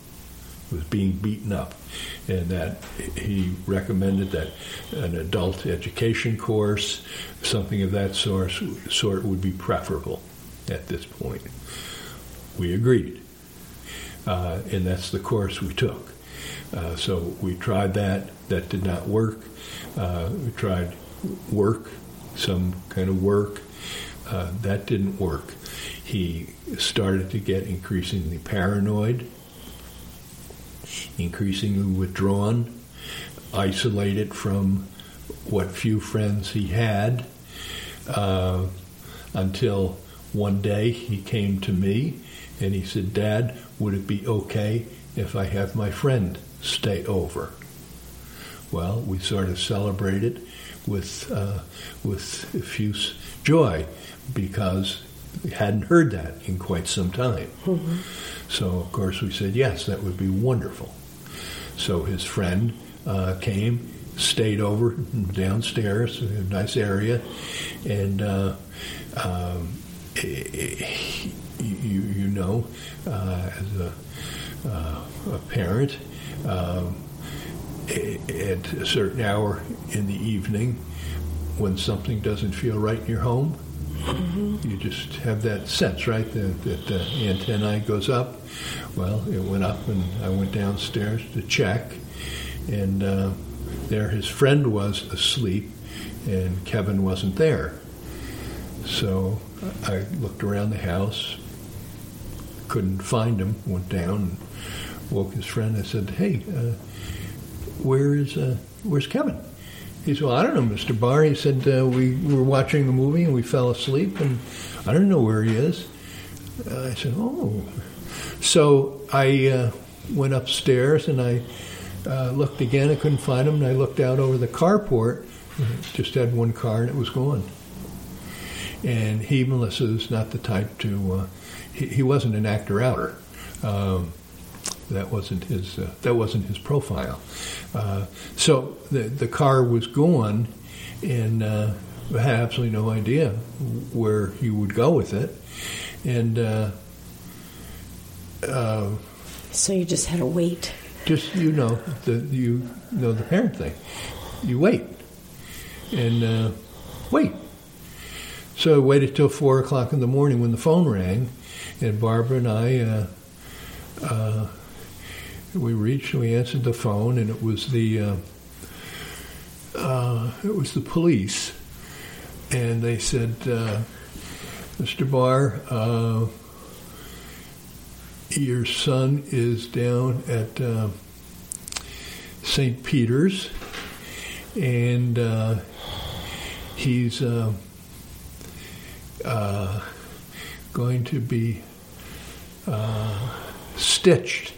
was 0.72 0.84
being 0.86 1.12
beaten 1.14 1.52
up 1.52 1.74
and 2.28 2.48
that 2.50 2.78
he 3.18 3.54
recommended 3.66 4.32
that 4.32 4.50
an 4.92 5.16
adult 5.16 5.66
education 5.66 6.38
course, 6.38 7.06
something 7.42 7.82
of 7.82 7.92
that 7.92 8.16
sort, 8.16 8.52
sort 8.90 9.24
would 9.24 9.42
be 9.42 9.52
preferable 9.52 10.22
at 10.70 10.88
this 10.88 11.06
point. 11.06 11.42
We 12.62 12.76
agreed, 12.76 13.20
uh, 14.28 14.60
and 14.72 14.86
that's 14.86 15.10
the 15.10 15.18
course 15.18 15.64
we 15.64 15.74
took. 15.74 16.14
Uh, 16.72 16.96
so 16.96 17.36
we 17.42 17.56
tried 17.56 17.96
that. 17.96 18.30
That 18.50 18.70
did 18.70 18.86
not 18.86 19.08
work. 19.08 19.40
Uh, 19.98 20.30
we 20.32 20.52
tried 20.52 20.94
work, 21.52 21.90
some 22.36 22.76
kind 22.90 23.10
of 23.10 23.24
work. 23.24 23.64
Uh, 24.30 24.52
that 24.62 24.86
didn't 24.86 25.20
work. 25.20 25.56
He 26.04 26.52
started 26.78 27.32
to 27.32 27.40
get 27.40 27.64
increasingly 27.64 28.38
paranoid 28.38 29.28
increasingly 31.18 31.98
withdrawn, 31.98 32.80
isolated 33.56 34.36
from 34.36 34.88
what 35.50 35.72
few 35.72 36.00
friends 36.00 36.52
he 36.52 36.68
had, 36.68 37.26
uh, 38.08 38.66
until 39.34 39.98
one 40.32 40.62
day 40.62 40.92
he 40.92 41.22
came 41.24 41.60
to 41.60 41.74
me 41.74 42.20
and 42.62 42.74
he 42.74 42.84
said, 42.84 43.14
Dad, 43.14 43.58
would 43.80 43.94
it 43.94 44.08
be 44.08 44.26
okay 44.28 44.86
if 45.16 45.36
I 45.36 45.46
have 45.46 45.76
my 45.76 45.92
friend 45.92 46.38
stay 46.62 47.06
over? 47.06 47.52
Well, 48.72 49.02
we 49.02 49.20
sort 49.20 49.50
of 49.50 49.60
celebrated 49.60 50.48
with 50.88 51.32
uh, 51.32 51.60
with 52.04 52.50
effuse 52.54 53.16
joy 53.44 53.86
because 54.34 55.04
we 55.44 55.52
hadn't 55.52 55.84
heard 55.84 56.12
that 56.12 56.36
in 56.48 56.58
quite 56.60 56.88
some 56.88 57.12
time. 57.12 57.50
Mm-hmm. 57.66 57.98
So, 58.50 58.80
of 58.80 58.92
course, 58.92 59.22
we 59.22 59.32
said, 59.32 59.56
yes, 59.56 59.86
that 59.86 60.04
would 60.04 60.18
be 60.18 60.30
wonderful. 60.30 60.94
So 61.78 62.04
his 62.04 62.24
friend 62.24 62.74
uh, 63.08 63.38
came, 63.42 63.94
stayed 64.18 64.60
over 64.60 64.92
downstairs, 64.92 66.22
a 66.22 66.44
nice 66.44 66.78
area, 66.78 67.22
and 67.88 68.22
uh, 68.22 68.56
um, 69.16 69.74
you, 71.64 72.02
you 72.02 72.28
know, 72.28 72.66
uh, 73.08 73.52
as 73.60 73.80
a, 73.80 73.94
uh, 74.68 75.02
a 75.34 75.38
parent, 75.50 75.98
um, 76.46 76.96
at 77.90 78.74
a 78.74 78.86
certain 78.86 79.22
hour 79.22 79.62
in 79.92 80.08
the 80.08 80.16
evening 80.16 80.74
when 81.58 81.78
something 81.78 82.20
doesn't 82.22 82.54
feel 82.54 82.80
right 82.80 83.00
in 83.00 83.08
your 83.08 83.20
home. 83.20 83.58
Mm-hmm. 84.02 84.70
You 84.70 84.78
just 84.78 85.16
have 85.18 85.42
that 85.44 85.68
sense, 85.68 86.08
right? 86.08 86.30
That, 86.32 86.64
that 86.64 86.88
the 86.88 87.00
antennae 87.28 87.82
goes 87.82 88.10
up. 88.10 88.40
Well, 88.96 89.24
it 89.30 89.42
went 89.42 89.64
up, 89.64 89.88
and 89.88 90.04
I 90.24 90.30
went 90.30 90.52
downstairs 90.52 91.22
to 91.34 91.42
check, 91.44 91.92
and 92.68 93.04
uh, 93.04 93.32
there 93.88 94.10
his 94.10 94.28
friend 94.28 94.74
was 94.74 95.04
asleep, 95.14 95.70
and 96.28 96.66
Kevin 96.66 97.04
wasn't 97.04 97.36
there. 97.36 97.74
So 98.86 99.40
I 99.84 100.00
looked 100.20 100.44
around 100.44 100.72
the 100.72 100.78
house, 100.78 101.38
couldn't 102.72 103.00
find 103.00 103.38
him, 103.42 103.54
went 103.66 103.90
down, 103.90 104.16
and 104.16 104.38
woke 105.12 105.34
his 105.34 105.46
friend. 105.46 105.76
I 105.76 105.82
said, 105.84 106.10
"Hey, 106.12 106.42
uh, 106.56 106.72
where 107.84 108.16
is 108.16 108.38
uh, 108.38 108.56
where's 108.84 109.08
Kevin?" 109.08 109.38
He 110.06 110.16
said, 110.16 110.24
"Well, 110.24 110.36
I 110.36 110.44
don't 110.44 110.56
know, 110.56 110.76
Mr. 110.76 110.98
Barr." 110.98 111.24
He 111.24 111.36
said, 111.36 111.68
uh, 111.68 111.86
"We 111.86 112.16
were 112.16 112.44
watching 112.44 112.88
a 112.88 112.94
movie 112.94 113.26
and 113.26 113.34
we 113.34 113.42
fell 113.42 113.70
asleep, 113.72 114.22
and 114.22 114.40
I 114.88 114.94
don't 114.94 115.10
know 115.10 115.22
where 115.22 115.44
he 115.44 115.54
is." 115.54 115.86
Uh, 116.66 116.92
I 116.92 116.94
said, 116.94 117.14
"Oh." 117.18 117.62
So 118.40 119.02
I 119.12 119.48
uh, 119.48 119.72
went 120.14 120.34
upstairs 120.34 121.10
and 121.10 121.22
I 121.22 121.42
uh, 122.08 122.32
looked 122.32 122.62
again. 122.62 122.90
I 122.90 122.96
couldn't 122.96 123.18
find 123.20 123.50
him, 123.50 123.56
and 123.56 123.66
I 123.66 123.74
looked 123.74 124.00
out 124.00 124.18
over 124.18 124.38
the 124.38 124.48
carport. 124.48 125.26
Just 125.94 126.16
had 126.16 126.34
one 126.34 126.54
car, 126.54 126.82
and 126.84 126.90
it 126.90 126.96
was 126.96 127.10
gone. 127.10 127.44
And 128.84 129.22
he, 129.22 129.44
Melissa, 129.44 129.84
is 129.94 130.10
not 130.10 130.32
the 130.32 130.40
type 130.40 130.78
to. 130.80 131.14
Uh, 131.14 131.28
he, 131.74 131.88
he, 131.88 132.04
wasn't 132.04 132.36
an 132.36 132.46
actor 132.46 132.82
outer. 132.82 133.16
Um, 133.64 134.14
that 134.90 135.10
wasn't 135.12 135.46
his. 135.46 135.80
Uh, 135.80 135.94
that 136.02 136.16
wasn't 136.16 136.46
his 136.46 136.58
profile. 136.58 137.20
Uh, 137.74 138.06
so 138.36 138.78
the 138.92 139.04
the 139.04 139.28
car 139.28 139.64
was 139.64 139.88
gone, 139.88 140.48
and 141.02 141.42
uh, 141.42 141.74
I 142.14 142.20
had 142.20 142.40
absolutely 142.42 142.78
no 142.78 142.90
idea 142.90 143.30
where 143.94 144.28
he 144.32 144.50
would 144.50 144.74
go 144.74 144.92
with 144.92 145.14
it, 145.14 145.36
and. 146.06 146.38
Uh, 146.38 146.72
uh, 148.48 148.90
so 149.52 149.74
you 149.74 149.86
just 149.86 150.08
had 150.08 150.20
to 150.20 150.26
wait. 150.26 150.74
Just 151.06 151.36
you 151.36 151.52
know 151.52 151.76
the 152.06 152.14
you 152.14 152.68
know 152.92 153.12
the 153.12 153.24
parent 153.24 153.56
thing. 153.56 153.74
You 154.44 154.60
wait, 154.60 154.84
and 155.92 156.24
uh, 156.24 156.52
wait. 157.12 157.34
So 158.56 158.76
I 158.76 158.78
waited 158.80 159.16
till 159.16 159.30
four 159.30 159.60
o'clock 159.60 159.94
in 159.94 160.00
the 160.00 160.08
morning 160.08 160.40
when 160.40 160.52
the 160.52 160.58
phone 160.58 160.88
rang, 160.88 161.30
and 161.82 162.00
Barbara 162.00 162.38
and 162.38 162.48
I, 162.48 162.80
uh, 162.80 163.08
uh, 164.04 164.48
we 165.56 165.74
reached 165.74 166.14
and 166.14 166.22
we 166.22 166.36
answered 166.36 166.64
the 166.64 166.74
phone, 166.74 167.18
and 167.18 167.30
it 167.30 167.42
was 167.42 167.72
the 167.72 168.00
uh, 168.00 168.16
uh, 169.76 170.32
it 170.44 170.56
was 170.56 170.74
the 170.74 170.82
police, 170.82 171.54
and 172.52 172.82
they 172.82 172.98
said, 173.00 173.36
uh, 173.44 173.82
"Mr. 174.80 175.10
Barr, 175.10 176.30
your 178.30 178.66
son 178.66 179.24
is 179.28 179.68
down 179.68 180.24
at 180.28 180.92
St. 182.44 182.84
Peter's, 182.84 183.50
and 184.56 185.62
he's." 186.76 187.22
uh, 189.24 189.82
going 190.74 191.04
to 191.04 191.20
be 191.20 191.62
uh, 192.72 193.30
stitched. 193.76 194.54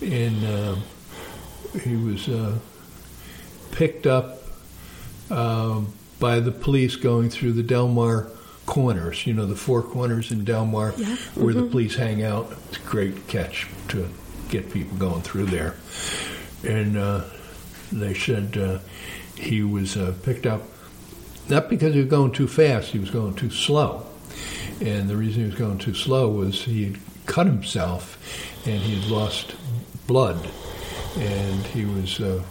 And 0.00 0.44
uh, 0.44 0.76
he 1.82 1.96
was 1.96 2.28
uh, 2.28 2.58
picked 3.72 4.06
up 4.06 4.38
um, 5.30 5.92
by 6.18 6.40
the 6.40 6.52
police 6.52 6.96
going 6.96 7.30
through 7.30 7.52
the 7.52 7.62
Delmar 7.62 8.30
corners, 8.66 9.26
you 9.26 9.34
know, 9.34 9.46
the 9.46 9.56
four 9.56 9.82
corners 9.82 10.30
in 10.32 10.44
Delmar 10.44 10.94
yeah. 10.96 11.16
where 11.34 11.54
mm-hmm. 11.54 11.64
the 11.64 11.70
police 11.70 11.96
hang 11.96 12.22
out. 12.22 12.52
It's 12.68 12.78
a 12.78 12.80
great 12.80 13.26
catch 13.28 13.68
to 13.88 14.08
get 14.48 14.72
people 14.72 14.96
going 14.96 15.22
through 15.22 15.46
there. 15.46 15.76
And 16.66 16.96
uh, 16.96 17.24
they 17.92 18.14
said 18.14 18.56
uh, 18.56 18.78
he 19.36 19.62
was 19.62 19.96
picked 20.22 20.46
up 20.46 20.62
not 21.48 21.70
because 21.70 21.94
he 21.94 22.00
was 22.00 22.10
going 22.10 22.32
too 22.32 22.48
fast, 22.48 22.90
he 22.90 22.98
was 22.98 23.10
going 23.10 23.34
too 23.34 23.50
slow. 23.50 24.06
And 24.80 25.08
the 25.08 25.16
reason 25.16 25.42
he 25.42 25.46
was 25.48 25.58
going 25.58 25.78
too 25.78 25.94
slow 25.94 26.28
was 26.30 26.62
he 26.62 26.84
had 26.84 26.98
cut 27.28 27.46
himself 27.46 28.18
and 28.66 28.80
he 28.80 29.00
had 29.00 29.10
lost 29.10 29.54
blood. 30.06 30.48
And 31.16 31.66
he 31.66 31.84
was 31.84 32.20
uh, 32.20 32.42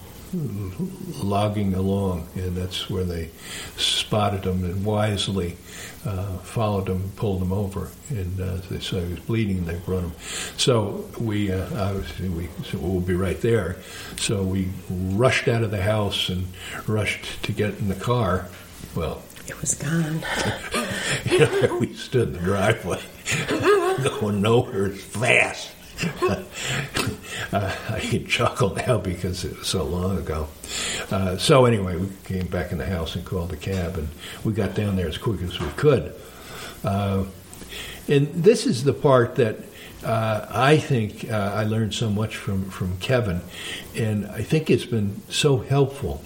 logging 1.24 1.74
along, 1.74 2.28
and 2.36 2.56
that's 2.56 2.90
where 2.90 3.04
they 3.04 3.30
spotted 3.78 4.46
him 4.46 4.64
and 4.64 4.84
wisely 4.84 5.56
uh, 6.06 6.38
followed 6.40 6.90
him, 6.90 7.12
pulled 7.16 7.42
him 7.42 7.54
over, 7.54 7.90
and 8.10 8.40
uh, 8.40 8.58
they 8.70 8.80
saw 8.80 9.00
he 9.00 9.12
was 9.12 9.20
bleeding, 9.22 9.60
and 9.60 9.68
they 9.68 9.76
brought 9.76 10.04
him. 10.04 10.12
So 10.58 11.10
we 11.20 11.52
uh, 11.52 11.64
obviously 11.82 12.30
we 12.30 12.50
said 12.64 12.82
well, 12.82 12.92
we'll 12.92 13.02
be 13.02 13.16
right 13.16 13.40
there. 13.42 13.78
So 14.18 14.44
we 14.44 14.70
rushed 14.90 15.48
out 15.48 15.64
of 15.64 15.72
the 15.72 15.82
house 15.82 16.30
and 16.30 16.48
rushed 16.88 17.44
to 17.44 17.52
get 17.52 17.78
in 17.80 17.88
the 17.88 17.96
car 17.96 18.48
well, 18.96 19.22
it 19.48 19.60
was 19.62 19.76
gone. 19.76 20.24
you 21.26 21.40
know, 21.40 21.78
we 21.80 21.94
stood 21.94 22.30
in 22.30 22.34
the 22.34 22.40
driveway, 22.40 23.02
going 24.10 24.42
nowhere 24.42 24.90
fast. 24.90 25.72
uh, 26.22 26.44
I 27.90 28.00
can 28.00 28.28
chuckle 28.28 28.76
now 28.76 28.98
because 29.00 29.44
it 29.44 29.58
was 29.58 29.68
so 29.68 29.84
long 29.84 30.18
ago. 30.18 30.48
Uh, 31.10 31.38
so 31.38 31.66
anyway, 31.66 31.96
we 31.98 32.08
came 32.26 32.48
back 32.48 32.72
in 32.72 32.78
the 32.78 32.86
house 32.86 33.16
and 33.16 33.26
called 33.26 33.52
a 33.54 33.58
cab, 33.58 33.98
and 33.98 34.10
we 34.44 34.54
got 34.54 34.76
down 34.76 34.96
there 34.96 35.08
as 35.08 35.18
quick 35.18 35.42
as 35.42 35.60
we 35.60 35.68
could. 35.70 36.14
Uh, 36.84 37.26
and 38.08 38.28
this 38.34 38.66
is 38.66 38.84
the 38.84 38.94
part 38.94 39.36
that 39.36 39.58
uh, 40.04 40.46
I 40.50 40.78
think 40.78 41.30
uh, 41.30 41.54
I 41.56 41.64
learned 41.64 41.94
so 41.94 42.10
much 42.10 42.36
from, 42.36 42.70
from 42.70 42.98
Kevin, 43.00 43.42
and 43.96 44.28
I 44.28 44.44
think 44.44 44.70
it's 44.70 44.86
been 44.86 45.22
so 45.30 45.58
helpful 45.58 46.24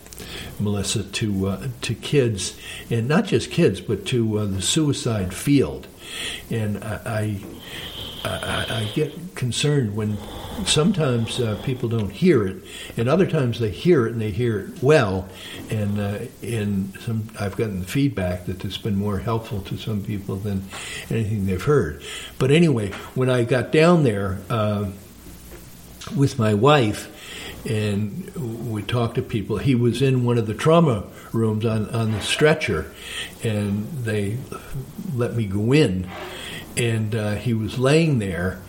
Melissa, 0.60 1.04
to 1.04 1.48
uh, 1.48 1.68
to 1.82 1.96
kids, 1.96 2.58
and 2.90 3.08
not 3.08 3.26
just 3.26 3.52
kids, 3.52 3.82
but 3.82 4.06
to 4.08 4.46
the 4.48 4.62
suicide 4.62 5.34
field. 5.34 5.88
And 6.50 6.84
I, 6.84 7.40
I, 8.24 8.66
I 8.70 8.92
get 8.94 9.36
concerned 9.36 9.96
when 9.96 10.18
sometimes 10.66 11.40
uh, 11.40 11.60
people 11.64 11.90
don't 11.90 12.12
hear 12.12 12.46
it, 12.46 12.58
and 12.98 13.10
other 13.10 13.26
times 13.26 13.60
they 13.60 13.70
hear 13.70 14.06
it 14.06 14.14
and 14.14 14.22
they 14.22 14.32
hear 14.32 14.60
it 14.60 14.84
well. 14.84 15.28
And 15.70 16.00
uh, 16.00 16.20
some, 17.02 17.30
I've 17.40 17.56
gotten 17.56 17.84
feedback 17.84 18.46
that 18.46 18.64
it's 18.64 18.78
been 18.78 18.96
more 18.96 19.20
helpful 19.20 19.62
to 19.62 19.78
some 19.78 20.04
people 20.04 20.36
than 20.36 20.64
anything 21.10 21.46
they've 21.46 21.64
heard. 21.64 22.04
But 22.38 22.52
anyway, 22.52 22.92
when 23.16 23.30
I 23.30 23.44
got 23.44 23.72
down 23.72 24.04
there 24.04 24.40
uh, 24.50 24.92
with 26.16 26.38
my 26.38 26.54
wife, 26.54 27.08
and 27.66 28.34
we 28.72 28.82
talked 28.82 29.16
to 29.16 29.22
people. 29.22 29.58
He 29.58 29.76
was 29.76 30.02
in 30.02 30.24
one 30.24 30.38
of 30.38 30.48
the 30.48 30.54
trauma 30.54 31.04
rooms 31.32 31.66
on, 31.66 31.90
on 31.90 32.12
the 32.12 32.22
stretcher, 32.22 32.92
and 33.44 33.88
they 34.04 34.38
let 35.14 35.36
me 35.36 35.46
go 35.46 35.74
in. 35.74 36.10
And 36.78 37.14
uh, 37.14 37.36
he 37.36 37.54
was 37.54 37.78
laying 37.78 38.20
there, 38.20 38.62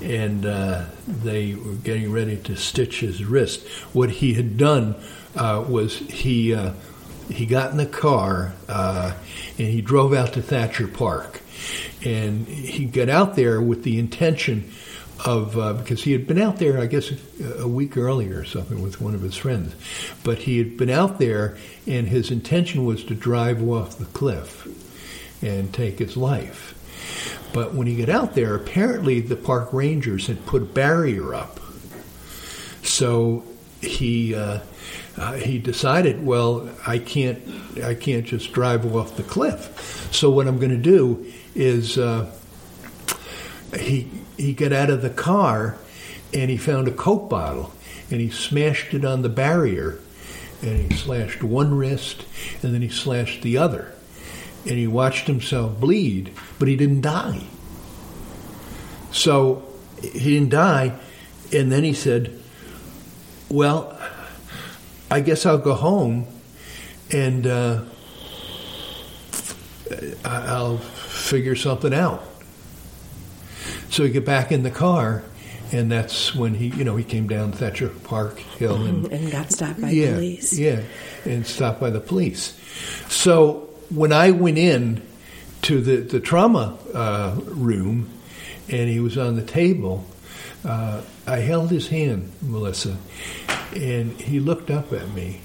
and 0.00 0.46
uh, 0.46 0.84
they 1.06 1.54
were 1.54 1.72
getting 1.74 2.12
ready 2.12 2.36
to 2.36 2.56
stitch 2.56 3.00
his 3.00 3.24
wrist. 3.24 3.66
What 3.92 4.10
he 4.10 4.34
had 4.34 4.56
done 4.56 4.94
uh, 5.36 5.64
was 5.68 5.96
he 5.96 6.54
uh, 6.54 6.72
he 7.28 7.46
got 7.46 7.70
in 7.72 7.76
the 7.76 7.86
car 7.86 8.54
uh, 8.68 9.14
and 9.58 9.68
he 9.68 9.82
drove 9.82 10.14
out 10.14 10.32
to 10.34 10.42
Thacher 10.42 10.88
Park, 10.88 11.42
and 12.04 12.46
he 12.46 12.84
got 12.84 13.08
out 13.08 13.36
there 13.36 13.60
with 13.60 13.82
the 13.82 13.98
intention 13.98 14.70
of 15.24 15.58
uh, 15.58 15.72
because 15.74 16.02
he 16.02 16.12
had 16.12 16.26
been 16.26 16.40
out 16.40 16.58
there, 16.58 16.78
I 16.78 16.86
guess, 16.86 17.10
a, 17.10 17.62
a, 17.62 17.68
week 17.68 17.96
earlier 17.96 18.40
or 18.40 18.44
something 18.44 18.80
with 18.80 19.00
one 19.00 19.14
of 19.14 19.20
his 19.20 19.36
friends, 19.36 19.74
but 20.22 20.38
he 20.38 20.58
had 20.58 20.76
been 20.76 20.90
out 20.90 21.18
there, 21.18 21.56
and 21.86 22.06
his 22.06 22.30
intention 22.30 22.84
was 22.84 23.02
to 23.04 23.14
drive 23.14 23.62
off 23.62 23.98
the 23.98 24.04
cliff 24.06 24.66
and 25.42 25.72
take 25.72 25.98
his 25.98 26.16
life. 26.16 26.74
But 27.52 27.74
when 27.74 27.86
he 27.86 27.96
got 27.96 28.08
out 28.08 28.34
there, 28.34 28.54
apparently 28.54 29.20
the 29.20 29.36
park 29.36 29.72
rangers 29.72 30.26
had 30.26 30.44
put 30.46 30.62
a 30.62 30.66
barrier 30.66 31.34
up, 31.34 31.60
so 32.82 33.44
he. 33.80 34.34
Uh, 34.34 34.60
uh, 35.16 35.32
he 35.32 35.58
decided, 35.58 36.24
well, 36.24 36.70
I 36.86 37.00
can't, 37.00 37.42
I 37.82 37.96
can't 37.96 38.24
just 38.24 38.52
drive 38.52 38.94
off 38.94 39.16
the 39.16 39.24
cliff. 39.24 40.08
So 40.12 40.30
what 40.30 40.46
I'm 40.46 40.58
going 40.58 40.70
to 40.70 40.76
do 40.76 41.26
is 41.56 41.98
uh, 41.98 42.30
he 43.76 44.10
he 44.36 44.52
got 44.52 44.72
out 44.72 44.90
of 44.90 45.02
the 45.02 45.10
car 45.10 45.76
and 46.32 46.50
he 46.50 46.56
found 46.56 46.88
a 46.88 46.92
Coke 46.92 47.28
bottle 47.28 47.72
and 48.10 48.20
he 48.20 48.30
smashed 48.30 48.94
it 48.94 49.04
on 49.04 49.22
the 49.22 49.28
barrier 49.28 49.98
and 50.62 50.90
he 50.90 50.96
slashed 50.96 51.42
one 51.42 51.74
wrist 51.74 52.24
and 52.62 52.74
then 52.74 52.82
he 52.82 52.88
slashed 52.88 53.42
the 53.42 53.58
other. 53.58 53.92
And 54.64 54.76
he 54.76 54.86
watched 54.86 55.26
himself 55.26 55.78
bleed, 55.78 56.32
but 56.58 56.68
he 56.68 56.76
didn't 56.76 57.02
die. 57.02 57.44
So 59.12 59.66
he 60.02 60.34
didn't 60.34 60.50
die. 60.50 60.98
And 61.52 61.72
then 61.72 61.84
he 61.84 61.94
said, 61.94 62.38
Well, 63.48 63.98
I 65.10 65.20
guess 65.20 65.46
I'll 65.46 65.58
go 65.58 65.74
home 65.74 66.26
and 67.10 67.46
uh, 67.46 67.84
I'll 70.24 70.78
figure 70.78 71.56
something 71.56 71.94
out. 71.94 72.27
So 73.90 74.04
he 74.04 74.10
get 74.10 74.24
back 74.24 74.52
in 74.52 74.62
the 74.62 74.70
car, 74.70 75.22
and 75.72 75.90
that's 75.90 76.34
when 76.34 76.54
he, 76.54 76.68
you 76.68 76.84
know, 76.84 76.96
he 76.96 77.04
came 77.04 77.26
down 77.26 77.52
Thacher 77.52 77.88
Park 77.88 78.38
Hill 78.38 78.82
and, 78.84 79.06
and 79.12 79.30
got 79.30 79.50
stopped 79.50 79.80
by 79.80 79.90
yeah, 79.90 80.14
police. 80.14 80.58
Yeah, 80.58 80.82
and 81.24 81.46
stopped 81.46 81.80
by 81.80 81.90
the 81.90 82.00
police. 82.00 82.58
So 83.08 83.68
when 83.90 84.12
I 84.12 84.30
went 84.30 84.58
in 84.58 85.02
to 85.62 85.80
the 85.80 85.96
the 85.96 86.20
trauma 86.20 86.78
uh, 86.94 87.36
room, 87.44 88.10
and 88.68 88.88
he 88.88 89.00
was 89.00 89.16
on 89.18 89.36
the 89.36 89.44
table, 89.44 90.04
uh, 90.64 91.02
I 91.26 91.38
held 91.38 91.70
his 91.70 91.88
hand, 91.88 92.32
Melissa, 92.42 92.96
and 93.74 94.20
he 94.20 94.40
looked 94.40 94.70
up 94.70 94.92
at 94.92 95.08
me, 95.10 95.40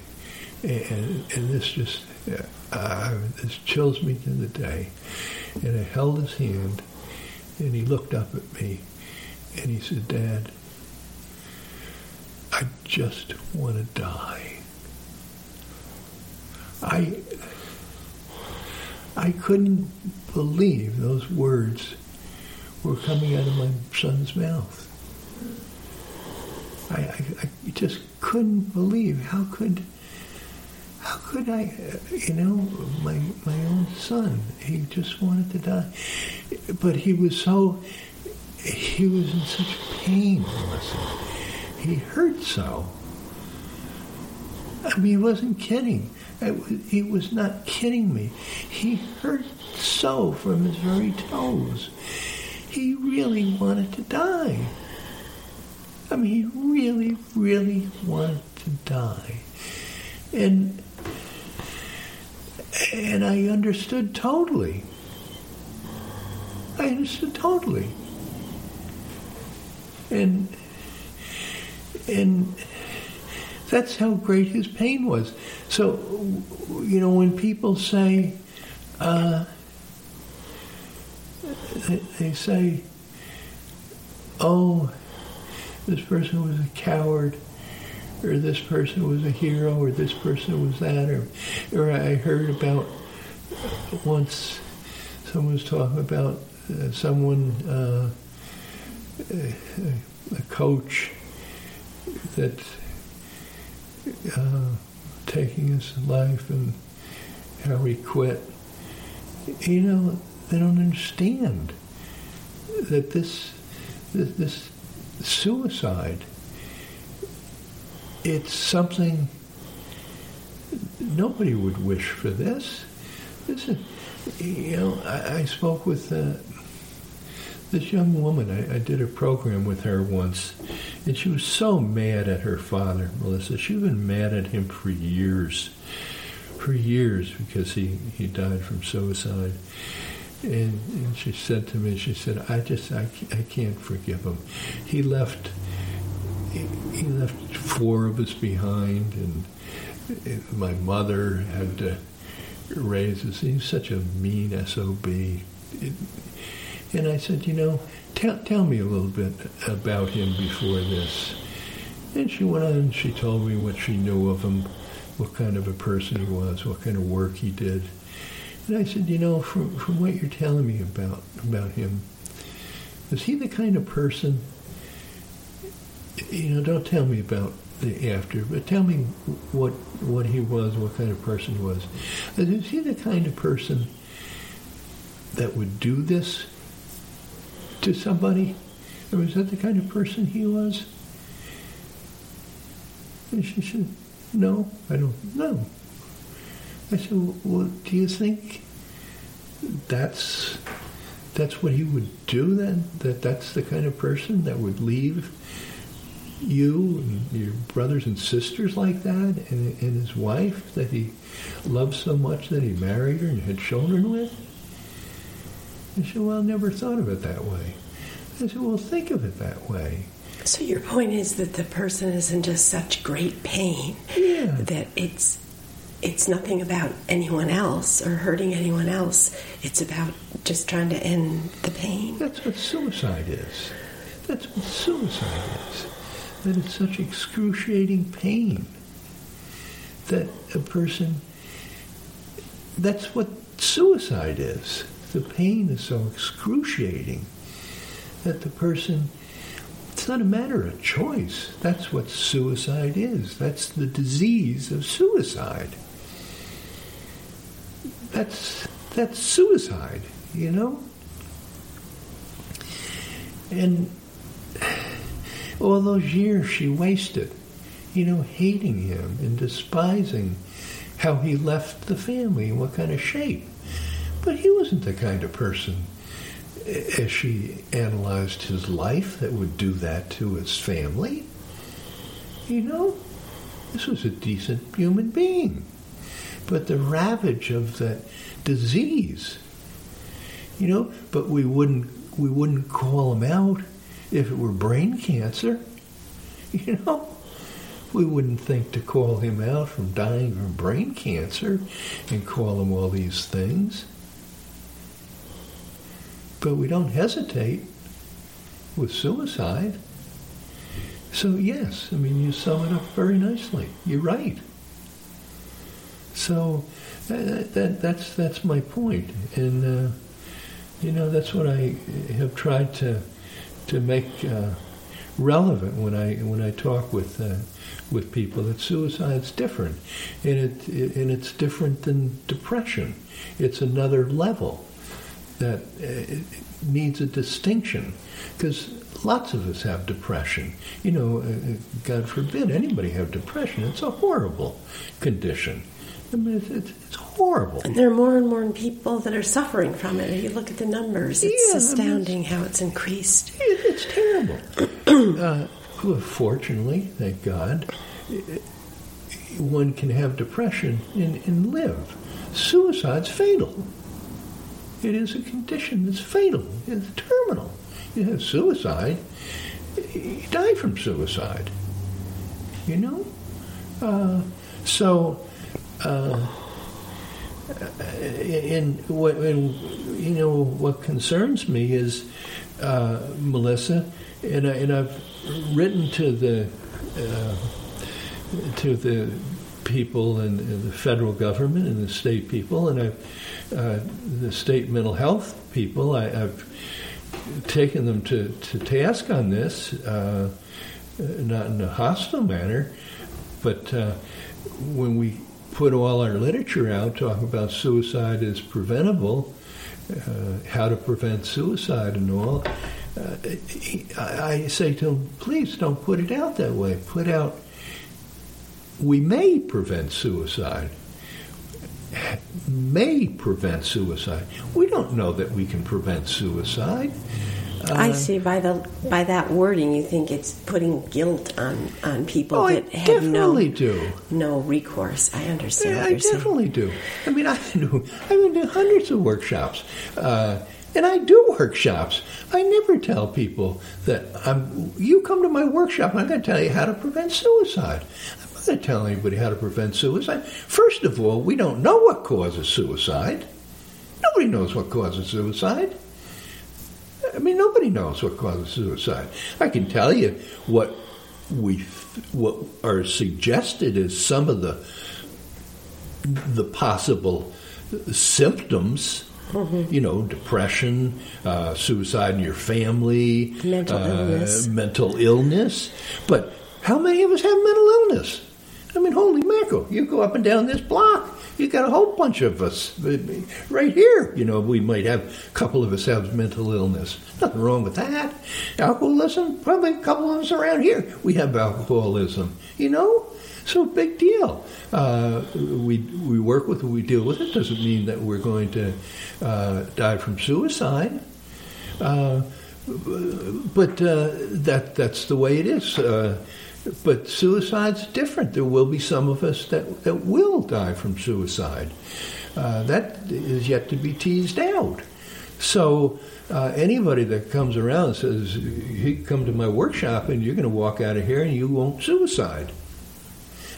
and, 0.62 1.24
and 1.32 1.48
this 1.48 1.70
just 1.72 2.02
uh, 2.72 3.14
this 3.42 3.56
chills 3.64 4.02
me 4.02 4.14
to 4.24 4.30
the 4.30 4.46
day. 4.46 4.88
And 5.62 5.78
I 5.78 5.82
held 5.84 6.20
his 6.20 6.34
hand, 6.36 6.82
and 7.58 7.74
he 7.74 7.82
looked 7.82 8.14
up 8.14 8.34
at 8.34 8.52
me, 8.60 8.80
and 9.56 9.70
he 9.70 9.80
said, 9.80 10.08
"Dad, 10.08 10.50
I 12.52 12.64
just 12.84 13.34
want 13.54 13.76
to 13.76 14.00
die." 14.00 14.58
I 16.82 17.16
I 19.16 19.32
couldn't 19.32 19.90
believe 20.32 20.98
those 20.98 21.30
words 21.30 21.94
were 22.82 22.96
coming 22.96 23.36
out 23.36 23.46
of 23.46 23.56
my 23.56 23.70
son's 23.94 24.34
mouth. 24.36 24.80
I, 26.90 27.00
I, 27.00 27.24
I 27.42 27.70
just 27.70 28.00
couldn't 28.20 28.74
believe 28.74 29.26
how 29.26 29.46
could 29.50 29.82
how 31.04 31.18
could 31.18 31.50
I, 31.50 31.70
you 32.10 32.32
know, 32.32 32.56
my 33.02 33.20
my 33.44 33.64
own 33.66 33.86
son, 33.94 34.40
he 34.58 34.78
just 34.88 35.20
wanted 35.20 35.50
to 35.52 35.58
die, 35.58 35.92
but 36.80 36.96
he 36.96 37.12
was 37.12 37.38
so, 37.38 37.78
he 38.58 39.06
was 39.06 39.32
in 39.34 39.40
such 39.40 39.78
pain, 39.98 40.40
Melissa. 40.40 40.96
He 41.78 41.96
hurt 41.96 42.40
so. 42.40 42.88
I 44.86 44.96
mean, 44.96 45.04
he 45.04 45.16
wasn't 45.18 45.58
kidding. 45.60 46.10
he 46.88 47.02
was 47.02 47.32
not 47.32 47.66
kidding 47.66 48.14
me. 48.14 48.30
He 48.70 48.96
hurt 49.20 49.44
so 49.76 50.32
from 50.32 50.64
his 50.64 50.76
very 50.76 51.12
toes. 51.28 51.90
He 52.70 52.94
really 52.94 53.54
wanted 53.60 53.92
to 53.92 54.02
die. 54.02 54.58
I 56.10 56.16
mean, 56.16 56.32
he 56.32 56.44
really, 56.54 57.16
really 57.36 57.88
wanted 58.06 58.42
to 58.56 58.70
die. 58.84 59.40
And 60.32 60.82
and 62.92 63.24
I 63.24 63.48
understood 63.48 64.14
totally. 64.14 64.82
I 66.78 66.88
understood 66.88 67.34
totally. 67.34 67.88
And 70.10 70.48
and 72.08 72.54
that's 73.70 73.96
how 73.96 74.12
great 74.14 74.48
his 74.48 74.68
pain 74.68 75.06
was. 75.06 75.32
So, 75.68 75.98
you 76.68 77.00
know, 77.00 77.10
when 77.10 77.36
people 77.36 77.76
say, 77.76 78.34
uh, 79.00 79.46
they 82.18 82.32
say, 82.32 82.82
oh, 84.40 84.92
this 85.86 86.00
person 86.00 86.48
was 86.48 86.60
a 86.60 86.68
coward, 86.74 87.36
or 88.24 88.38
this 88.38 88.60
person 88.60 89.08
was 89.08 89.24
a 89.24 89.30
hero, 89.30 89.76
or 89.76 89.90
this 89.90 90.12
person 90.12 90.66
was 90.66 90.78
that, 90.80 91.08
or, 91.08 91.26
or 91.74 91.92
I 91.92 92.14
heard 92.14 92.50
about 92.50 92.86
once 94.04 94.60
someone 95.26 95.54
was 95.54 95.64
talking 95.64 95.98
about 95.98 96.38
uh, 96.70 96.90
someone, 96.90 97.52
uh, 97.68 98.10
a, 99.30 100.42
coach 100.48 101.12
that 102.36 102.58
uh, 104.36 104.68
taking 105.26 105.68
his 105.68 105.96
life 106.06 106.50
and 106.50 106.72
how 107.64 107.76
he 107.78 107.94
quit. 107.94 108.40
You 109.60 109.80
know, 109.80 110.18
they 110.48 110.58
don't 110.58 110.78
understand 110.78 111.72
that 112.88 113.10
this, 113.10 113.52
this, 114.14 114.36
this 114.36 114.70
suicide 115.20 116.24
it's 118.24 118.54
something 118.54 119.28
nobody 120.98 121.54
would 121.54 121.84
wish 121.84 122.08
for 122.10 122.30
this. 122.30 122.84
This 123.46 123.68
is, 123.68 123.78
you 124.40 124.76
know, 124.78 124.98
I, 125.04 125.40
I 125.40 125.44
spoke 125.44 125.84
with 125.84 126.10
uh, 126.10 126.38
this 127.70 127.92
young 127.92 128.22
woman. 128.22 128.50
I, 128.50 128.76
I, 128.76 128.78
did 128.78 129.02
a 129.02 129.06
program 129.06 129.66
with 129.66 129.82
her 129.82 130.02
once, 130.02 130.54
and 131.04 131.16
she 131.16 131.28
was 131.28 131.44
so 131.44 131.78
mad 131.78 132.26
at 132.26 132.40
her 132.40 132.56
father, 132.56 133.10
Melissa. 133.20 133.58
She'd 133.58 133.82
been 133.82 134.06
mad 134.06 134.32
at 134.32 134.48
him 134.48 134.68
for 134.68 134.90
years, 134.90 135.68
for 136.58 136.72
years, 136.72 137.30
because 137.32 137.74
he, 137.74 137.98
he 138.16 138.26
died 138.26 138.62
from 138.62 138.82
suicide. 138.82 139.52
And, 140.42 140.80
and 140.92 141.16
she 141.16 141.32
said 141.32 141.66
to 141.68 141.76
me, 141.76 141.96
she 141.98 142.14
said, 142.14 142.46
I 142.48 142.60
just, 142.60 142.90
I, 142.92 143.06
I 143.32 143.42
can't 143.48 143.78
forgive 143.78 144.24
him. 144.24 144.38
He 144.86 145.02
left 145.02 145.50
he 146.58 147.06
left 147.06 147.56
four 147.56 148.06
of 148.06 148.18
us 148.18 148.32
behind, 148.32 149.14
and 149.14 149.44
my 150.52 150.72
mother 150.72 151.36
had 151.36 151.78
to 151.78 151.96
raise 152.76 153.24
us. 153.24 153.40
He's 153.40 153.64
such 153.64 153.90
a 153.90 153.96
mean 153.96 154.66
SOB. 154.66 155.06
and 156.92 157.08
I 157.08 157.16
said, 157.16 157.46
you 157.46 157.54
know, 157.54 157.80
tell, 158.14 158.38
tell 158.38 158.64
me 158.64 158.78
a 158.78 158.84
little 158.84 159.08
bit 159.08 159.32
about 159.66 160.10
him 160.10 160.36
before 160.36 160.80
this. 160.80 161.34
And 162.14 162.30
she 162.30 162.44
went 162.44 162.64
on 162.64 162.90
she 162.92 163.12
told 163.12 163.46
me 163.46 163.56
what 163.56 163.76
she 163.76 163.96
knew 163.96 164.30
of 164.30 164.42
him, 164.42 164.62
what 165.18 165.34
kind 165.34 165.56
of 165.56 165.66
a 165.66 165.72
person 165.72 166.24
he 166.24 166.32
was, 166.32 166.64
what 166.64 166.82
kind 166.82 166.96
of 166.96 167.10
work 167.10 167.36
he 167.36 167.50
did. 167.50 167.82
And 168.68 168.78
I 168.78 168.84
said, 168.84 169.08
you 169.08 169.18
know, 169.18 169.42
from, 169.42 169.76
from 169.76 170.00
what 170.00 170.14
you're 170.14 170.30
telling 170.30 170.66
me 170.66 170.80
about, 170.80 171.22
about 171.42 171.72
him, 171.72 172.02
is 173.10 173.24
he 173.24 173.34
the 173.34 173.48
kind 173.48 173.76
of 173.76 173.84
person 173.84 174.40
you 176.30 176.50
know, 176.50 176.62
don't 176.62 176.86
tell 176.86 177.06
me 177.06 177.20
about 177.20 177.52
the 177.80 178.12
after, 178.12 178.44
but 178.44 178.66
tell 178.66 178.82
me 178.82 179.04
what 179.52 179.72
what 180.02 180.26
he 180.26 180.40
was, 180.40 180.74
what 180.76 180.96
kind 180.96 181.10
of 181.10 181.20
person 181.22 181.56
he 181.56 181.62
was. 181.62 181.86
Is 182.36 182.66
he 182.66 182.80
the 182.80 182.94
kind 182.94 183.26
of 183.26 183.34
person 183.36 183.88
that 185.34 185.56
would 185.56 185.80
do 185.80 186.02
this 186.02 186.46
to 187.82 187.92
somebody? 187.92 188.54
Was 189.10 189.34
that 189.34 189.50
the 189.50 189.56
kind 189.56 189.78
of 189.78 189.88
person 189.88 190.26
he 190.26 190.46
was? 190.46 190.86
And 193.30 193.44
she 193.44 193.60
said, 193.60 193.88
No, 194.32 194.70
I 194.88 194.96
don't 194.96 195.34
know. 195.34 195.66
I 196.92 196.96
said, 196.96 197.44
Well, 197.44 197.68
do 197.84 197.96
you 197.96 198.08
think 198.08 198.62
that's 199.88 200.58
that's 201.34 201.62
what 201.62 201.72
he 201.72 201.82
would 201.82 202.26
do 202.26 202.54
then? 202.54 202.84
That 203.00 203.22
that's 203.22 203.52
the 203.54 203.62
kind 203.62 203.86
of 203.86 203.98
person 203.98 204.44
that 204.44 204.58
would 204.58 204.80
leave 204.80 205.32
you 206.40 206.98
and 206.98 207.32
your 207.32 207.52
brothers 207.68 208.06
and 208.06 208.18
sisters 208.18 208.76
like 208.76 209.02
that, 209.02 209.34
and, 209.50 209.82
and 209.82 210.00
his 210.00 210.16
wife 210.16 210.74
that 210.74 210.90
he 210.90 211.10
loved 211.66 211.94
so 211.94 212.16
much 212.16 212.48
that 212.48 212.62
he 212.62 212.70
married 212.70 213.20
her 213.20 213.28
and 213.28 213.42
had 213.42 213.58
children 213.58 214.10
with? 214.10 214.32
And 215.96 216.06
she 216.06 216.14
said, 216.14 216.22
Well, 216.22 216.38
I 216.38 216.42
never 216.42 216.70
thought 216.70 216.98
of 216.98 217.08
it 217.08 217.22
that 217.22 217.44
way. 217.44 217.74
I 218.34 218.46
said, 218.48 218.56
Well, 218.56 218.76
think 218.76 219.10
of 219.10 219.24
it 219.24 219.38
that 219.38 219.70
way. 219.70 220.04
So 220.44 220.62
your 220.62 220.80
point 220.80 221.12
is 221.12 221.36
that 221.36 221.54
the 221.54 221.64
person 221.64 222.10
is 222.10 222.30
in 222.30 222.42
just 222.42 222.68
such 222.68 223.02
great 223.02 223.42
pain 223.42 223.96
yeah. 224.16 224.46
that 224.60 224.88
it's 224.94 225.38
it's 226.02 226.28
nothing 226.28 226.60
about 226.60 226.92
anyone 227.08 227.48
else 227.48 228.06
or 228.06 228.16
hurting 228.16 228.52
anyone 228.52 228.90
else. 228.90 229.42
It's 229.62 229.80
about 229.80 230.12
just 230.44 230.68
trying 230.68 230.90
to 230.90 230.96
end 230.96 231.48
the 231.62 231.70
pain. 231.70 232.18
That's 232.18 232.44
what 232.44 232.56
suicide 232.56 233.24
is. 233.26 233.70
That's 234.26 234.46
what 234.48 234.64
suicide 234.66 235.58
is 235.70 235.93
that 236.44 236.56
it's 236.58 236.74
such 236.74 237.00
excruciating 237.00 238.04
pain 238.12 238.66
that 240.08 240.28
a 240.54 240.58
person, 240.58 241.20
that's 242.78 243.14
what 243.14 243.28
suicide 243.58 244.38
is. 244.38 244.84
The 245.12 245.22
pain 245.22 245.70
is 245.70 245.80
so 245.80 246.06
excruciating 246.12 247.24
that 248.24 248.42
the 248.42 248.50
person, 248.50 249.08
it's 249.92 250.06
not 250.06 250.20
a 250.20 250.24
matter 250.24 250.66
of 250.66 250.82
choice. 250.82 251.54
That's 251.60 251.92
what 251.92 252.10
suicide 252.10 252.96
is. 252.96 253.38
That's 253.38 253.68
the 253.68 253.86
disease 253.86 254.70
of 254.70 254.84
suicide. 254.84 255.70
That's, 258.12 258.68
that's 258.90 259.18
suicide, 259.18 260.02
you 260.34 260.50
know? 260.50 260.80
And 263.50 263.90
all 265.60 265.80
those 265.80 266.14
years 266.14 266.48
she 266.48 266.68
wasted. 266.68 267.30
you 267.94 268.04
know, 268.04 268.22
hating 268.22 268.82
him 268.82 269.18
and 269.20 269.38
despising 269.38 270.34
how 270.98 271.14
he 271.16 271.36
left 271.36 271.86
the 271.86 271.96
family 271.96 272.50
and 272.50 272.58
what 272.60 272.74
kind 272.74 272.90
of 272.90 273.00
shape. 273.00 273.44
But 274.22 274.36
he 274.36 274.50
wasn't 274.50 274.84
the 274.84 274.92
kind 274.92 275.22
of 275.22 275.32
person, 275.32 275.84
as 276.66 277.10
she 277.10 277.58
analyzed 277.72 278.42
his 278.42 278.68
life, 278.68 279.20
that 279.20 279.32
would 279.32 279.56
do 279.56 279.72
that 279.74 280.10
to 280.10 280.34
his 280.34 280.58
family. 280.58 281.24
You 282.48 282.62
know, 282.62 282.96
this 283.72 283.86
was 283.86 284.04
a 284.04 284.10
decent 284.10 284.74
human 284.76 285.10
being. 285.10 285.64
But 286.46 286.66
the 286.66 286.76
ravage 286.78 287.50
of 287.50 287.78
that 287.78 287.98
disease, 288.44 289.38
you 290.58 290.68
know, 290.68 290.92
but 291.10 291.28
we 291.28 291.44
wouldn't 291.44 291.90
we 292.18 292.28
wouldn't 292.28 292.68
call 292.68 293.12
him 293.14 293.24
out 293.24 293.60
if 294.14 294.30
it 294.30 294.38
were 294.38 294.52
brain 294.52 294.98
cancer. 294.98 295.60
You 296.52 296.78
know, 296.86 297.08
we 297.92 298.04
wouldn't 298.04 298.38
think 298.38 298.70
to 298.72 298.80
call 298.80 299.16
him 299.16 299.42
out 299.42 299.70
from 299.70 299.90
dying 299.90 300.36
from 300.36 300.52
brain 300.52 300.94
cancer 300.94 301.58
and 302.12 302.24
call 302.24 302.62
him 302.62 302.72
all 302.72 302.90
these 302.90 303.26
things. 303.26 303.86
But 306.38 306.54
we 306.54 306.68
don't 306.68 306.90
hesitate 306.90 307.62
with 308.76 308.92
suicide. 308.92 309.80
So, 311.12 311.30
yes, 311.30 311.88
I 311.92 311.96
mean, 311.96 312.22
you 312.22 312.30
sum 312.30 312.64
it 312.66 312.72
up 312.72 312.82
very 312.94 313.18
nicely. 313.18 313.68
You're 313.84 314.00
right. 314.00 314.38
So, 316.14 316.64
that, 317.08 317.54
that, 317.54 317.82
that's, 317.82 318.14
that's 318.14 318.44
my 318.44 318.60
point. 318.60 319.10
And, 319.34 319.90
uh, 319.90 319.92
you 320.82 320.92
know, 320.92 321.10
that's 321.10 321.32
what 321.34 321.46
I 321.46 321.76
have 322.16 322.34
tried 322.34 322.74
to, 322.74 323.00
to 323.68 323.80
make. 323.80 324.24
Uh, 324.24 324.50
relevant 325.18 325.74
when 325.74 325.94
I 325.94 326.16
when 326.16 326.42
I 326.42 326.50
talk 326.50 326.92
with 326.92 327.20
uh, 327.20 327.36
with 327.90 328.12
people 328.12 328.42
that 328.44 328.60
suicide's 328.60 329.30
different, 329.30 329.76
and 330.22 330.38
it, 330.38 330.68
it, 330.68 330.96
and 330.96 331.10
it's 331.10 331.32
different 331.32 331.82
than 331.82 332.18
depression. 332.26 332.94
It's 333.38 333.60
another 333.60 334.08
level 334.08 334.64
that 335.38 335.62
uh, 335.82 336.14
needs 336.66 337.00
a 337.00 337.06
distinction 337.06 337.94
because 338.36 338.70
lots 339.04 339.34
of 339.34 339.48
us 339.48 339.62
have 339.62 339.86
depression. 339.86 340.54
You 340.82 340.92
know, 340.92 341.18
uh, 341.18 341.22
uh, 341.22 341.56
God 341.84 342.08
forbid 342.08 342.50
anybody 342.50 342.90
have 342.90 343.10
depression. 343.10 343.64
It's 343.64 343.82
a 343.82 343.90
horrible 343.90 344.58
condition. 345.00 345.62
I 346.14 346.16
mean, 346.16 346.36
it's, 346.36 346.70
it's, 346.70 346.94
horrible. 346.94 347.60
And 347.62 347.74
there 347.74 347.88
are 347.88 347.94
more 347.94 348.16
and 348.16 348.28
more 348.28 348.48
people 348.50 349.00
that 349.00 349.14
are 349.14 349.22
suffering 349.22 349.74
from 349.74 350.00
it. 350.00 350.10
If 350.10 350.24
you 350.24 350.30
look 350.30 350.50
at 350.50 350.56
the 350.56 350.66
numbers, 350.66 351.22
it's 351.22 351.50
yeah, 351.50 351.56
astounding 351.58 352.18
I 352.18 352.20
mean, 352.20 352.24
how 352.24 352.44
it's 352.44 352.60
increased. 352.60 353.32
It's 353.38 353.86
terrible. 353.92 354.38
uh, 355.20 355.46
fortunately, 356.00 356.82
thank 356.82 357.22
God, 357.22 357.72
one 359.38 359.72
can 359.74 359.90
have 359.90 360.16
depression 360.16 360.80
and, 360.94 361.16
and 361.26 361.52
live. 361.52 361.96
Suicide's 362.32 363.08
fatal. 363.08 363.64
It 364.82 364.94
is 364.94 365.14
a 365.14 365.22
condition 365.22 365.86
that's 365.86 366.00
fatal. 366.00 366.46
It's 366.66 366.86
terminal. 366.94 367.50
You 367.94 368.04
have 368.04 368.22
suicide, 368.22 368.98
you 369.92 370.22
die 370.30 370.54
from 370.54 370.76
suicide. 370.76 371.50
You 372.66 372.76
know? 372.76 373.06
Uh, 373.80 374.22
so, 374.64 375.26
uh, 375.84 376.26
in 378.00 378.74
what 378.88 379.16
you 379.16 380.10
know 380.10 380.44
what 380.44 380.82
concerns 380.82 381.48
me 381.48 381.72
is 381.72 382.10
uh, 382.62 383.00
Melissa, 383.18 383.90
and 384.22 384.46
I, 384.46 384.52
and 384.54 384.72
I've 384.72 385.56
written 385.56 385.90
to 385.92 386.12
the 386.12 386.48
uh, 386.98 387.36
to 388.56 388.76
the 388.76 389.12
people 389.64 390.20
and, 390.20 390.38
the 390.38 390.72
federal 390.72 391.12
government 391.12 391.66
and 391.66 391.82
the 391.82 391.92
state 391.92 392.28
people 392.28 392.68
and 392.68 392.80
I've 392.80 393.54
uh, 393.56 393.78
the 394.20 394.32
state 394.32 394.68
mental 394.68 394.94
health 394.94 395.38
people. 395.52 395.94
I, 395.94 396.08
have 396.08 396.44
taken 397.46 397.86
them 397.86 398.02
to, 398.02 398.28
to 398.28 398.58
task 398.58 399.10
on 399.10 399.30
this, 399.30 399.72
uh, 399.84 400.30
not 400.98 401.46
in 401.46 401.60
a 401.60 401.68
hostile 401.68 402.22
manner, 402.22 402.72
but 403.42 403.72
uh, 403.72 403.92
when 404.72 404.96
we 404.96 405.18
put 405.54 405.72
all 405.72 406.02
our 406.02 406.14
literature 406.14 406.70
out 406.70 406.96
talking 406.96 407.24
about 407.24 407.50
suicide 407.50 408.22
is 408.22 408.40
preventable, 408.40 409.32
uh, 409.90 410.48
how 410.48 410.68
to 410.68 410.76
prevent 410.76 411.24
suicide 411.24 411.94
and 411.94 412.10
all, 412.10 412.44
uh, 413.00 413.16
I 413.98 414.46
say 414.48 414.74
to 414.74 414.84
them, 414.86 415.08
please 415.20 415.56
don't 415.56 415.80
put 415.82 416.00
it 416.00 416.10
out 416.10 416.36
that 416.36 416.52
way. 416.52 416.80
Put 416.86 417.08
out, 417.08 417.38
we 418.80 419.00
may 419.00 419.38
prevent 419.38 419.92
suicide. 419.92 420.70
May 422.48 423.06
prevent 423.06 423.64
suicide. 423.64 424.26
We 424.54 424.66
don't 424.66 424.94
know 424.94 425.12
that 425.12 425.30
we 425.30 425.46
can 425.46 425.62
prevent 425.62 426.08
suicide. 426.08 426.92
I 427.72 427.90
uh, 427.90 427.94
see 427.94 428.18
by 428.18 428.40
the 428.40 428.68
by 428.88 429.04
that 429.04 429.30
wording, 429.30 429.74
you 429.74 429.82
think 429.82 430.10
it's 430.10 430.32
putting 430.32 430.84
guilt 430.86 431.38
on 431.38 431.70
on 431.82 432.06
people 432.06 432.38
oh, 432.38 432.48
that 432.48 432.64
I 432.74 432.78
have 432.78 433.04
no 433.04 433.36
do. 433.48 433.92
no 434.10 434.40
recourse. 434.40 435.14
I 435.14 435.24
understand. 435.26 435.76
Yeah, 435.76 435.84
I 435.84 435.94
definitely 435.94 436.52
saying. 436.52 436.70
do. 436.70 436.72
I 437.06 437.10
mean, 437.10 437.26
I 437.26 437.38
do. 437.52 437.86
I've 438.02 438.08
been 438.08 438.34
to 438.34 438.46
hundreds 438.46 438.90
of 438.90 439.00
workshops. 439.00 439.64
Uh, 439.96 440.44
and 440.74 440.84
I 440.84 440.98
do 440.98 441.36
workshops. 441.38 442.02
I 442.32 442.42
never 442.42 442.78
tell 442.78 443.06
people 443.06 443.60
that 443.86 444.04
I'm. 444.26 444.72
You 444.76 445.02
come 445.02 445.22
to 445.22 445.28
my 445.28 445.44
workshop, 445.44 445.92
and 445.92 446.00
I'm 446.00 446.08
going 446.08 446.20
to 446.20 446.26
tell 446.26 446.40
you 446.40 446.50
how 446.50 446.66
to 446.66 446.74
prevent 446.74 447.12
suicide. 447.12 447.82
I'm 447.82 448.34
not 448.34 448.46
going 448.46 448.58
to 448.58 448.64
tell 448.64 448.86
anybody 448.86 449.16
how 449.16 449.30
to 449.30 449.36
prevent 449.36 449.76
suicide. 449.76 450.24
First 450.24 450.82
of 450.82 451.00
all, 451.00 451.20
we 451.20 451.36
don't 451.36 451.62
know 451.62 451.78
what 451.78 452.04
causes 452.04 452.48
suicide. 452.48 453.24
Nobody 454.02 454.26
knows 454.26 454.54
what 454.54 454.70
causes 454.70 455.06
suicide. 455.06 455.76
I 457.14 457.18
mean, 457.18 457.38
nobody 457.38 457.70
knows 457.70 458.02
what 458.02 458.16
causes 458.16 458.48
suicide. 458.48 459.08
I 459.40 459.48
can 459.48 459.68
tell 459.68 459.92
you 459.92 460.10
what 460.46 460.74
we 461.30 461.58
what 462.12 462.36
are 462.62 462.84
suggested 462.84 463.76
as 463.76 463.98
some 463.98 464.28
of 464.28 464.40
the 464.42 464.64
the 466.04 466.44
possible 466.44 467.32
symptoms. 467.90 469.04
Mm-hmm. 469.32 469.72
You 469.72 469.80
know, 469.80 470.02
depression, 470.02 471.00
uh, 471.24 471.54
suicide 471.54 472.14
in 472.14 472.20
your 472.20 472.34
family, 472.34 473.34
mental 473.42 473.78
uh, 473.78 473.88
illness. 473.88 474.46
mental 474.46 474.96
illness. 474.96 475.72
But 476.06 476.34
how 476.62 476.78
many 476.78 477.02
of 477.02 477.10
us 477.10 477.22
have 477.22 477.32
mental 477.32 477.68
illness? 477.68 478.20
I 478.76 478.80
mean, 478.80 478.92
holy 478.92 479.22
mackerel! 479.22 479.66
You 479.70 479.86
go 479.86 480.02
up 480.02 480.14
and 480.14 480.22
down 480.22 480.46
this 480.46 480.60
block, 480.60 481.18
you 481.38 481.48
got 481.48 481.66
a 481.66 481.70
whole 481.70 481.96
bunch 481.96 482.20
of 482.22 482.42
us 482.42 482.78
right 483.50 483.72
here. 483.72 484.14
You 484.14 484.24
know, 484.24 484.40
we 484.40 484.60
might 484.60 484.86
have 484.86 485.00
a 485.02 485.30
couple 485.30 485.64
of 485.64 485.72
us 485.72 485.86
have 485.86 486.14
mental 486.14 486.52
illness. 486.52 486.98
Nothing 487.20 487.40
wrong 487.40 487.62
with 487.62 487.74
that. 487.76 488.14
Alcoholism, 488.58 489.38
probably 489.40 489.72
a 489.72 489.78
couple 489.78 490.12
of 490.12 490.20
us 490.20 490.32
around 490.32 490.62
here. 490.62 490.96
We 491.02 491.14
have 491.14 491.36
alcoholism. 491.36 492.36
You 492.56 492.70
know, 492.70 493.06
so 493.44 493.66
big 493.66 493.98
deal. 493.98 494.44
Uh, 494.72 495.22
we 495.34 495.78
we 495.78 496.20
work 496.20 496.48
with 496.48 496.62
it, 496.62 496.66
we 496.66 496.82
deal 496.82 497.04
with 497.04 497.20
it. 497.20 497.34
Doesn't 497.34 497.58
mean 497.58 497.86
that 497.86 498.00
we're 498.00 498.18
going 498.18 498.50
to 498.52 498.72
uh, 499.20 499.64
die 499.76 499.98
from 499.98 500.18
suicide. 500.18 501.00
Uh, 501.80 502.22
but 502.66 503.82
uh, 503.82 504.10
that 504.30 504.74
that's 504.74 505.06
the 505.06 505.16
way 505.16 505.38
it 505.38 505.46
is. 505.46 505.78
But 506.82 507.08
suicide's 507.08 507.86
different. 507.88 508.32
There 508.32 508.44
will 508.44 508.66
be 508.66 508.78
some 508.78 509.08
of 509.08 509.22
us 509.22 509.46
that, 509.48 509.84
that 509.84 510.06
will 510.06 510.40
die 510.40 510.72
from 510.72 510.98
suicide. 510.98 511.70
Uh, 512.36 512.62
that 512.64 512.98
is 513.10 513.48
yet 513.48 513.68
to 513.68 513.76
be 513.76 513.92
teased 513.92 514.38
out. 514.38 514.80
So 515.38 515.98
uh, 516.30 516.52
anybody 516.56 517.04
that 517.04 517.30
comes 517.30 517.56
around 517.56 517.88
and 517.88 517.96
says, 517.96 518.36
"You 518.36 519.04
come 519.04 519.26
to 519.26 519.32
my 519.32 519.48
workshop 519.48 520.08
and 520.08 520.22
you're 520.22 520.34
going 520.34 520.44
to 520.44 520.48
walk 520.48 520.80
out 520.80 520.96
of 520.96 521.06
here 521.06 521.22
and 521.22 521.34
you 521.34 521.48
won't 521.48 521.82
suicide." 521.82 522.50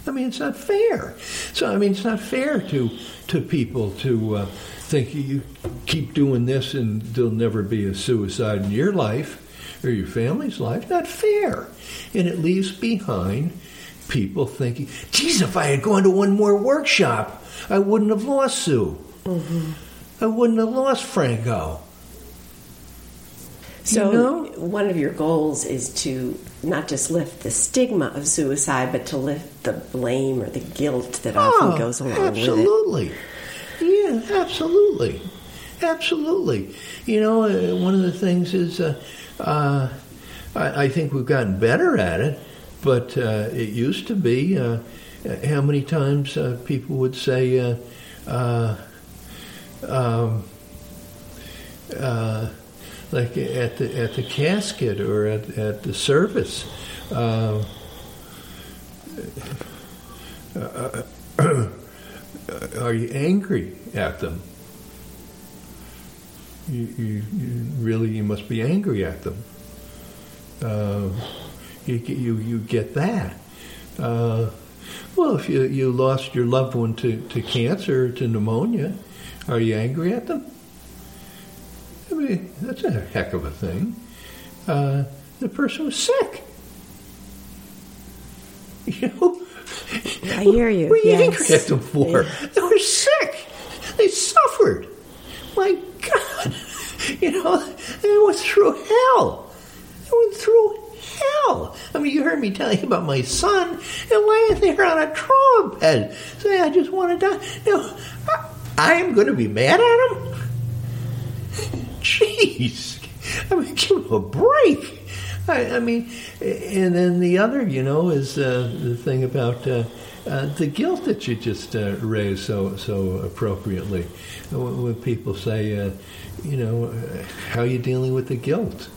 I 0.07 0.11
mean, 0.11 0.29
it's 0.29 0.41
not 0.41 0.57
fair. 0.57 1.15
So 1.53 1.73
I 1.73 1.79
mean, 1.79 1.93
it's 1.93 2.05
not 2.05 2.21
fair 2.21 2.61
to 2.61 2.91
to 3.29 3.41
people 3.41 3.93
to 3.99 4.37
uh, 4.37 4.47
think 4.47 5.15
you 5.15 5.43
keep 5.87 6.13
doing 6.15 6.47
this 6.47 6.75
and 6.75 7.03
there'll 7.03 7.31
never 7.31 7.63
be 7.63 7.87
a 7.87 7.95
suicide 7.95 8.65
in 8.65 8.71
your 8.71 8.93
life 8.93 9.43
or 9.87 9.91
your 9.91 10.07
family's 10.07 10.61
life. 10.61 10.91
Not 10.91 11.07
fair. 11.07 11.69
And 12.15 12.29
it 12.29 12.39
leaves 12.39 12.73
behind 12.73 13.53
people 14.09 14.47
thinking, 14.47 14.89
geez, 15.11 15.43
if 15.43 15.57
I 15.57 15.65
had 15.67 15.83
gone 15.83 16.03
to 16.05 16.11
one 16.11 16.33
more 16.33 16.57
workshop, 16.57 17.43
I 17.69 17.79
wouldn't 17.79 18.11
have 18.11 18.25
lost 18.25 18.59
Sue. 18.61 18.99
Mm-hmm. 19.25 19.73
I 20.21 20.27
wouldn't 20.27 20.59
have 20.59 20.69
lost 20.69 21.05
Franco. 21.05 21.81
So, 23.85 24.11
you 24.11 24.19
know? 24.19 24.45
one 24.57 24.89
of 24.89 24.97
your 24.97 25.13
goals 25.13 25.65
is 25.65 25.95
to 26.03 26.37
not 26.65 26.89
just 26.89 27.11
lift 27.11 27.45
the 27.45 27.53
stigma 27.53 28.07
of 28.07 28.27
suicide, 28.27 28.91
but 28.91 29.07
to 29.07 29.17
lift 29.17 29.63
the 29.63 29.75
blame 29.75 30.43
or 30.43 30.51
the 30.51 30.61
guilt 30.61 31.21
that 31.23 31.37
often 31.37 31.73
oh, 31.73 31.79
goes 31.79 32.01
along 32.01 32.19
absolutely. 32.19 33.11
with 33.11 33.13
it. 33.13 33.19
Absolutely. 33.81 34.33
Yeah, 34.33 34.41
absolutely. 34.41 35.23
Absolutely. 35.83 36.75
You 37.05 37.21
know, 37.21 37.45
uh, 37.45 37.77
one 37.77 37.95
of 37.95 38.01
the 38.01 38.13
things 38.13 38.55
is 38.55 38.81
uh, 38.81 39.01
uh, 39.41 39.89
I, 40.55 40.85
I, 40.85 40.89
think 40.89 41.13
we've 41.13 41.27
gotten 41.27 41.59
better 41.59 41.99
at 41.99 42.21
it, 42.21 42.39
but 42.83 43.17
uh, 43.19 43.49
it 43.53 43.71
used 43.71 44.07
to 44.09 44.17
be. 44.17 44.59
Uh, 44.59 44.79
how 45.45 45.61
many 45.61 45.83
times 45.83 46.37
uh, 46.37 46.59
people 46.65 46.97
would 46.97 47.17
say, 47.17 47.77
uh, 48.27 48.77
um, 49.87 50.45
like 53.13 53.37
at 53.37 53.77
the 53.77 53.99
at 53.99 54.15
the 54.15 54.27
casket 54.29 55.01
or 55.01 55.27
at, 55.27 55.59
at 55.59 55.83
the 55.83 55.95
service. 55.95 56.65
Are 62.79 62.93
you 62.93 63.09
angry 63.13 63.77
at 63.95 64.21
them? 64.21 64.41
You, 66.69 66.85
you, 66.99 67.23
you, 67.33 67.49
really 67.79 68.09
you 68.09 68.25
must 68.25 68.49
be 68.49 68.61
angry 68.63 69.05
at 69.05 69.23
them. 69.23 69.43
Uh, 70.63 71.11
you, 71.87 71.97
you 71.97 72.37
you 72.37 72.59
get 72.59 72.95
that. 72.95 73.37
Uh, 73.99 74.51
well, 75.17 75.37
if 75.37 75.49
you, 75.49 75.63
you 75.63 75.91
lost 75.91 76.35
your 76.35 76.47
loved 76.47 76.75
one 76.75 76.95
to, 76.97 77.21
to 77.29 77.41
cancer, 77.41 78.13
to 78.13 78.29
pneumonia, 78.29 78.95
are 79.49 79.61
you 79.61 79.75
angry 79.75 80.13
at 80.13 80.27
them? 80.27 80.45
I 82.11 82.15
mean, 82.15 82.53
that's 82.61 82.85
a 82.85 82.91
heck 82.91 83.33
of 83.33 83.45
a 83.45 83.51
thing. 83.51 83.97
Uh, 84.69 85.05
the 85.41 85.49
person 85.49 85.87
was 85.87 85.97
sick. 85.97 86.43
You 88.87 89.09
know? 89.09 89.43
I 90.37 90.45
hear 90.45 90.69
you. 90.69 90.89
What 90.89 91.01
are 91.01 91.03
you 91.03 91.11
yes. 91.11 91.21
angry 91.21 91.57
at 91.57 91.67
them 91.67 91.81
for? 91.81 92.23
Yeah. 92.23 92.47
They 92.55 92.63
were 92.63 92.79
sick. 92.79 93.47
They 93.97 94.07
suffered. 94.07 94.87
My 95.57 95.77
God. 96.01 96.55
You 97.21 97.31
know, 97.31 97.65
they 98.03 98.19
went 98.19 98.37
through 98.37 98.73
hell. 98.73 99.49
They 100.05 100.11
went 100.11 100.35
through 100.35 100.87
hell. 101.17 101.77
I 101.95 101.99
mean, 101.99 102.13
you 102.13 102.25
heard 102.25 102.41
me 102.41 102.51
tell 102.51 102.73
you 102.73 102.83
about 102.83 103.05
my 103.05 103.23
son 103.23 103.79
and 104.13 104.27
laying 104.27 104.61
there 104.61 104.85
on 104.85 104.99
a 104.99 105.15
trauma 105.15 105.77
bed 105.77 106.17
saying, 106.39 106.63
I 106.63 106.71
just 106.71 106.91
want 106.91 107.21
to 107.21 107.27
die. 107.29 107.47
No, 107.67 107.97
I, 108.29 108.51
I 108.79 108.93
am 108.95 109.15
going 109.15 109.29
to 109.29 109.35
be 109.35 109.47
mad 109.47 109.79
at 109.79 110.17
him? 110.17 110.35
Jeez. 112.01 112.99
I 113.51 113.55
mean, 113.55 113.75
give 113.75 114.05
him 114.05 114.13
a 114.13 114.21
break. 114.21 115.01
I, 115.49 115.77
I, 115.77 115.79
mean, 115.79 116.11
and 116.41 116.95
then 116.95 117.21
the 117.21 117.39
other, 117.39 117.67
you 117.67 117.83
know, 117.83 118.09
is 118.09 118.37
uh, 118.37 118.73
the 118.83 118.97
thing 118.97 119.23
about 119.23 119.67
uh, 119.67 119.85
uh, 120.27 120.47
the 120.47 120.67
guilt 120.67 121.05
that 121.05 121.29
you 121.29 121.37
just 121.37 121.77
uh, 121.77 121.97
raised 122.01 122.45
so 122.45 122.77
so 122.77 123.19
appropriately. 123.19 124.07
When 124.51 124.95
people 124.97 125.35
say, 125.35 125.77
uh, 125.79 125.91
you 126.45 126.57
know, 126.57 126.85
uh, 126.85 127.23
how 127.51 127.63
are 127.63 127.67
you 127.67 127.79
dealing 127.79 128.15
with 128.15 128.29
the 128.29 128.37
guilt? 128.37 128.89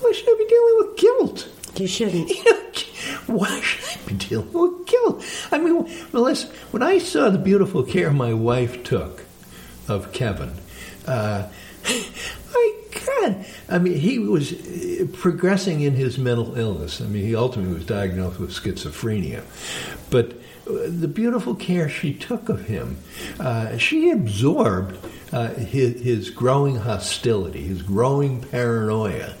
Why 0.00 0.12
should 0.12 0.28
I 0.28 0.36
be 0.38 0.46
dealing 0.46 0.74
with 0.78 0.96
guilt? 0.96 1.48
You 1.80 1.86
shouldn't. 1.86 2.30
Why 3.26 3.60
should 3.60 4.00
I 4.00 4.08
be 4.08 4.14
dealing 4.14 4.52
with 4.52 4.86
guilt? 4.86 5.24
I 5.52 5.58
mean, 5.58 5.88
Melissa, 6.12 6.48
when 6.72 6.82
I 6.82 6.98
saw 6.98 7.30
the 7.30 7.38
beautiful 7.38 7.82
care 7.82 8.10
my 8.10 8.34
wife 8.34 8.82
took 8.82 9.24
of 9.88 10.12
Kevin, 10.12 10.52
uh, 11.06 11.48
my 12.54 12.74
God, 13.06 13.44
I 13.68 13.78
mean, 13.78 13.98
he 13.98 14.18
was 14.18 14.52
progressing 15.12 15.82
in 15.82 15.94
his 15.94 16.18
mental 16.18 16.56
illness. 16.58 17.00
I 17.00 17.04
mean, 17.04 17.24
he 17.24 17.36
ultimately 17.36 17.74
was 17.74 17.86
diagnosed 17.86 18.40
with 18.40 18.50
schizophrenia. 18.50 19.44
But 20.10 20.39
the 20.70 21.08
beautiful 21.08 21.54
care 21.54 21.88
she 21.88 22.14
took 22.14 22.48
of 22.48 22.66
him, 22.66 22.98
uh, 23.38 23.76
she 23.76 24.10
absorbed 24.10 24.98
uh, 25.32 25.48
his, 25.54 26.00
his, 26.00 26.30
growing 26.30 26.76
hostility, 26.76 27.62
his 27.62 27.82
growing 27.82 28.40
paranoia. 28.40 29.34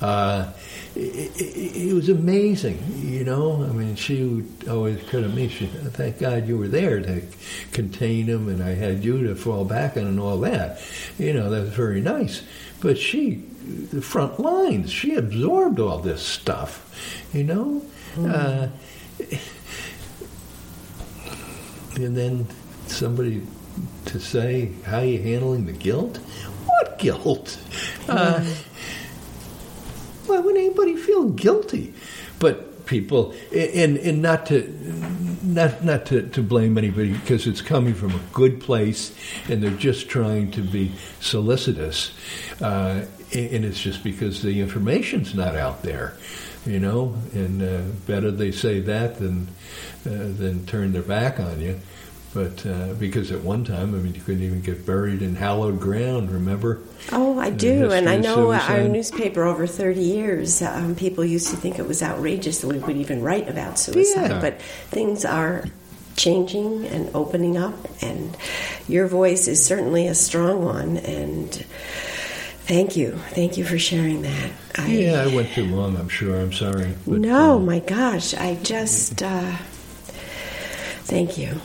Uh, 0.00 0.52
it, 0.94 1.40
it, 1.40 1.88
it, 1.88 1.94
was 1.94 2.08
amazing, 2.08 2.78
you 2.98 3.24
know. 3.24 3.64
I 3.64 3.72
mean, 3.72 3.96
she 3.96 4.44
always 4.68 5.02
cut 5.08 5.24
at 5.24 5.30
me. 5.30 5.48
She, 5.48 5.66
thank 5.66 6.18
God 6.18 6.46
you 6.46 6.58
were 6.58 6.68
there 6.68 7.00
to 7.00 7.22
contain 7.72 8.26
him, 8.26 8.48
and 8.48 8.62
I 8.62 8.74
had 8.74 9.04
you 9.04 9.26
to 9.26 9.34
fall 9.34 9.64
back 9.64 9.96
on, 9.96 10.06
and 10.06 10.20
all 10.20 10.38
that. 10.40 10.80
You 11.18 11.32
know, 11.32 11.50
that 11.50 11.62
was 11.62 11.70
very 11.70 12.00
nice. 12.00 12.42
But 12.80 12.98
she, 12.98 13.42
the 13.90 14.02
front 14.02 14.38
lines, 14.38 14.90
she 14.90 15.14
absorbed 15.14 15.80
all 15.80 15.98
this 15.98 16.22
stuff, 16.22 17.28
you 17.32 17.44
know. 17.44 17.82
Mm. 18.14 18.30
Uh, 18.30 18.68
and 21.96 22.16
then 22.16 22.46
somebody 22.86 23.42
to 24.06 24.20
say, 24.20 24.72
"How 24.84 24.98
are 24.98 25.04
you 25.04 25.20
handling 25.20 25.66
the 25.66 25.72
guilt?" 25.72 26.18
What 26.66 26.98
guilt? 26.98 27.58
Uh, 28.08 28.44
why 30.26 30.38
would 30.38 30.56
anybody 30.56 30.96
feel 30.96 31.28
guilty? 31.30 31.94
But 32.38 32.86
people, 32.86 33.34
and 33.52 33.96
and 33.96 34.22
not 34.22 34.46
to 34.46 34.68
not 35.42 35.84
not 35.84 36.06
to, 36.06 36.28
to 36.28 36.42
blame 36.42 36.78
anybody 36.78 37.12
because 37.12 37.46
it's 37.46 37.62
coming 37.62 37.94
from 37.94 38.12
a 38.12 38.20
good 38.32 38.60
place, 38.60 39.14
and 39.48 39.62
they're 39.62 39.70
just 39.70 40.08
trying 40.08 40.50
to 40.52 40.62
be 40.62 40.92
solicitous, 41.20 42.12
uh, 42.60 43.02
and 43.32 43.64
it's 43.64 43.80
just 43.80 44.04
because 44.04 44.42
the 44.42 44.60
information's 44.60 45.34
not 45.34 45.56
out 45.56 45.82
there, 45.82 46.16
you 46.66 46.80
know. 46.80 47.14
And 47.32 47.62
uh, 47.62 47.82
better 48.06 48.30
they 48.30 48.52
say 48.52 48.80
that 48.80 49.18
than 49.18 49.48
uh, 50.06 50.10
than 50.10 50.66
turn 50.66 50.92
their 50.92 51.02
back 51.02 51.40
on 51.40 51.60
you. 51.60 51.80
But 52.34 52.64
uh, 52.64 52.94
because 52.94 53.30
at 53.30 53.42
one 53.42 53.62
time, 53.62 53.94
I 53.94 53.98
mean, 53.98 54.14
you 54.14 54.20
couldn't 54.22 54.42
even 54.42 54.62
get 54.62 54.86
buried 54.86 55.20
in 55.20 55.36
hallowed 55.36 55.78
ground. 55.78 56.30
Remember? 56.30 56.80
Oh, 57.10 57.38
I 57.38 57.50
do, 57.50 57.92
and 57.92 58.08
I 58.08 58.16
know 58.16 58.52
our 58.52 58.88
newspaper 58.88 59.44
over 59.44 59.66
thirty 59.66 60.02
years. 60.02 60.62
Um, 60.62 60.94
people 60.94 61.26
used 61.26 61.50
to 61.50 61.56
think 61.56 61.78
it 61.78 61.86
was 61.86 62.02
outrageous 62.02 62.62
that 62.62 62.68
we 62.68 62.78
would 62.78 62.96
even 62.96 63.20
write 63.20 63.50
about 63.50 63.78
suicide, 63.78 64.30
yeah. 64.30 64.40
but 64.40 64.62
things 64.62 65.26
are 65.26 65.64
changing 66.16 66.86
and 66.86 67.10
opening 67.14 67.58
up, 67.58 67.74
and 68.02 68.34
your 68.88 69.06
voice 69.06 69.46
is 69.46 69.62
certainly 69.62 70.06
a 70.06 70.14
strong 70.14 70.64
one. 70.64 70.96
And 70.96 71.66
thank 72.66 72.96
you, 72.96 73.12
thank 73.30 73.56
you 73.56 73.64
for 73.64 73.78
sharing 73.78 74.22
that. 74.22 74.52
I, 74.78 74.86
yeah, 74.86 75.22
I 75.22 75.34
went 75.34 75.52
too 75.52 75.66
long. 75.66 75.96
I'm 75.96 76.08
sure. 76.08 76.40
I'm 76.40 76.52
sorry. 76.52 76.94
But, 77.06 77.20
no, 77.20 77.56
uh, 77.56 77.58
my 77.58 77.80
gosh, 77.80 78.34
I 78.34 78.56
just 78.62 79.22
uh, 79.22 79.56
thank 81.04 81.36
you. 81.38 81.60